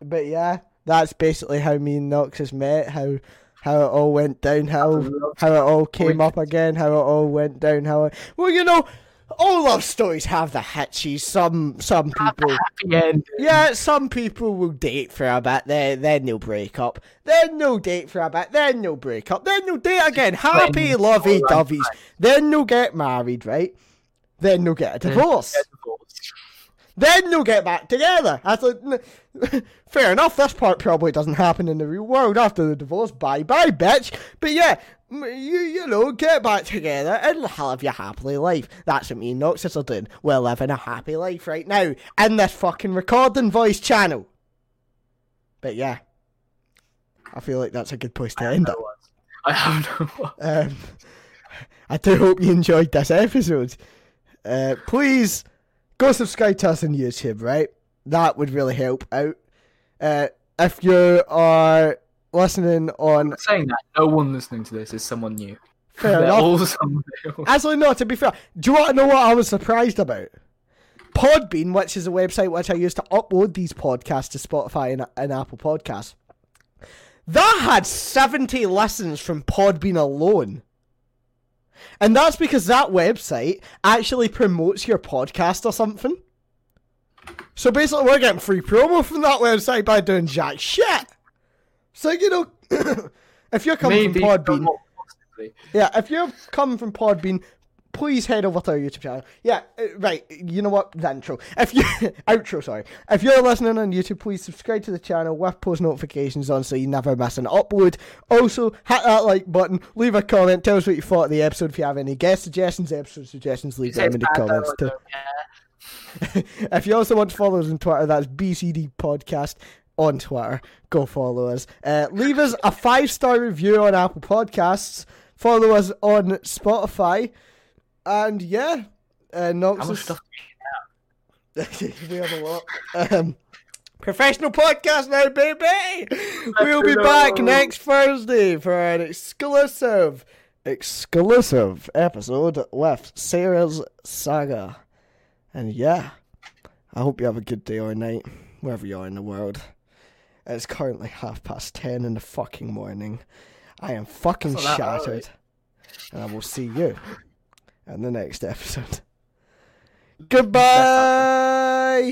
but 0.00 0.26
yeah, 0.26 0.58
that's 0.84 1.12
basically 1.12 1.58
how 1.58 1.76
me 1.76 1.96
and 1.96 2.12
Noxis 2.12 2.52
met. 2.52 2.88
How 2.88 3.18
how 3.62 3.80
it 3.80 3.88
all 3.88 4.12
went 4.12 4.40
downhill. 4.40 5.32
How 5.36 5.52
it 5.52 5.58
all 5.58 5.86
came 5.86 6.20
up 6.20 6.36
again. 6.36 6.76
How 6.76 6.92
it 6.92 7.02
all 7.02 7.28
went 7.28 7.58
downhill. 7.58 8.10
Well, 8.36 8.50
you 8.50 8.62
know, 8.62 8.86
all 9.38 9.64
love 9.64 9.84
stories 9.84 10.24
have 10.26 10.52
the 10.52 10.60
hitches. 10.62 11.24
Some 11.24 11.76
some 11.80 12.10
people. 12.10 12.56
Yeah, 13.38 13.72
some 13.72 14.08
people 14.08 14.56
will 14.56 14.70
date 14.70 15.12
for 15.12 15.28
a 15.28 15.40
bit, 15.40 15.64
then 15.66 16.02
then 16.02 16.24
they'll 16.24 16.38
break 16.38 16.78
up. 16.78 16.98
Then 17.24 17.58
they'll 17.58 17.78
date 17.78 18.10
for 18.10 18.20
a 18.20 18.30
bit, 18.30 18.52
then 18.52 18.82
they'll 18.82 18.96
break 18.96 19.30
up. 19.30 19.44
Then 19.44 19.66
they'll 19.66 19.76
date 19.76 20.06
again, 20.06 20.34
happy, 20.34 20.94
lovey 20.96 21.40
doveys. 21.42 21.84
Then 22.18 22.50
they'll 22.50 22.64
get 22.64 22.94
married, 22.94 23.46
right? 23.46 23.74
Then 24.40 24.64
they'll 24.64 24.74
get 24.74 24.96
a 24.96 24.98
divorce. 24.98 25.52
Get 25.54 25.66
divorced. 25.70 26.32
Then 26.96 27.30
they'll 27.30 27.44
get 27.44 27.64
back 27.64 27.88
together. 27.88 28.40
I 28.44 28.56
thought, 28.56 28.80
"N- 28.84 29.62
fair 29.88 30.12
enough. 30.12 30.36
This 30.36 30.52
part 30.52 30.78
probably 30.78 31.10
doesn't 31.10 31.34
happen 31.34 31.68
in 31.68 31.78
the 31.78 31.86
real 31.86 32.02
world 32.02 32.36
after 32.36 32.66
the 32.66 32.76
divorce. 32.76 33.10
Bye 33.10 33.44
bye, 33.44 33.70
bitch. 33.70 34.12
But 34.40 34.52
yeah, 34.52 34.78
you 35.12 35.60
you 35.60 35.86
know, 35.86 36.12
get 36.12 36.42
back 36.42 36.64
together 36.64 37.18
and 37.22 37.44
have 37.44 37.82
your 37.82 37.92
happily 37.92 38.38
life. 38.38 38.68
That's 38.86 39.10
what 39.10 39.18
me 39.18 39.32
and 39.32 39.42
Noxis 39.42 39.76
are 39.76 39.82
doing. 39.82 40.08
We're 40.22 40.38
living 40.38 40.70
a 40.70 40.76
happy 40.76 41.16
life 41.16 41.46
right 41.46 41.66
now 41.66 41.94
in 42.18 42.36
this 42.36 42.52
fucking 42.52 42.94
recording 42.94 43.50
voice 43.50 43.80
channel. 43.80 44.26
But 45.60 45.76
yeah, 45.76 45.98
I 47.32 47.40
feel 47.40 47.58
like 47.58 47.72
that's 47.72 47.92
a 47.92 47.96
good 47.96 48.14
place 48.14 48.34
to 48.36 48.44
end 48.44 48.68
it. 48.68 48.74
I 49.44 49.52
have 49.52 50.00
no. 50.00 50.32
Um, 50.40 50.76
I 51.90 51.96
do 51.98 52.16
hope 52.16 52.40
you 52.40 52.50
enjoyed 52.50 52.90
this 52.90 53.10
episode. 53.10 53.76
Uh, 54.44 54.76
please 54.86 55.44
go 55.98 56.12
subscribe 56.12 56.58
to 56.58 56.70
us 56.70 56.82
on 56.82 56.94
YouTube, 56.94 57.42
right? 57.42 57.68
That 58.06 58.38
would 58.38 58.50
really 58.50 58.74
help 58.74 59.04
out. 59.12 59.36
Uh, 60.00 60.28
if 60.58 60.82
you 60.82 61.22
are 61.28 61.98
listening 62.32 62.90
on, 62.98 63.36
Saying 63.38 63.66
that, 63.68 63.78
no 63.98 64.06
one 64.06 64.32
listening 64.32 64.64
to 64.64 64.74
this 64.74 64.92
is 64.94 65.02
someone 65.02 65.34
new. 65.36 65.56
fair 65.94 66.12
They're 66.12 66.24
enough. 66.24 66.40
all 66.42 66.58
someone 66.66 67.02
new. 67.24 67.44
Actually, 67.46 67.76
no. 67.76 67.92
To 67.94 68.04
be 68.06 68.16
fair, 68.16 68.32
do 68.58 68.70
you 68.72 68.76
want 68.78 68.90
to 68.90 68.96
know 68.96 69.06
what 69.06 69.16
I 69.16 69.34
was 69.34 69.48
surprised 69.48 69.98
about? 69.98 70.28
Podbean, 71.14 71.74
which 71.74 71.96
is 71.96 72.06
a 72.06 72.10
website 72.10 72.50
which 72.50 72.70
I 72.70 72.74
use 72.74 72.94
to 72.94 73.04
upload 73.12 73.54
these 73.54 73.72
podcasts 73.74 74.30
to 74.30 74.38
Spotify 74.38 74.92
and, 74.92 75.04
and 75.16 75.30
Apple 75.32 75.58
Podcasts, 75.58 76.14
that 77.26 77.58
had 77.62 77.86
seventy 77.86 78.64
listens 78.66 79.20
from 79.20 79.42
Podbean 79.42 79.96
alone. 79.98 80.62
And 82.00 82.14
that's 82.16 82.36
because 82.36 82.66
that 82.66 82.88
website 82.88 83.62
actually 83.84 84.28
promotes 84.28 84.86
your 84.88 84.98
podcast 84.98 85.66
or 85.66 85.72
something. 85.72 86.16
So 87.54 87.70
basically, 87.70 88.04
we're 88.04 88.18
getting 88.18 88.40
free 88.40 88.60
promo 88.60 89.04
from 89.04 89.20
that 89.22 89.40
website 89.40 89.84
by 89.84 90.00
doing 90.00 90.26
jack 90.26 90.58
shit. 90.60 91.06
So 91.92 92.10
you 92.10 92.30
know, 92.30 92.46
if 93.52 93.66
you're 93.66 93.76
coming 93.76 94.12
Maybe 94.12 94.20
from 94.20 94.28
Podbean, 94.28 94.66
yeah, 95.72 95.90
if 95.94 96.10
you're 96.10 96.30
coming 96.50 96.78
from 96.78 96.92
Podbean, 96.92 97.42
please 97.92 98.26
head 98.26 98.44
over 98.44 98.60
to 98.60 98.70
our 98.72 98.78
YouTube 98.78 99.00
channel. 99.00 99.24
Yeah, 99.42 99.62
uh, 99.78 99.96
right. 99.98 100.24
You 100.30 100.62
know 100.62 100.68
what? 100.68 100.92
The 100.92 101.10
intro. 101.10 101.38
If 101.56 101.74
you 101.74 101.82
outro, 102.28 102.62
sorry. 102.64 102.84
If 103.10 103.22
you're 103.22 103.42
listening 103.42 103.78
on 103.78 103.92
YouTube, 103.92 104.18
please 104.18 104.42
subscribe 104.42 104.82
to 104.84 104.90
the 104.90 104.98
channel 104.98 105.36
with 105.36 105.60
post 105.60 105.80
notifications 105.80 106.50
on 106.50 106.64
so 106.64 106.76
you 106.76 106.86
never 106.86 107.14
miss 107.16 107.38
an 107.38 107.46
upload. 107.46 107.96
Also, 108.30 108.70
hit 108.70 109.02
that 109.04 109.24
like 109.24 109.50
button, 109.50 109.80
leave 109.94 110.14
a 110.14 110.22
comment, 110.22 110.64
tell 110.64 110.76
us 110.76 110.86
what 110.86 110.96
you 110.96 111.02
thought 111.02 111.24
of 111.24 111.30
the 111.30 111.42
episode. 111.42 111.70
If 111.70 111.78
you 111.78 111.84
have 111.84 111.98
any 111.98 112.14
guest 112.14 112.44
suggestions, 112.44 112.92
episode 112.92 113.28
suggestions, 113.28 113.78
leave 113.78 113.94
them 113.94 114.14
in 114.14 114.20
the 114.20 114.26
comments 114.34 114.72
too. 114.78 114.90
if 116.72 116.86
you 116.86 116.94
also 116.94 117.16
want 117.16 117.30
to 117.30 117.36
follow 117.36 117.58
us 117.58 117.70
on 117.70 117.78
Twitter, 117.78 118.06
that's 118.06 118.26
BCD 118.26 118.90
Podcast 118.98 119.56
on 119.96 120.18
Twitter. 120.18 120.60
Go 120.90 121.06
follow 121.06 121.48
us. 121.48 121.66
Uh, 121.84 122.08
leave 122.12 122.38
us 122.38 122.54
a 122.64 122.70
five 122.72 123.10
star 123.10 123.40
review 123.40 123.82
on 123.82 123.94
Apple 123.94 124.20
Podcasts. 124.20 125.06
Follow 125.36 125.70
us 125.72 125.92
on 126.02 126.30
Spotify. 126.38 127.32
And 128.04 128.42
yeah, 128.42 128.84
uh, 129.32 129.46
How 129.46 129.52
Noxis. 129.52 129.88
much 129.88 129.98
stuff? 129.98 130.20
we 132.10 132.16
have 132.16 132.32
a 132.32 132.40
lot. 132.44 132.62
Um, 133.12 133.36
professional 134.00 134.50
podcast 134.50 135.08
now, 135.08 135.28
baby. 135.28 136.08
We'll 136.60 136.82
be 136.82 136.94
back 136.94 137.38
next 137.38 137.78
Thursday 137.78 138.56
for 138.56 138.72
an 138.72 139.00
exclusive, 139.02 140.24
exclusive 140.64 141.90
episode 141.94 142.64
with 142.72 143.12
Sarah's 143.14 143.82
Saga. 144.04 144.76
And 145.52 145.72
yeah, 145.72 146.10
I 146.94 147.00
hope 147.00 147.20
you 147.20 147.26
have 147.26 147.36
a 147.36 147.42
good 147.42 147.64
day 147.64 147.78
or 147.78 147.94
night, 147.94 148.24
wherever 148.60 148.86
you 148.86 148.98
are 148.98 149.06
in 149.06 149.14
the 149.14 149.22
world. 149.22 149.60
It's 150.46 150.66
currently 150.66 151.08
half 151.08 151.42
past 151.44 151.74
ten 151.74 152.04
in 152.04 152.14
the 152.14 152.20
fucking 152.20 152.72
morning. 152.72 153.20
I 153.80 153.92
am 153.92 154.04
fucking 154.04 154.52
early. 154.52 154.62
shattered. 154.62 155.28
And 156.12 156.22
I 156.22 156.26
will 156.26 156.42
see 156.42 156.64
you 156.64 156.96
in 157.86 158.02
the 158.02 158.10
next 158.10 158.44
episode. 158.44 159.00
Goodbye. 160.28 162.10